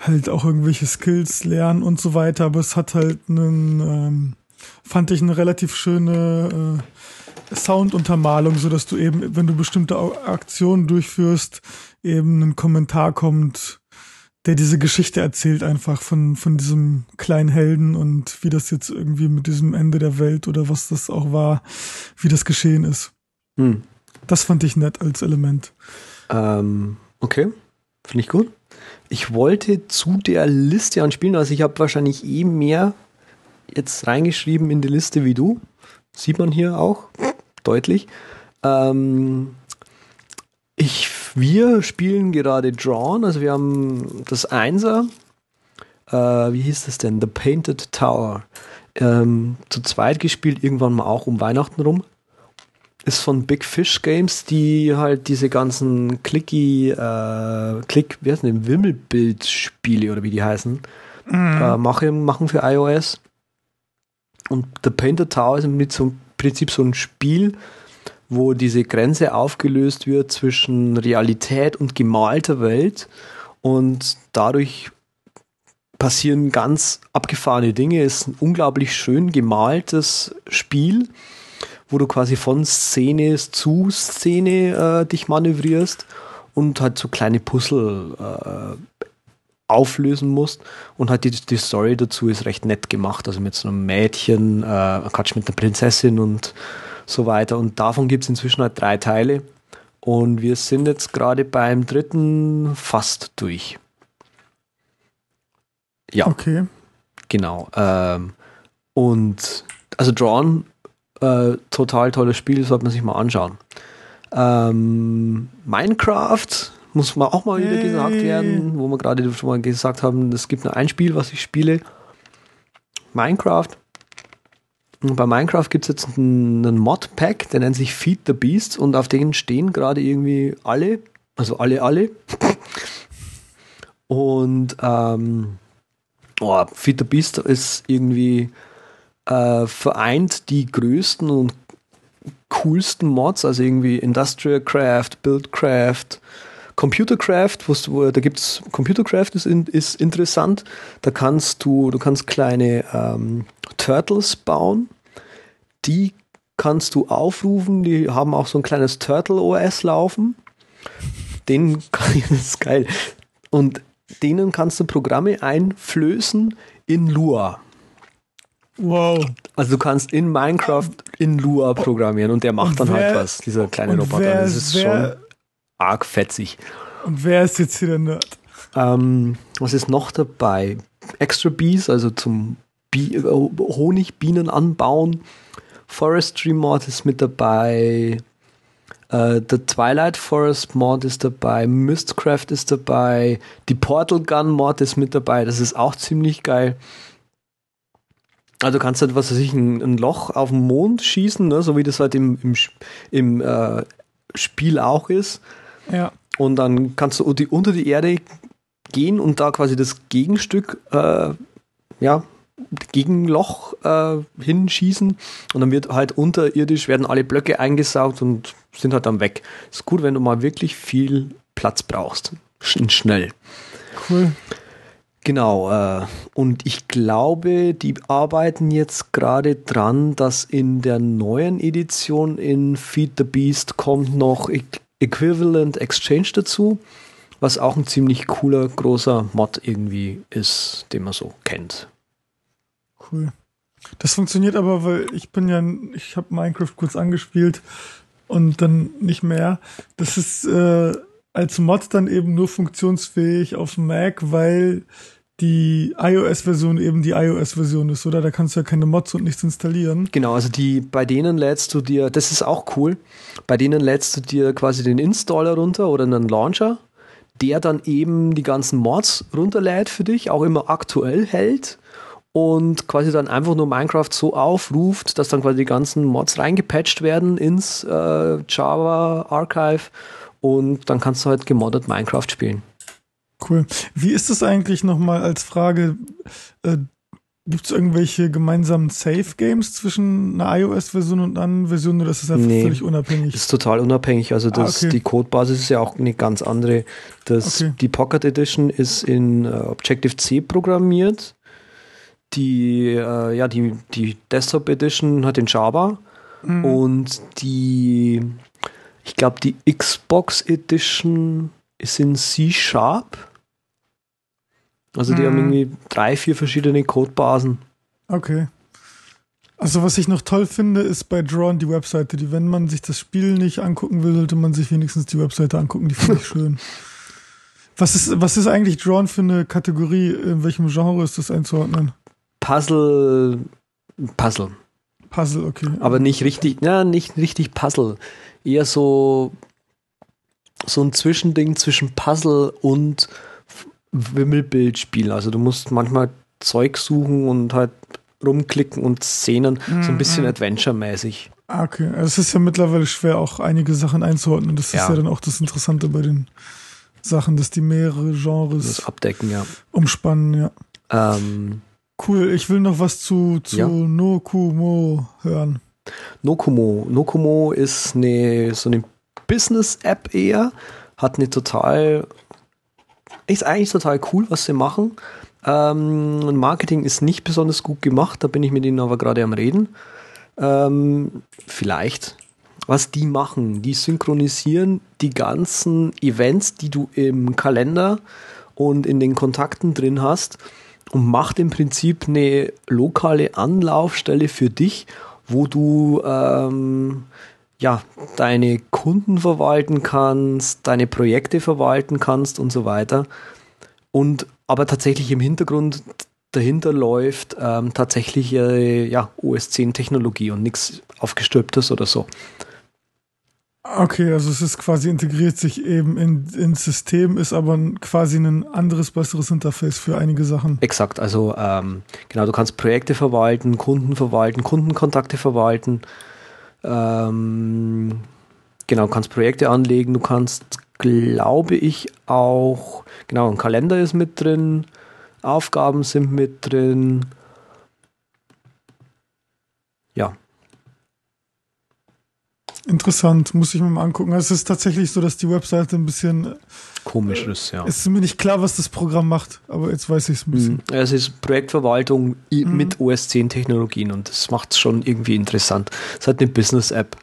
halt 0.00 0.28
auch 0.28 0.44
irgendwelche 0.44 0.86
Skills 0.86 1.44
lernen 1.44 1.82
und 1.82 2.00
so 2.00 2.12
weiter. 2.12 2.44
Aber 2.44 2.60
es 2.60 2.76
hat 2.76 2.94
halt 2.94 3.18
einen, 3.28 3.80
ähm, 3.80 4.32
fand 4.84 5.10
ich 5.10 5.22
eine 5.22 5.38
relativ 5.38 5.74
schöne 5.74 6.80
äh, 7.50 7.54
Sounduntermalung, 7.54 8.56
so 8.56 8.68
dass 8.68 8.84
du 8.84 8.98
eben, 8.98 9.34
wenn 9.34 9.46
du 9.46 9.54
bestimmte 9.54 9.96
Aktionen 10.26 10.86
durchführst, 10.86 11.62
eben 12.02 12.42
ein 12.42 12.56
Kommentar 12.56 13.12
kommt, 13.12 13.80
der 14.48 14.54
diese 14.54 14.78
Geschichte 14.78 15.20
erzählt 15.20 15.62
einfach 15.62 16.00
von, 16.00 16.34
von 16.34 16.56
diesem 16.56 17.04
kleinen 17.18 17.50
Helden 17.50 17.94
und 17.94 18.42
wie 18.42 18.48
das 18.48 18.70
jetzt 18.70 18.88
irgendwie 18.88 19.28
mit 19.28 19.46
diesem 19.46 19.74
Ende 19.74 19.98
der 19.98 20.18
Welt 20.18 20.48
oder 20.48 20.70
was 20.70 20.88
das 20.88 21.10
auch 21.10 21.34
war, 21.34 21.62
wie 22.16 22.28
das 22.28 22.46
geschehen 22.46 22.84
ist. 22.84 23.12
Hm. 23.58 23.82
Das 24.26 24.44
fand 24.44 24.64
ich 24.64 24.74
nett 24.74 25.02
als 25.02 25.20
Element. 25.20 25.74
Ähm, 26.30 26.96
okay, 27.20 27.48
finde 28.06 28.20
ich 28.22 28.28
gut. 28.30 28.50
Ich 29.10 29.34
wollte 29.34 29.86
zu 29.86 30.16
der 30.16 30.46
Liste 30.46 31.02
an 31.02 31.12
Spielen, 31.12 31.36
also 31.36 31.52
ich 31.52 31.60
habe 31.60 31.78
wahrscheinlich 31.78 32.24
eh 32.24 32.44
mehr 32.44 32.94
jetzt 33.76 34.06
reingeschrieben 34.06 34.70
in 34.70 34.80
die 34.80 34.88
Liste 34.88 35.26
wie 35.26 35.34
du. 35.34 35.60
Sieht 36.16 36.38
man 36.38 36.50
hier 36.50 36.78
auch 36.78 37.10
deutlich. 37.64 38.06
Ähm, 38.62 39.56
ich, 40.78 41.10
wir 41.34 41.82
spielen 41.82 42.32
gerade 42.32 42.72
Drawn, 42.72 43.24
also 43.24 43.40
wir 43.40 43.52
haben 43.52 44.24
das 44.28 44.46
Einser. 44.46 45.06
Äh, 46.06 46.14
wie 46.14 46.60
hieß 46.62 46.86
das 46.86 46.98
denn? 46.98 47.20
The 47.20 47.26
Painted 47.26 47.92
Tower. 47.92 48.44
Ähm, 48.94 49.56
zu 49.68 49.82
zweit 49.82 50.18
gespielt, 50.18 50.64
irgendwann 50.64 50.94
mal 50.94 51.04
auch 51.04 51.26
um 51.26 51.40
Weihnachten 51.40 51.82
rum 51.82 52.02
ist 53.08 53.20
von 53.20 53.46
Big 53.46 53.64
Fish 53.64 54.02
Games, 54.02 54.44
die 54.44 54.94
halt 54.94 55.28
diese 55.28 55.48
ganzen 55.48 56.22
Clicky, 56.22 56.90
äh, 56.90 57.80
Klick, 57.88 58.18
wie 58.20 58.30
heißt 58.30 58.44
denn, 58.44 58.66
Wimmelbild-Spiele 58.66 60.12
oder 60.12 60.22
wie 60.22 60.30
die 60.30 60.42
heißen, 60.42 60.80
mhm. 61.26 61.62
äh, 61.62 61.76
machen, 61.76 62.24
machen 62.24 62.48
für 62.48 62.60
iOS. 62.62 63.20
Und 64.50 64.66
The 64.84 64.90
Painter 64.90 65.28
Tower 65.28 65.58
ist 65.58 65.64
im 65.64 65.90
so, 65.90 66.12
Prinzip 66.36 66.70
so 66.70 66.82
ein 66.82 66.94
Spiel, 66.94 67.56
wo 68.28 68.54
diese 68.54 68.84
Grenze 68.84 69.34
aufgelöst 69.34 70.06
wird 70.06 70.30
zwischen 70.32 70.96
Realität 70.96 71.76
und 71.76 71.94
gemalter 71.94 72.60
Welt 72.60 73.08
und 73.60 74.16
dadurch 74.32 74.90
passieren 75.98 76.50
ganz 76.52 77.00
abgefahrene 77.12 77.72
Dinge. 77.72 78.02
Es 78.02 78.22
ist 78.22 78.28
ein 78.28 78.36
unglaublich 78.38 78.94
schön 78.94 79.32
gemaltes 79.32 80.34
Spiel 80.48 81.08
wo 81.88 81.98
du 81.98 82.06
quasi 82.06 82.36
von 82.36 82.64
Szene 82.64 83.36
zu 83.36 83.88
Szene 83.90 85.02
äh, 85.02 85.06
dich 85.06 85.28
manövrierst 85.28 86.06
und 86.54 86.80
halt 86.80 86.98
so 86.98 87.08
kleine 87.08 87.40
Puzzle 87.40 88.14
äh, 88.18 89.06
auflösen 89.68 90.28
musst. 90.28 90.62
Und 90.96 91.10
halt 91.10 91.24
die, 91.24 91.30
die 91.30 91.56
Story 91.56 91.96
dazu 91.96 92.28
ist 92.28 92.44
recht 92.44 92.64
nett 92.64 92.90
gemacht. 92.90 93.26
Also 93.28 93.40
mit 93.40 93.54
so 93.54 93.68
einem 93.68 93.86
Mädchen, 93.86 94.62
äh, 94.62 95.00
Quatsch, 95.12 95.34
mit 95.34 95.46
einer 95.46 95.56
Prinzessin 95.56 96.18
und 96.18 96.54
so 97.08 97.26
weiter. 97.26 97.58
Und 97.58 97.80
davon 97.80 98.08
gibt 98.08 98.24
es 98.24 98.30
inzwischen 98.30 98.62
halt 98.62 98.80
drei 98.80 98.96
Teile. 98.96 99.42
Und 100.00 100.42
wir 100.42 100.56
sind 100.56 100.86
jetzt 100.86 101.12
gerade 101.12 101.44
beim 101.44 101.86
dritten 101.86 102.74
fast 102.76 103.32
durch. 103.36 103.78
Ja. 106.12 106.26
Okay. 106.26 106.66
Genau. 107.28 107.68
Ähm, 107.74 108.32
und 108.94 109.64
also 109.96 110.12
Drawn 110.12 110.64
äh, 111.20 111.56
total 111.70 112.10
tolles 112.12 112.36
Spiel, 112.36 112.64
sollte 112.64 112.84
man 112.84 112.92
sich 112.92 113.02
mal 113.02 113.12
anschauen. 113.12 113.58
Ähm, 114.32 115.48
Minecraft 115.64 116.46
muss 116.92 117.16
man 117.16 117.28
auch 117.28 117.44
mal 117.44 117.58
wieder 117.58 117.82
gesagt 117.82 118.22
werden, 118.22 118.78
wo 118.78 118.88
wir 118.88 118.98
gerade 118.98 119.32
schon 119.32 119.48
mal 119.48 119.60
gesagt 119.60 120.02
haben, 120.02 120.32
es 120.32 120.48
gibt 120.48 120.64
nur 120.64 120.76
ein 120.76 120.88
Spiel, 120.88 121.14
was 121.14 121.32
ich 121.32 121.42
spiele. 121.42 121.80
Minecraft. 123.14 123.68
Bei 125.00 125.26
Minecraft 125.26 125.68
gibt 125.70 125.84
es 125.84 125.88
jetzt 125.88 126.18
einen, 126.18 126.78
Mod-Pack, 126.78 127.50
der 127.50 127.60
nennt 127.60 127.76
sich 127.76 127.94
Feed 127.94 128.20
the 128.26 128.32
Beasts 128.32 128.76
und 128.76 128.96
auf 128.96 129.06
denen 129.06 129.32
stehen 129.32 129.72
gerade 129.72 130.00
irgendwie 130.00 130.56
alle, 130.64 130.98
also 131.36 131.58
alle, 131.58 131.82
alle. 131.82 132.10
und 134.08 134.76
ähm, 134.82 135.58
oh, 136.40 136.64
Feed 136.72 136.98
the 136.98 137.04
Beast 137.04 137.38
ist 137.38 137.84
irgendwie 137.86 138.50
äh, 139.26 139.66
vereint 139.66 140.50
die 140.50 140.66
größten 140.66 141.30
und 141.30 141.54
coolsten 142.48 143.06
Mods, 143.06 143.44
also 143.44 143.62
irgendwie 143.62 143.98
Industrial 143.98 144.60
Craft, 144.60 145.10
Buildcraft, 145.22 146.20
Computercraft, 146.78 147.58
wo, 147.66 148.08
da 148.12 148.20
gibt 148.20 148.38
es 148.38 148.62
Computercraft 148.70 149.30
ist, 149.34 149.46
ist 149.46 150.00
interessant. 150.00 150.62
Da 151.02 151.10
kannst 151.10 151.64
du, 151.64 151.90
du 151.90 151.98
kannst 151.98 152.28
kleine 152.28 152.84
ähm, 152.94 153.46
Turtles 153.78 154.36
bauen. 154.36 154.88
Die 155.86 156.14
kannst 156.56 156.94
du 156.94 157.08
aufrufen, 157.08 157.82
die 157.82 158.08
haben 158.08 158.32
auch 158.32 158.46
so 158.46 158.60
ein 158.60 158.62
kleines 158.62 159.00
Turtle 159.00 159.40
OS 159.40 159.82
laufen. 159.82 160.36
Den 161.48 161.82
das 161.90 162.30
ist 162.30 162.60
geil. 162.60 162.86
Und 163.50 163.82
denen 164.22 164.52
kannst 164.52 164.78
du 164.78 164.84
Programme 164.84 165.42
einflößen 165.42 166.54
in 166.86 167.08
Lua. 167.08 167.58
Wow. 168.76 169.26
Also 169.56 169.72
du 169.72 169.78
kannst 169.78 170.12
in 170.12 170.30
Minecraft 170.30 170.90
in 171.18 171.38
Lua 171.38 171.74
programmieren 171.74 172.30
und 172.30 172.44
der 172.44 172.52
macht 172.52 172.78
und 172.78 172.80
dann 172.80 172.90
halt 172.90 173.00
wer, 173.00 173.08
halt 173.08 173.16
was, 173.16 173.38
dieser 173.38 173.66
kleine 173.66 173.98
Roboter. 173.98 174.20
Wer, 174.20 174.42
das 174.42 174.54
ist 174.54 174.76
wer, 174.76 174.82
schon 174.82 175.27
arg 175.78 176.04
fetzig. 176.04 176.58
Und 177.04 177.24
wer 177.24 177.42
ist 177.44 177.58
jetzt 177.58 177.78
hier 177.78 177.88
der 177.88 177.98
Nerd? 177.98 178.38
Ähm, 178.74 179.36
was 179.60 179.72
ist 179.72 179.88
noch 179.88 180.10
dabei? 180.10 180.78
Extra 181.18 181.48
Bees, 181.48 181.88
also 181.88 182.10
zum 182.10 182.56
Bi 182.90 183.16
äh, 183.16 183.22
Honigbienen 183.22 184.50
anbauen. 184.50 185.22
Forestry 185.86 186.52
Mod 186.52 186.86
ist 186.86 187.04
mit 187.04 187.22
dabei. 187.22 188.18
Uh, 189.10 189.40
The 189.48 189.56
Twilight 189.60 190.18
Forest 190.18 190.74
Mod 190.74 191.02
ist 191.02 191.24
dabei, 191.24 191.66
Mistcraft 191.66 192.50
ist 192.50 192.70
dabei, 192.70 193.38
die 193.70 193.74
Portal 193.74 194.20
Gun 194.20 194.50
Mod 194.50 194.82
ist 194.82 194.98
mit 194.98 195.14
dabei, 195.14 195.46
das 195.46 195.60
ist 195.60 195.74
auch 195.74 195.96
ziemlich 195.96 196.42
geil. 196.42 196.76
Also 198.62 198.78
du 198.78 198.84
kannst 198.84 199.00
halt, 199.00 199.14
was 199.14 199.30
weiß 199.30 199.38
ich, 199.38 199.54
ein, 199.54 199.80
ein 199.80 199.96
Loch 199.96 200.28
auf 200.28 200.50
dem 200.50 200.66
Mond 200.66 201.00
schießen, 201.00 201.48
ne? 201.48 201.62
so 201.62 201.74
wie 201.74 201.84
das 201.84 202.00
halt 202.00 202.14
im, 202.14 202.38
im, 202.42 202.54
im 203.10 203.40
äh, 203.40 203.84
Spiel 204.34 204.78
auch 204.78 205.08
ist. 205.08 205.40
Ja. 205.90 206.12
Und 206.38 206.56
dann 206.56 206.96
kannst 206.96 207.20
du 207.20 207.32
die, 207.32 207.46
unter 207.46 207.72
die 207.72 207.88
Erde 207.88 208.16
gehen 208.92 209.20
und 209.20 209.40
da 209.40 209.50
quasi 209.50 209.76
das 209.76 210.08
Gegenstück, 210.08 210.80
äh, 210.92 211.30
ja, 212.00 212.22
Gegenloch 212.92 213.74
äh, 213.84 214.18
hinschießen 214.40 215.16
und 215.54 215.60
dann 215.60 215.70
wird 215.70 215.88
halt 215.88 216.12
unterirdisch 216.12 216.88
werden 216.88 217.06
alle 217.06 217.24
Blöcke 217.24 217.60
eingesaugt 217.60 218.20
und 218.20 218.54
sind 218.74 218.92
halt 218.92 219.06
dann 219.06 219.20
weg. 219.20 219.42
Ist 219.70 219.84
gut, 219.84 220.02
wenn 220.02 220.14
du 220.14 220.20
mal 220.20 220.42
wirklich 220.42 220.76
viel 220.76 221.30
Platz 221.54 221.82
brauchst. 221.82 222.32
Schnell. 222.60 223.30
Cool. 224.08 224.32
Genau, 225.24 225.70
äh, 225.70 226.06
und 226.34 226.66
ich 226.66 226.88
glaube, 226.88 227.74
die 227.74 227.94
arbeiten 228.08 228.70
jetzt 228.70 229.12
gerade 229.12 229.56
dran, 229.56 230.16
dass 230.16 230.44
in 230.44 230.80
der 230.80 230.98
neuen 230.98 231.60
Edition 231.60 232.38
in 232.38 232.76
Feed 232.76 233.12
the 233.18 233.24
Beast 233.24 233.76
kommt 233.76 234.16
noch 234.16 234.48
e 234.48 234.62
Equivalent 235.00 235.76
Exchange 235.76 236.30
dazu, 236.34 236.78
was 237.40 237.58
auch 237.58 237.76
ein 237.76 237.86
ziemlich 237.86 238.26
cooler, 238.26 238.68
großer 238.68 239.28
Mod 239.32 239.60
irgendwie 239.62 240.22
ist, 240.30 240.86
den 240.92 241.04
man 241.04 241.12
so 241.12 241.34
kennt. 241.44 241.88
Cool. 243.10 243.32
Das 243.98 244.14
funktioniert 244.14 244.56
aber, 244.56 244.84
weil 244.84 245.06
ich 245.12 245.30
bin 245.30 245.48
ja, 245.48 245.62
ich 245.94 246.16
habe 246.16 246.34
Minecraft 246.34 246.72
kurz 246.74 246.96
angespielt 246.96 247.62
und 248.26 248.60
dann 248.60 248.90
nicht 249.00 249.22
mehr. 249.22 249.60
Das 249.96 250.16
ist 250.18 250.44
äh, 250.44 250.92
als 251.32 251.58
Mod 251.58 251.94
dann 251.94 252.08
eben 252.08 252.34
nur 252.34 252.48
funktionsfähig 252.48 253.54
auf 253.54 253.78
Mac, 253.78 254.32
weil 254.32 254.82
die 255.40 255.94
iOS-Version 255.96 256.78
eben 256.78 257.02
die 257.02 257.10
iOS-Version 257.10 257.88
ist, 257.90 258.04
oder? 258.06 258.20
Da 258.20 258.30
kannst 258.30 258.56
du 258.56 258.60
ja 258.60 258.64
keine 258.64 258.86
Mods 258.86 259.14
und 259.14 259.22
nichts 259.24 259.44
installieren. 259.44 260.08
Genau, 260.10 260.34
also 260.34 260.48
die, 260.48 260.80
bei 260.80 261.04
denen 261.04 261.38
lädst 261.38 261.74
du 261.74 261.80
dir, 261.80 262.10
das 262.10 262.32
ist 262.32 262.42
auch 262.42 262.76
cool, 262.76 262.96
bei 263.46 263.56
denen 263.56 263.80
lädst 263.80 264.16
du 264.16 264.20
dir 264.20 264.52
quasi 264.52 264.82
den 264.82 264.98
Installer 264.98 265.54
runter 265.54 265.88
oder 265.88 266.04
einen 266.04 266.28
Launcher, 266.28 266.78
der 267.40 267.60
dann 267.60 267.82
eben 267.84 268.34
die 268.34 268.42
ganzen 268.42 268.78
Mods 268.80 269.26
runterlädt 269.36 269.88
für 269.88 270.02
dich, 270.02 270.30
auch 270.30 270.42
immer 270.42 270.68
aktuell 270.68 271.24
hält 271.24 271.78
und 272.32 272.88
quasi 272.88 273.12
dann 273.12 273.28
einfach 273.28 273.54
nur 273.54 273.66
Minecraft 273.66 274.10
so 274.10 274.34
aufruft, 274.34 275.18
dass 275.18 275.28
dann 275.28 275.42
quasi 275.42 275.58
die 275.58 275.64
ganzen 275.64 276.04
Mods 276.04 276.38
reingepatcht 276.38 277.00
werden 277.02 277.38
ins 277.38 277.84
äh, 277.84 278.38
Java 278.48 279.26
Archive 279.30 279.90
und 280.40 280.90
dann 280.90 280.98
kannst 280.98 281.24
du 281.24 281.30
halt 281.30 281.46
gemoddet 281.46 281.86
Minecraft 281.86 282.26
spielen. 282.28 282.62
Cool. 283.46 283.66
Wie 283.94 284.12
ist 284.12 284.30
es 284.30 284.42
eigentlich 284.42 284.84
nochmal 284.84 285.22
als 285.22 285.42
Frage? 285.42 285.96
Äh, 286.62 286.78
Gibt 287.50 287.64
es 287.64 287.70
irgendwelche 287.70 288.30
gemeinsamen 288.30 288.90
Safe-Games 288.90 289.72
zwischen 289.72 290.38
einer 290.38 290.58
iOS-Version 290.58 291.20
und 291.20 291.38
einer 291.38 291.44
anderen 291.44 291.68
Version 291.68 291.98
oder 291.98 292.10
ist 292.10 292.22
das 292.22 292.30
einfach 292.30 292.46
nee, 292.46 292.60
völlig 292.60 292.82
unabhängig? 292.82 293.34
Ist 293.34 293.50
total 293.50 293.80
unabhängig. 293.80 294.34
Also 294.34 294.50
das, 294.50 294.82
ah, 294.82 294.86
okay. 294.86 294.88
die 294.90 295.00
Codebasis 295.00 295.60
ist 295.60 295.68
ja 295.70 295.80
auch 295.80 295.98
eine 295.98 296.12
ganz 296.12 296.42
andere. 296.42 296.84
Das, 297.24 297.62
okay. 297.62 297.72
Die 297.80 297.88
Pocket 297.88 298.22
Edition 298.26 298.68
ist 298.68 299.02
in 299.02 299.46
uh, 299.46 299.70
Objective-C 299.70 300.42
programmiert. 300.42 301.36
Die, 302.34 302.96
uh, 302.98 303.30
ja, 303.30 303.48
die, 303.48 303.72
die 303.94 304.18
Desktop 304.30 304.68
Edition 304.68 305.24
hat 305.24 305.38
in 305.38 305.46
Java. 305.46 305.96
Mhm. 306.42 306.64
Und 306.66 307.22
die, 307.38 308.20
ich 309.04 309.16
glaube, 309.16 309.40
die 309.40 309.56
Xbox 309.72 310.42
Edition 310.42 311.48
ist 311.78 311.98
in 311.98 312.14
C-Sharp. 312.14 313.27
Also 314.96 315.14
die 315.14 315.22
hm. 315.22 315.26
haben 315.26 315.38
irgendwie 315.38 315.76
drei, 315.88 316.16
vier 316.16 316.34
verschiedene 316.36 316.82
Codebasen. 316.84 317.58
Okay. 318.08 318.48
Also 319.58 319.82
was 319.82 319.98
ich 319.98 320.06
noch 320.06 320.22
toll 320.22 320.46
finde, 320.46 320.82
ist 320.82 321.04
bei 321.04 321.20
Drawn 321.20 321.58
die 321.58 321.68
Webseite. 321.68 322.16
Die, 322.16 322.30
wenn 322.30 322.46
man 322.46 322.68
sich 322.68 322.80
das 322.80 322.98
Spiel 322.98 323.34
nicht 323.34 323.58
angucken 323.58 324.04
will, 324.04 324.14
sollte 324.14 324.36
man 324.36 324.54
sich 324.54 324.70
wenigstens 324.70 325.06
die 325.06 325.18
Webseite 325.18 325.58
angucken. 325.58 325.88
Die 325.88 325.94
finde 325.94 326.20
ich 326.20 326.26
schön. 326.26 326.58
Was 327.76 327.94
ist, 327.94 328.20
was 328.20 328.36
ist 328.36 328.46
eigentlich 328.46 328.78
Drawn 328.78 329.08
für 329.08 329.20
eine 329.20 329.44
Kategorie? 329.44 330.10
In 330.10 330.44
welchem 330.44 330.68
Genre 330.68 331.02
ist 331.02 331.18
das 331.18 331.30
einzuordnen? 331.30 331.92
Puzzle. 332.40 333.38
Puzzle. 334.16 334.50
Puzzle, 335.10 335.44
okay. 335.44 335.68
Aber 335.80 335.98
nicht 335.98 336.22
richtig, 336.22 336.58
ja, 336.62 336.84
nicht 336.84 337.16
richtig 337.16 337.52
Puzzle. 337.52 337.96
Eher 338.44 338.64
so, 338.64 339.32
so 340.66 340.82
ein 340.82 340.92
Zwischending 340.92 341.56
zwischen 341.56 341.94
Puzzle 341.94 342.52
und 342.60 343.08
Wimmelbildspiel. 343.92 345.12
Also 345.12 345.30
du 345.30 345.38
musst 345.38 345.70
manchmal 345.70 346.10
Zeug 346.40 346.76
suchen 346.76 347.28
und 347.28 347.54
halt 347.54 347.70
rumklicken 348.24 348.82
und 348.82 349.04
Szenen, 349.04 349.54
mm, 349.54 349.82
so 349.82 349.88
ein 349.88 349.94
mhm, 349.94 349.98
bisschen 349.98 350.24
mm. 350.24 350.28
Adventure-mäßig. 350.28 351.30
Ah, 351.46 351.62
okay, 351.62 351.86
also 351.88 352.02
es 352.02 352.18
ist 352.18 352.32
ja 352.32 352.40
mittlerweile 352.40 352.86
schwer, 352.86 353.18
auch 353.18 353.40
einige 353.40 353.74
Sachen 353.74 354.02
einzuordnen. 354.02 354.56
Das 354.56 354.72
ja. 354.72 354.82
ist 354.82 354.88
ja 354.90 354.96
dann 354.96 355.06
auch 355.06 355.20
das 355.20 355.40
Interessante 355.40 355.88
bei 355.88 356.02
den 356.02 356.26
Sachen, 357.00 357.36
dass 357.36 357.50
die 357.50 357.60
mehrere 357.60 358.12
Genres 358.12 358.76
das 358.76 358.86
abdecken, 358.86 359.30
ja. 359.30 359.46
umspannen, 359.70 360.34
ja. 360.34 360.50
Ähm, 360.90 361.62
cool, 362.06 362.30
ich 362.30 362.50
will 362.50 362.60
noch 362.60 362.78
was 362.78 363.00
zu, 363.00 363.40
zu 363.42 363.56
ja. 363.56 363.68
Nokumo 363.68 365.08
hören. 365.22 365.60
Nokumo. 366.22 366.86
Nokumo 366.90 367.52
ist 367.52 367.96
eine, 367.96 368.54
so 368.54 368.68
eine 368.68 368.84
Business-App 369.26 370.14
eher, 370.14 370.52
hat 370.96 371.16
eine 371.16 371.30
total 371.30 372.06
ist 373.28 373.44
eigentlich 373.44 373.70
total 373.70 374.00
cool, 374.12 374.26
was 374.28 374.44
sie 374.44 374.52
machen. 374.52 374.92
Ähm, 375.44 376.36
Marketing 376.36 376.84
ist 376.84 377.02
nicht 377.02 377.24
besonders 377.24 377.62
gut 377.62 377.80
gemacht, 377.82 378.24
da 378.24 378.28
bin 378.28 378.42
ich 378.42 378.50
mit 378.50 378.64
ihnen 378.64 378.80
aber 378.80 378.98
gerade 378.98 379.22
am 379.22 379.32
Reden. 379.32 379.68
Ähm, 380.36 381.22
vielleicht. 381.46 382.16
Was 382.66 382.90
die 382.90 383.06
machen, 383.06 383.62
die 383.62 383.72
synchronisieren 383.72 384.80
die 385.00 385.10
ganzen 385.10 385.92
Events, 386.02 386.54
die 386.54 386.68
du 386.68 386.90
im 386.94 387.34
Kalender 387.34 387.98
und 388.54 388.84
in 388.84 389.00
den 389.00 389.14
Kontakten 389.14 389.72
drin 389.72 390.02
hast 390.02 390.36
und 390.90 391.06
macht 391.06 391.38
im 391.38 391.50
Prinzip 391.50 392.08
eine 392.08 392.52
lokale 392.66 393.36
Anlaufstelle 393.36 394.28
für 394.28 394.50
dich, 394.50 394.86
wo 395.26 395.46
du 395.46 396.02
ähm, 396.04 397.04
ja, 397.60 397.82
deine 398.16 398.58
Kunden 398.70 399.18
verwalten 399.18 399.82
kannst, 399.82 400.66
deine 400.66 400.86
Projekte 400.86 401.40
verwalten 401.40 401.98
kannst 401.98 402.38
und 402.38 402.52
so 402.52 402.64
weiter. 402.64 403.06
Und 403.90 404.26
aber 404.46 404.66
tatsächlich 404.66 405.10
im 405.10 405.20
Hintergrund 405.20 405.82
dahinter 406.32 406.72
läuft 406.72 407.36
ähm, 407.40 407.74
tatsächlich 407.74 408.32
äh, 408.32 408.86
ja, 408.86 409.10
OS 409.16 409.50
10 409.50 409.72
Technologie 409.72 410.30
und 410.30 410.42
nichts 410.42 410.82
aufgestülptes 410.98 411.72
oder 411.72 411.86
so. 411.86 412.06
Okay, 413.76 414.12
also 414.12 414.30
es 414.30 414.40
ist 414.40 414.56
quasi 414.56 414.88
integriert 414.88 415.36
sich 415.36 415.64
eben 415.64 415.98
in, 415.98 416.26
ins 416.34 416.64
System, 416.64 417.18
ist 417.18 417.34
aber 417.34 417.58
quasi 417.80 418.16
ein 418.16 418.46
anderes, 418.46 418.92
besseres 418.92 419.30
Interface 419.30 419.78
für 419.78 419.98
einige 419.98 420.24
Sachen. 420.24 420.58
Exakt, 420.60 421.00
also 421.00 421.34
ähm, 421.36 421.82
genau, 422.08 422.24
du 422.24 422.32
kannst 422.32 422.56
Projekte 422.56 422.94
verwalten, 422.94 423.58
Kunden 423.58 423.94
verwalten, 423.94 424.42
Kundenkontakte 424.42 425.18
verwalten, 425.18 425.82
ähm, 426.64 428.00
genau, 428.66 428.86
kannst 428.86 429.10
Projekte 429.10 429.50
anlegen, 429.50 429.94
du 429.94 430.00
kannst, 430.00 430.58
glaube 430.78 431.56
ich, 431.56 431.92
auch, 432.06 432.84
genau, 433.06 433.30
ein 433.30 433.36
Kalender 433.36 433.80
ist 433.80 433.94
mit 433.94 434.20
drin, 434.20 434.66
Aufgaben 435.22 435.82
sind 435.82 436.12
mit 436.12 436.50
drin. 436.50 437.06
Ja. 439.94 440.16
Interessant, 442.68 443.34
muss 443.34 443.54
ich 443.54 443.62
mir 443.62 443.70
mal 443.70 443.82
angucken. 443.82 444.12
Also 444.12 444.34
es 444.34 444.42
ist 444.42 444.44
tatsächlich 444.48 444.92
so, 444.92 445.00
dass 445.00 445.16
die 445.16 445.28
Webseite 445.30 445.76
ein 445.76 445.86
bisschen 445.86 446.34
komisch 446.84 447.26
ist, 447.26 447.50
ja. 447.50 447.64
Es 447.66 447.78
ist 447.78 447.88
mir 447.88 448.00
nicht 448.00 448.18
klar, 448.18 448.42
was 448.42 448.56
das 448.56 448.68
Programm 448.68 449.08
macht, 449.08 449.40
aber 449.48 449.70
jetzt 449.70 449.88
weiß 449.88 450.10
ich 450.10 450.20
es 450.20 450.26
ein 450.26 450.30
bisschen. 450.32 450.54
Mhm. 450.54 450.74
Es 450.74 450.92
ist 450.92 451.18
Projektverwaltung 451.22 452.16
mhm. 452.30 452.56
mit 452.56 452.78
OS 452.78 453.08
10 453.08 453.30
Technologien 453.30 453.90
und 453.90 454.10
das 454.10 454.30
macht 454.30 454.52
es 454.52 454.58
schon 454.58 454.82
irgendwie 454.82 455.14
interessant. 455.14 455.70
Es 455.98 456.06
hat 456.06 456.20
eine 456.20 456.28
Business-App. 456.28 456.96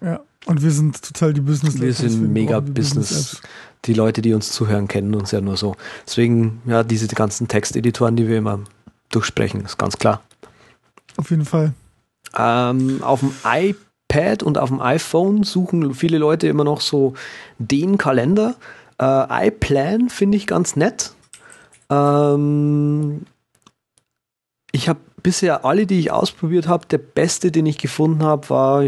Ja, 0.00 0.20
und 0.46 0.60
wir 0.60 0.72
sind 0.72 1.00
total 1.00 1.32
die 1.32 1.40
business 1.40 1.80
Wir 1.80 1.92
sind 1.92 2.32
mega 2.32 2.58
Business. 2.58 3.10
Business 3.10 3.42
die 3.84 3.94
Leute, 3.94 4.22
die 4.22 4.34
uns 4.34 4.50
zuhören, 4.50 4.88
kennen 4.88 5.14
uns 5.14 5.30
ja 5.30 5.40
nur 5.40 5.56
so. 5.56 5.76
Deswegen, 6.06 6.62
ja, 6.66 6.82
diese 6.82 7.06
ganzen 7.08 7.48
Texteditoren, 7.48 8.16
die 8.16 8.28
wir 8.28 8.38
immer 8.38 8.60
durchsprechen, 9.10 9.64
ist 9.64 9.78
ganz 9.78 9.98
klar. 9.98 10.22
Auf 11.16 11.30
jeden 11.30 11.44
Fall. 11.44 11.74
Ähm, 12.36 13.02
auf 13.02 13.20
dem 13.20 13.32
iPad 13.44 13.91
und 14.42 14.58
auf 14.58 14.68
dem 14.68 14.80
iPhone 14.80 15.42
suchen 15.42 15.94
viele 15.94 16.18
Leute 16.18 16.48
immer 16.48 16.64
noch 16.64 16.80
so 16.80 17.14
den 17.58 17.98
Kalender. 17.98 18.56
Äh, 19.00 19.48
iPlan 19.48 20.08
finde 20.08 20.36
ich 20.36 20.46
ganz 20.46 20.76
nett. 20.76 21.12
Ähm, 21.90 23.22
ich 24.72 24.88
habe 24.88 25.00
bisher 25.22 25.64
alle, 25.64 25.86
die 25.86 25.98
ich 25.98 26.10
ausprobiert 26.10 26.68
habe, 26.68 26.86
der 26.86 26.98
beste, 26.98 27.50
den 27.50 27.66
ich 27.66 27.78
gefunden 27.78 28.22
habe, 28.22 28.50
war 28.50 28.84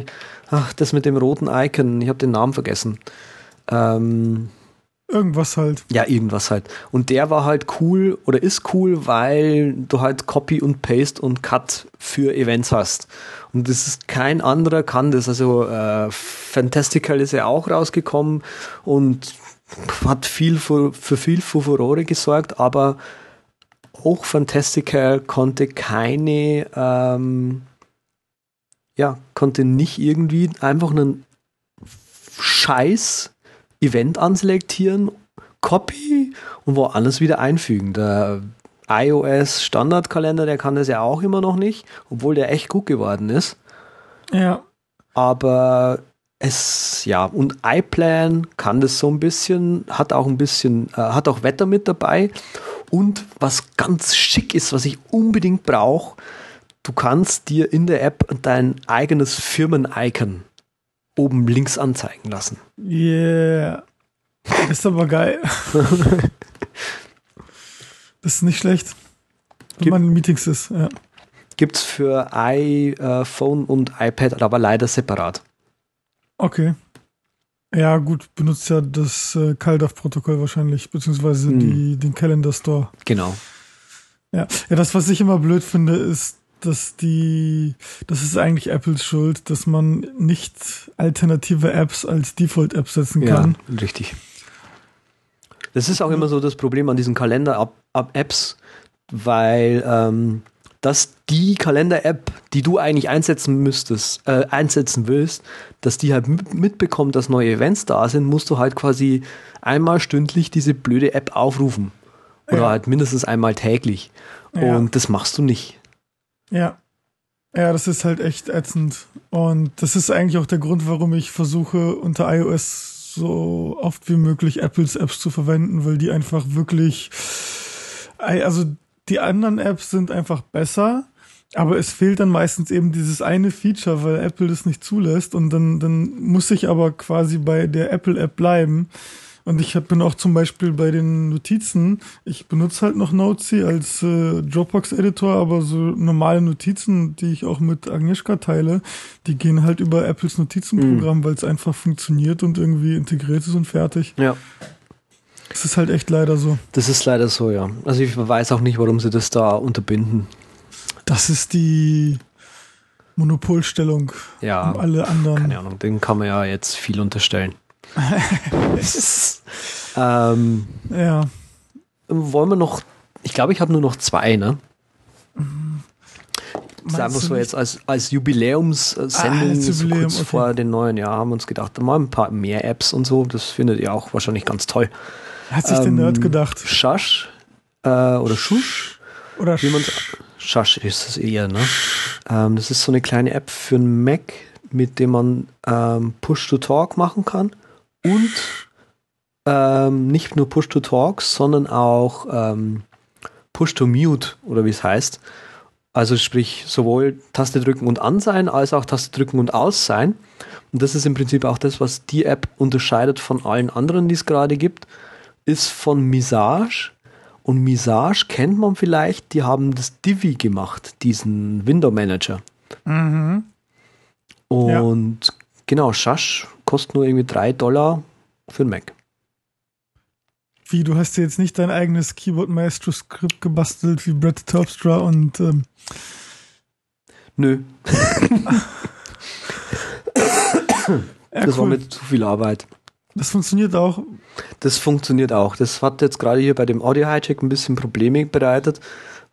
ach, 0.50 0.72
das 0.72 0.92
mit 0.92 1.04
dem 1.04 1.16
roten 1.16 1.48
Icon. 1.48 2.00
Ich 2.00 2.08
habe 2.08 2.18
den 2.18 2.30
Namen 2.30 2.52
vergessen. 2.52 2.98
Ähm, 3.70 4.48
Irgendwas 5.06 5.58
halt. 5.58 5.84
Ja, 5.92 6.06
irgendwas 6.08 6.50
halt. 6.50 6.68
Und 6.90 7.10
der 7.10 7.28
war 7.28 7.44
halt 7.44 7.66
cool 7.80 8.18
oder 8.24 8.42
ist 8.42 8.72
cool, 8.72 9.06
weil 9.06 9.74
du 9.74 10.00
halt 10.00 10.26
Copy 10.26 10.62
und 10.62 10.80
Paste 10.80 11.20
und 11.20 11.42
Cut 11.42 11.86
für 11.98 12.34
Events 12.34 12.72
hast. 12.72 13.06
Und 13.54 13.68
das 13.68 13.86
ist 13.86 14.08
kein 14.08 14.40
anderer 14.40 14.82
kann 14.82 15.12
das. 15.12 15.28
Also 15.28 15.66
äh, 15.66 16.10
Fantastical 16.10 17.20
ist 17.20 17.32
ja 17.32 17.46
auch 17.46 17.70
rausgekommen 17.70 18.42
und 18.84 19.34
hat 20.04 20.26
viel 20.26 20.58
für, 20.58 20.92
für 20.92 21.16
viel 21.16 21.40
Furore 21.40 22.04
gesorgt, 22.04 22.60
aber 22.60 22.98
auch 23.92 24.24
Fantastical 24.24 25.20
konnte 25.20 25.68
keine, 25.68 26.66
ähm, 26.74 27.62
ja, 28.98 29.18
konnte 29.34 29.64
nicht 29.64 29.98
irgendwie 29.98 30.50
einfach 30.60 30.90
einen 30.90 31.24
Scheiß 32.38 33.30
Event 33.80 34.18
anselektieren, 34.18 35.10
Copy 35.60 36.34
und 36.64 36.76
woanders 36.76 37.20
wieder 37.20 37.38
einfügen. 37.38 37.92
Der 37.92 38.42
iOS 39.02 39.62
Standardkalender, 39.62 40.46
der 40.46 40.58
kann 40.58 40.74
das 40.74 40.88
ja 40.88 41.00
auch 41.00 41.22
immer 41.22 41.40
noch 41.40 41.56
nicht, 41.56 41.86
obwohl 42.10 42.34
der 42.34 42.52
echt 42.52 42.68
gut 42.68 42.86
geworden 42.86 43.30
ist. 43.30 43.56
Ja. 44.32 44.62
Aber 45.14 46.00
es, 46.38 47.04
ja, 47.04 47.24
und 47.24 47.56
iPlan 47.64 48.46
kann 48.56 48.80
das 48.80 48.98
so 48.98 49.10
ein 49.10 49.20
bisschen, 49.20 49.84
hat 49.88 50.12
auch 50.12 50.26
ein 50.26 50.36
bisschen, 50.36 50.88
äh, 50.94 51.00
hat 51.00 51.28
auch 51.28 51.42
Wetter 51.42 51.66
mit 51.66 51.88
dabei. 51.88 52.30
Und 52.90 53.24
was 53.40 53.76
ganz 53.76 54.14
schick 54.14 54.54
ist, 54.54 54.72
was 54.72 54.84
ich 54.84 54.98
unbedingt 55.10 55.62
brauche, 55.64 56.16
du 56.82 56.92
kannst 56.92 57.48
dir 57.48 57.72
in 57.72 57.86
der 57.86 58.02
App 58.02 58.26
dein 58.42 58.76
eigenes 58.86 59.34
Firmen-Icon 59.34 60.42
oben 61.16 61.46
links 61.46 61.78
anzeigen 61.78 62.30
lassen. 62.30 62.58
Yeah. 62.78 63.84
Ist 64.68 64.84
aber 64.84 65.06
geil. 65.06 65.40
das 68.24 68.36
ist 68.36 68.42
nicht 68.42 68.58
schlecht, 68.58 68.96
wenn 69.76 69.78
Gibt- 69.84 69.90
man 69.92 70.02
in 70.04 70.12
Meetings 70.12 70.46
ist. 70.48 70.70
Ja. 70.70 70.88
Gibt's 71.56 71.82
für 71.82 72.32
iPhone 72.32 73.64
und 73.66 73.92
iPad 74.00 74.42
aber 74.42 74.58
leider 74.58 74.88
separat. 74.88 75.42
Okay. 76.36 76.74
Ja, 77.74 77.96
gut, 77.98 78.28
benutzt 78.34 78.68
ja 78.70 78.80
das 78.80 79.34
äh, 79.36 79.54
CalDAV-Protokoll 79.56 80.40
wahrscheinlich, 80.40 80.90
beziehungsweise 80.90 81.48
Hm. 81.50 81.58
die, 81.60 81.96
den 81.96 82.14
Calendar 82.14 82.52
Store. 82.52 82.88
Genau. 83.04 83.36
Ja. 84.32 84.48
ja, 84.68 84.76
das, 84.76 84.94
was 84.94 85.08
ich 85.08 85.20
immer 85.20 85.38
blöd 85.38 85.62
finde, 85.62 85.94
ist, 85.94 86.38
dass 86.60 86.96
die, 86.96 87.74
das 88.06 88.22
ist 88.22 88.36
eigentlich 88.36 88.70
Apples 88.70 89.04
Schuld, 89.04 89.48
dass 89.50 89.66
man 89.66 90.06
nicht 90.18 90.90
alternative 90.96 91.72
Apps 91.72 92.04
als 92.04 92.34
Default-App 92.34 92.88
setzen 92.88 93.24
kann. 93.24 93.56
Ja, 93.68 93.78
richtig. 93.80 94.14
Das 95.74 95.88
ist 95.88 96.00
auch 96.00 96.10
immer 96.10 96.28
so 96.28 96.40
das 96.40 96.56
Problem 96.56 96.88
an 96.88 96.96
diesen 96.96 97.14
Kalender-Apps, 97.14 98.56
weil 99.12 99.84
ähm, 99.86 100.42
dass 100.80 101.14
die 101.30 101.54
Kalender-App, 101.54 102.30
die 102.52 102.62
du 102.62 102.78
eigentlich 102.78 103.08
einsetzen 103.08 103.56
müsstest, 103.58 104.26
äh, 104.28 104.46
einsetzen 104.50 105.06
willst, 105.08 105.42
dass 105.80 105.96
die 105.98 106.12
halt 106.12 106.28
mit- 106.28 106.52
mitbekommt, 106.54 107.16
dass 107.16 107.28
neue 107.28 107.52
Events 107.52 107.86
da 107.86 108.08
sind, 108.08 108.24
musst 108.24 108.50
du 108.50 108.58
halt 108.58 108.74
quasi 108.76 109.22
einmal 109.62 109.98
stündlich 110.00 110.50
diese 110.50 110.74
blöde 110.74 111.14
App 111.14 111.34
aufrufen. 111.34 111.90
Oder 112.48 112.58
Ja. 112.62 112.68
halt 112.68 112.86
mindestens 112.86 113.24
einmal 113.24 113.54
täglich. 113.54 114.10
Ja. 114.54 114.76
Und 114.76 114.94
das 114.94 115.08
machst 115.08 115.38
du 115.38 115.42
nicht. 115.42 115.80
Ja. 116.50 116.76
Ja, 117.56 117.72
das 117.72 117.86
ist 117.88 118.04
halt 118.04 118.20
echt 118.20 118.48
ätzend. 118.50 119.06
Und 119.30 119.70
das 119.76 119.96
ist 119.96 120.10
eigentlich 120.10 120.36
auch 120.38 120.46
der 120.46 120.58
Grund, 120.58 120.86
warum 120.86 121.14
ich 121.14 121.30
versuche, 121.30 121.94
unter 121.96 122.30
iOS 122.34 122.93
so 123.14 123.78
oft 123.80 124.08
wie 124.08 124.16
möglich 124.16 124.62
Apples 124.62 124.96
Apps 124.96 125.18
zu 125.18 125.30
verwenden, 125.30 125.84
weil 125.84 125.98
die 125.98 126.10
einfach 126.10 126.44
wirklich, 126.48 127.10
also 128.18 128.64
die 129.08 129.20
anderen 129.20 129.58
Apps 129.58 129.90
sind 129.90 130.10
einfach 130.10 130.40
besser, 130.40 131.06
aber 131.54 131.76
es 131.78 131.92
fehlt 131.92 132.20
dann 132.20 132.30
meistens 132.30 132.70
eben 132.70 132.90
dieses 132.92 133.22
eine 133.22 133.50
Feature, 133.50 134.02
weil 134.02 134.20
Apple 134.20 134.48
das 134.48 134.66
nicht 134.66 134.82
zulässt 134.82 135.34
und 135.34 135.50
dann, 135.50 135.78
dann 135.78 136.20
muss 136.20 136.50
ich 136.50 136.68
aber 136.68 136.92
quasi 136.92 137.38
bei 137.38 137.66
der 137.66 137.92
Apple 137.92 138.18
App 138.18 138.36
bleiben. 138.36 138.88
Und 139.46 139.60
ich 139.60 139.76
hab, 139.76 139.88
bin 139.88 140.00
auch 140.00 140.14
zum 140.14 140.32
Beispiel 140.32 140.72
bei 140.72 140.90
den 140.90 141.28
Notizen, 141.28 142.00
ich 142.24 142.46
benutze 142.46 142.86
halt 142.86 142.96
noch 142.96 143.12
Notesy 143.12 143.62
als 143.62 144.02
äh, 144.02 144.40
Dropbox-Editor, 144.40 145.34
aber 145.36 145.60
so 145.60 145.76
normale 145.76 146.40
Notizen, 146.40 147.14
die 147.16 147.30
ich 147.32 147.44
auch 147.44 147.60
mit 147.60 147.90
Agnieszka 147.90 148.36
teile, 148.36 148.80
die 149.26 149.36
gehen 149.36 149.62
halt 149.62 149.80
über 149.80 150.08
Apples 150.08 150.38
Notizenprogramm, 150.38 151.24
weil 151.24 151.34
es 151.34 151.44
einfach 151.44 151.74
funktioniert 151.74 152.42
und 152.42 152.56
irgendwie 152.56 152.96
integriert 152.96 153.46
ist 153.46 153.54
und 153.54 153.66
fertig. 153.66 154.14
Ja. 154.16 154.34
Das 155.50 155.66
ist 155.66 155.76
halt 155.76 155.90
echt 155.90 156.08
leider 156.08 156.38
so. 156.38 156.56
Das 156.72 156.88
ist 156.88 157.04
leider 157.04 157.28
so, 157.28 157.50
ja. 157.50 157.68
Also 157.84 158.02
ich 158.02 158.16
weiß 158.16 158.50
auch 158.52 158.60
nicht, 158.60 158.78
warum 158.78 158.98
sie 158.98 159.10
das 159.10 159.28
da 159.28 159.50
unterbinden. 159.50 160.26
Das 161.04 161.28
ist 161.28 161.52
die 161.52 162.18
Monopolstellung 163.16 164.10
Ja. 164.40 164.70
um 164.70 164.80
alle 164.80 165.06
anderen. 165.06 165.36
Keine 165.36 165.58
Ahnung, 165.58 165.78
den 165.78 166.00
kann 166.00 166.18
man 166.18 166.28
ja 166.28 166.44
jetzt 166.44 166.76
viel 166.76 166.98
unterstellen. 166.98 167.54
ähm, 169.96 170.66
Ja. 170.90 171.24
wollen 172.08 172.50
wir 172.50 172.56
noch, 172.56 172.82
ich 173.22 173.32
glaube, 173.34 173.52
ich 173.52 173.60
habe 173.60 173.72
nur 173.72 173.80
noch 173.80 173.96
zwei, 173.96 174.36
ne? 174.36 174.58
Das 175.36 175.44
Meinst 176.92 177.00
einfach 177.00 177.20
du 177.20 177.26
so 177.28 177.36
jetzt 177.36 177.54
als, 177.54 177.78
als 177.86 178.10
Jubiläumssendung, 178.10 179.40
Ah, 179.40 179.48
als 179.48 179.64
so 179.66 179.72
Jubiläum, 179.84 180.02
kurz 180.02 180.16
okay. 180.16 180.24
vor 180.24 180.54
den 180.54 180.70
neuen 180.70 180.96
Jahr, 180.98 181.16
haben 181.16 181.30
wir 181.30 181.34
uns 181.34 181.46
gedacht, 181.46 181.80
mal 181.80 181.96
ein 181.98 182.10
paar 182.10 182.30
mehr 182.30 182.64
Apps 182.64 182.92
und 182.92 183.06
so, 183.06 183.24
das 183.24 183.44
findet 183.44 183.80
ihr 183.80 183.92
auch 183.92 184.12
wahrscheinlich 184.12 184.44
ganz 184.44 184.66
toll. 184.66 184.90
Hat 185.50 185.66
sich 185.66 185.78
der 185.78 185.86
Ähm, 185.86 185.94
Nerd 185.96 186.20
gedacht. 186.20 186.58
Shush 186.58 187.28
äh, 187.84 187.88
oder 187.88 188.36
Shush, 188.36 188.98
Oder 189.38 189.60
wie 189.62 189.70
man 189.70 189.82
Shush 190.36 190.76
ist 190.78 191.08
es 191.08 191.16
eher, 191.16 191.48
ne? 191.48 191.60
Ähm, 192.28 192.56
das 192.56 192.70
ist 192.70 192.82
so 192.82 192.92
eine 192.92 193.00
kleine 193.00 193.32
App 193.32 193.48
für 193.48 193.76
einen 193.76 194.04
Mac, 194.04 194.34
mit 194.70 194.98
dem 194.98 195.10
man 195.10 195.48
ähm, 195.66 196.12
Push-to-Talk 196.20 196.98
machen 196.98 197.24
kann 197.24 197.50
und 198.04 198.30
ähm, 199.46 200.08
nicht 200.08 200.36
nur 200.36 200.48
Push-to-Talk, 200.48 201.22
sondern 201.22 201.66
auch 201.66 202.26
ähm, 202.30 202.82
Push-to-Mute 203.52 204.36
oder 204.44 204.64
wie 204.64 204.70
es 204.70 204.82
heißt. 204.82 205.20
Also 205.92 206.16
sprich 206.16 206.64
sowohl 206.66 207.18
Taste 207.32 207.60
drücken 207.60 207.86
und 207.86 208.00
an 208.00 208.20
sein, 208.20 208.48
als 208.48 208.72
auch 208.72 208.84
Taste 208.84 209.16
drücken 209.16 209.38
und 209.38 209.54
aus 209.54 209.86
sein. 209.86 210.16
Und 210.72 210.82
das 210.82 210.94
ist 210.94 211.06
im 211.06 211.14
Prinzip 211.14 211.44
auch 211.44 211.56
das, 211.56 211.80
was 211.80 212.04
die 212.04 212.24
App 212.24 212.48
unterscheidet 212.56 213.20
von 213.20 213.44
allen 213.46 213.70
anderen, 213.70 214.08
die 214.08 214.14
es 214.14 214.26
gerade 214.26 214.56
gibt, 214.56 214.88
ist 215.44 215.68
von 215.68 216.02
Misage. 216.02 216.90
Und 217.44 217.58
Misage 217.62 218.24
kennt 218.28 218.58
man 218.58 218.74
vielleicht, 218.74 219.34
die 219.34 219.42
haben 219.42 219.74
das 219.74 220.00
Divi 220.00 220.34
gemacht, 220.34 221.02
diesen 221.02 221.66
Window 221.66 221.90
Manager. 221.90 222.40
Mhm. 222.84 223.44
Und 224.48 225.32
genau, 225.66 225.92
Shush 225.92 226.46
kostet 226.64 226.94
nur 226.94 227.04
irgendwie 227.04 227.24
3 227.24 227.52
Dollar 227.52 228.02
für 228.48 228.64
den 228.64 228.70
Mac. 228.70 228.92
Wie, 230.66 230.82
du 230.82 230.96
hast 230.96 231.16
dir 231.16 231.22
jetzt 231.22 231.38
nicht 231.38 231.58
dein 231.58 231.70
eigenes 231.70 232.14
Keyboard 232.14 232.48
Maestro 232.48 232.90
Skript 232.90 233.40
gebastelt 233.40 234.06
wie 234.06 234.12
Brett 234.12 234.46
Terpstra 234.46 234.96
und 234.96 235.38
ähm, 235.40 235.62
Nö, 237.36 237.60
das 241.30 241.58
war 241.58 241.66
mir 241.66 241.88
zu 241.88 242.04
viel 242.04 242.22
Arbeit. 242.22 242.66
das 243.14 243.30
funktioniert 243.30 243.74
auch. 243.74 244.02
Das 244.60 244.78
funktioniert 244.78 245.32
auch. 245.32 245.56
Das 245.56 245.82
hat 245.82 246.02
jetzt 246.02 246.18
gerade 246.18 246.40
hier 246.40 246.54
bei 246.54 246.66
dem 246.66 246.82
Audio 246.82 247.08
Hijack 247.08 247.42
ein 247.42 247.48
bisschen 247.48 247.76
Probleme 247.76 248.26
bereitet, 248.26 248.80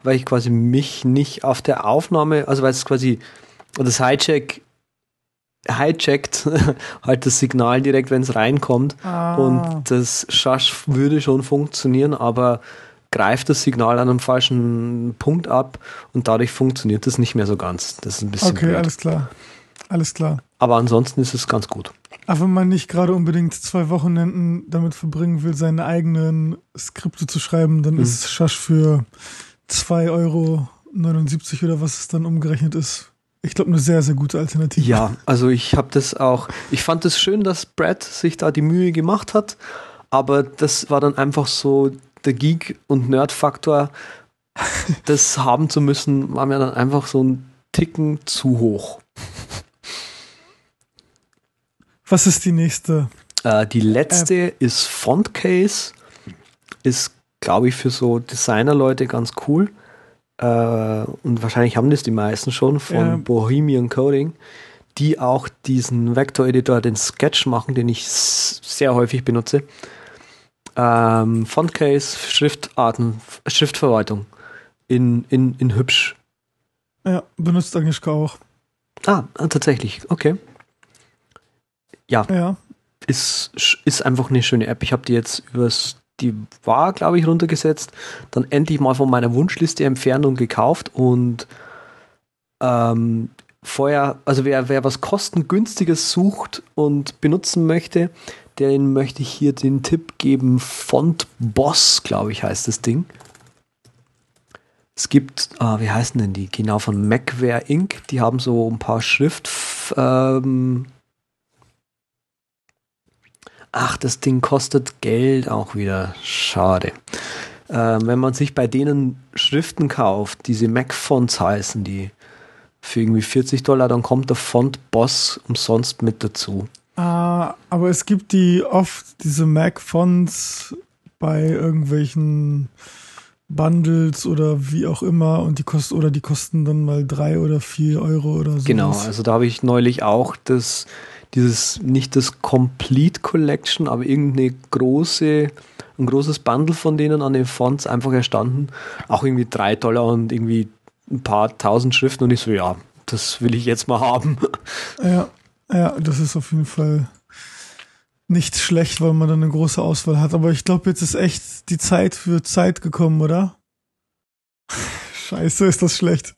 weil 0.04 0.16
ich 0.16 0.26
quasi 0.26 0.50
mich 0.50 1.06
nicht 1.06 1.44
auf 1.44 1.62
der 1.62 1.86
Aufnahme, 1.86 2.48
also 2.48 2.64
weil 2.64 2.72
es 2.72 2.86
quasi 2.86 3.20
das 3.76 4.00
Hijack 4.00 4.62
hijackt 5.70 6.50
halt 7.04 7.26
das 7.26 7.40
Signal 7.40 7.82
direkt, 7.82 8.10
wenn 8.12 8.22
es 8.24 8.36
reinkommt. 8.36 8.96
Ah. 9.04 9.36
Und 9.36 9.90
das 9.92 10.26
Shush 10.30 10.84
würde 10.88 11.22
schon 11.22 11.44
funktionieren, 11.44 12.14
aber 12.14 12.62
greift 13.12 13.50
das 13.50 13.62
Signal 13.64 14.00
an 14.00 14.10
einem 14.10 14.20
falschen 14.20 15.16
Punkt 15.20 15.48
ab 15.48 15.80
und 16.14 16.28
dadurch 16.28 16.52
funktioniert 16.52 17.06
das 17.06 17.18
nicht 17.18 17.36
mehr 17.36 17.46
so 17.46 17.58
ganz. 17.58 17.98
Das 17.98 18.16
ist 18.18 18.22
ein 18.22 18.32
bisschen 18.32 18.52
Okay, 18.52 18.68
blöd. 18.68 18.78
alles 18.78 18.98
klar. 18.98 19.30
Alles 19.90 20.14
klar. 20.14 20.38
Aber 20.60 20.78
ansonsten 20.78 21.20
ist 21.20 21.34
es 21.34 21.48
ganz 21.48 21.68
gut. 21.68 21.92
Aber 22.26 22.42
wenn 22.42 22.54
man 22.54 22.70
nicht 22.70 22.88
gerade 22.88 23.14
unbedingt 23.14 23.54
zwei 23.54 23.90
Wochenenden 23.90 24.64
damit 24.70 24.96
verbringen 24.96 25.44
will, 25.44 25.54
seine 25.54 25.86
eigenen 25.86 26.56
Skripte 26.78 27.28
zu 27.28 27.40
schreiben, 27.40 27.84
dann 27.84 27.96
Mhm. 27.96 28.02
ist 28.02 28.30
Shush 28.30 28.58
für 28.58 29.04
2,79 29.68 30.10
Euro 30.12 30.68
oder 31.74 31.82
was 31.82 32.00
es 32.00 32.08
dann 32.08 32.26
umgerechnet 32.26 32.76
ist. 32.76 33.11
Ich 33.44 33.56
glaube, 33.56 33.72
eine 33.72 33.80
sehr, 33.80 34.02
sehr 34.04 34.14
gute 34.14 34.38
Alternative. 34.38 34.86
Ja, 34.86 35.16
also 35.26 35.50
ich 35.50 35.74
habe 35.76 35.88
das 35.92 36.14
auch, 36.14 36.48
ich 36.70 36.84
fand 36.84 37.06
es 37.06 37.20
schön, 37.20 37.44
dass 37.44 37.66
Brad 37.66 38.04
sich 38.04 38.38
da 38.38 38.52
die 38.52 38.62
Mühe 38.62 38.92
gemacht 38.92 39.34
hat, 39.34 39.58
aber 40.12 40.44
das 40.44 40.92
war 40.92 41.00
dann 41.00 41.18
einfach 41.18 41.48
so 41.48 41.92
der 42.24 42.34
Geek- 42.34 42.78
und 42.86 43.10
Nerd-Faktor, 43.10 43.90
das 45.06 45.40
haben 45.40 45.70
zu 45.70 45.82
müssen, 45.82 46.36
war 46.36 46.46
mir 46.46 46.60
dann 46.60 46.74
einfach 46.74 47.08
so 47.08 47.24
ein 47.24 47.52
Ticken 47.72 48.20
zu 48.26 48.60
hoch. 48.60 49.02
Was 52.06 52.28
ist 52.28 52.44
die 52.46 52.52
nächste? 52.52 53.10
Äh, 53.44 53.66
die 53.66 53.80
letzte 53.80 54.50
App. 54.50 54.62
ist 54.62 54.84
Fontcase. 54.84 55.94
Ist, 56.84 57.14
glaube 57.40 57.70
ich, 57.70 57.76
für 57.76 57.90
so 57.90 58.20
Designer-Leute 58.20 59.08
ganz 59.08 59.32
cool. 59.48 59.72
Äh, 60.42 61.06
und 61.24 61.42
wahrscheinlich 61.42 61.78
haben 61.78 61.90
das 61.90 62.04
die 62.04 62.12
meisten 62.12 62.52
schon 62.52 62.80
von 62.80 62.98
ja. 62.98 63.16
Bohemian 63.18 63.90
Coding, 63.90 64.34
die 64.98 65.20
auch 65.20 65.48
diesen 65.66 66.16
Vector-Editor, 66.16 66.82
den 66.82 66.96
Sketch 66.96 67.46
machen, 67.46 67.76
den 67.76 67.88
ich 67.88 68.08
sehr 68.08 68.94
häufig 68.94 69.24
benutze. 69.24 69.64
Ähm, 70.76 71.46
Fontcase, 71.46 72.18
Schriftarten, 72.18 73.22
Schriftverwaltung 73.48 74.26
in, 74.88 75.26
in, 75.30 75.56
in 75.60 75.76
hübsch. 75.76 76.16
Ja, 77.06 77.24
benutzt 77.38 77.76
Agnieszka 77.76 78.12
auch. 78.12 78.38
Ah, 79.06 79.24
tatsächlich, 79.36 80.02
okay. 80.10 80.36
Ja. 82.10 82.26
Ja. 82.30 82.58
Ist, 83.08 83.52
ist 83.86 84.06
einfach 84.06 84.30
eine 84.30 84.44
schöne 84.44 84.68
App. 84.68 84.84
Ich 84.84 84.92
habe 84.92 85.04
die 85.06 85.14
jetzt 85.14 85.44
übers, 85.54 86.01
die 86.22 86.34
war, 86.64 86.94
glaube 86.94 87.20
ich, 87.20 87.28
runtergesetzt, 87.28 87.92
dann 88.32 88.48
endlich 88.50 88.80
mal 88.80 88.94
von 88.94 89.10
meiner 89.10 89.34
Wunschliste 89.34 89.84
entfernt 89.84 90.26
und 90.26 90.38
gekauft 90.38 90.92
und 90.94 91.48
ähm, 92.62 93.30
vorher, 93.64 94.20
also 94.26 94.46
wer, 94.46 94.70
wer 94.70 94.84
was 94.84 95.02
kostengünstiges 95.02 96.12
sucht 96.12 96.64
und 96.76 97.20
benutzen 97.22 97.66
möchte, 97.66 98.10
den 98.60 98.94
möchte 98.94 99.22
ich 99.22 99.30
hier 99.30 99.54
den 99.54 99.84
Tipp 99.84 100.18
geben. 100.18 100.60
Font 100.60 101.28
Boss, 101.40 102.04
glaube 102.04 102.32
ich, 102.32 102.44
heißt 102.44 102.68
das 102.68 102.82
Ding. 102.82 103.06
Es 104.96 105.10
gibt, 105.10 105.50
äh, 105.60 105.80
wie 105.80 105.90
heißen 105.90 106.20
denn 106.20 106.34
die? 106.34 106.48
Genau 106.48 106.78
von 106.78 107.08
Macware 107.08 107.64
Inc. 107.68 108.08
Die 108.10 108.22
haben 108.22 108.40
so 108.40 108.70
ein 108.70 108.78
paar 108.78 109.02
Schrift. 109.02 109.50
Ähm 109.98 110.86
Ach, 113.72 113.98
das 113.98 114.20
Ding 114.20 114.42
kostet 114.42 115.02
Geld 115.02 115.50
auch 115.50 115.76
wieder. 115.76 116.14
Schade. 116.24 116.92
Ähm, 117.70 118.06
wenn 118.06 118.20
man 118.20 118.34
sich 118.34 118.54
bei 118.54 118.68
denen 118.68 119.18
Schriften 119.34 119.88
kauft, 119.88 120.48
diese 120.48 120.68
Mac-Fonts 120.68 121.40
heißen 121.40 121.84
die, 121.84 122.12
für 122.82 123.02
irgendwie 123.02 123.22
40 123.22 123.64
Dollar, 123.64 123.88
dann 123.88 124.02
kommt 124.02 124.30
der 124.30 124.36
Font 124.36 124.80
Boss 124.92 125.40
umsonst 125.48 126.02
mit 126.02 126.24
dazu. 126.24 126.68
Ah, 126.96 127.54
aber 127.70 127.90
es 127.90 128.06
gibt 128.06 128.34
die 128.34 128.64
oft, 128.64 129.24
diese 129.24 129.46
Mac-Fonts 129.46 130.76
bei 131.20 131.44
irgendwelchen 131.44 132.68
Bundles 133.48 134.26
oder 134.26 134.72
wie 134.72 134.88
auch 134.88 135.04
immer 135.04 135.42
und 135.44 135.60
die 135.60 135.64
kosten 135.64 135.96
oder 135.96 136.10
die 136.10 136.22
kosten 136.22 136.66
dann 136.66 136.84
mal 136.84 137.06
drei 137.06 137.40
oder 137.40 137.60
vier 137.60 138.02
Euro 138.02 138.36
oder 138.38 138.60
so. 138.60 138.64
Genau, 138.64 138.92
also 138.92 139.24
da 139.24 139.34
habe 139.34 139.46
ich 139.46 139.64
neulich 139.64 140.04
auch 140.04 140.36
das, 140.44 140.88
dieses, 141.34 141.82
nicht 141.82 142.16
das 142.16 142.42
Complete 142.42 143.22
Collection, 143.22 143.88
aber 143.88 144.06
irgendeine 144.06 144.54
große, 144.72 145.48
ein 145.98 146.06
großes 146.06 146.40
Bundle 146.40 146.76
von 146.76 146.98
denen 146.98 147.22
an 147.22 147.34
den 147.34 147.46
Fonts 147.46 147.88
einfach 147.88 148.12
erstanden. 148.12 148.68
Auch 149.08 149.24
irgendwie 149.24 149.48
drei 149.50 149.76
Dollar 149.76 150.06
und 150.06 150.32
irgendwie 150.32 150.68
ein 151.10 151.22
paar 151.22 151.58
tausend 151.58 151.96
Schriften 151.96 152.26
und 152.26 152.32
ich 152.32 152.42
so, 152.42 152.52
ja, 152.52 152.76
das 153.06 153.42
will 153.42 153.56
ich 153.56 153.66
jetzt 153.66 153.88
mal 153.88 154.00
haben. 154.00 154.38
Ja, 155.04 155.30
ja, 155.72 156.00
das 156.00 156.20
ist 156.20 156.36
auf 156.36 156.52
jeden 156.52 156.66
Fall 156.66 157.08
nicht 158.28 158.56
schlecht, 158.56 159.02
weil 159.02 159.14
man 159.14 159.28
dann 159.28 159.44
eine 159.44 159.52
große 159.52 159.82
Auswahl 159.82 160.20
hat. 160.20 160.34
Aber 160.34 160.52
ich 160.52 160.64
glaube, 160.64 160.90
jetzt 160.90 161.02
ist 161.02 161.16
echt 161.16 161.70
die 161.70 161.78
Zeit 161.78 162.16
für 162.16 162.42
Zeit 162.42 162.82
gekommen, 162.82 163.22
oder? 163.22 163.58
Scheiße, 165.28 165.66
ist 165.66 165.82
das 165.82 165.96
schlecht. 165.96 166.34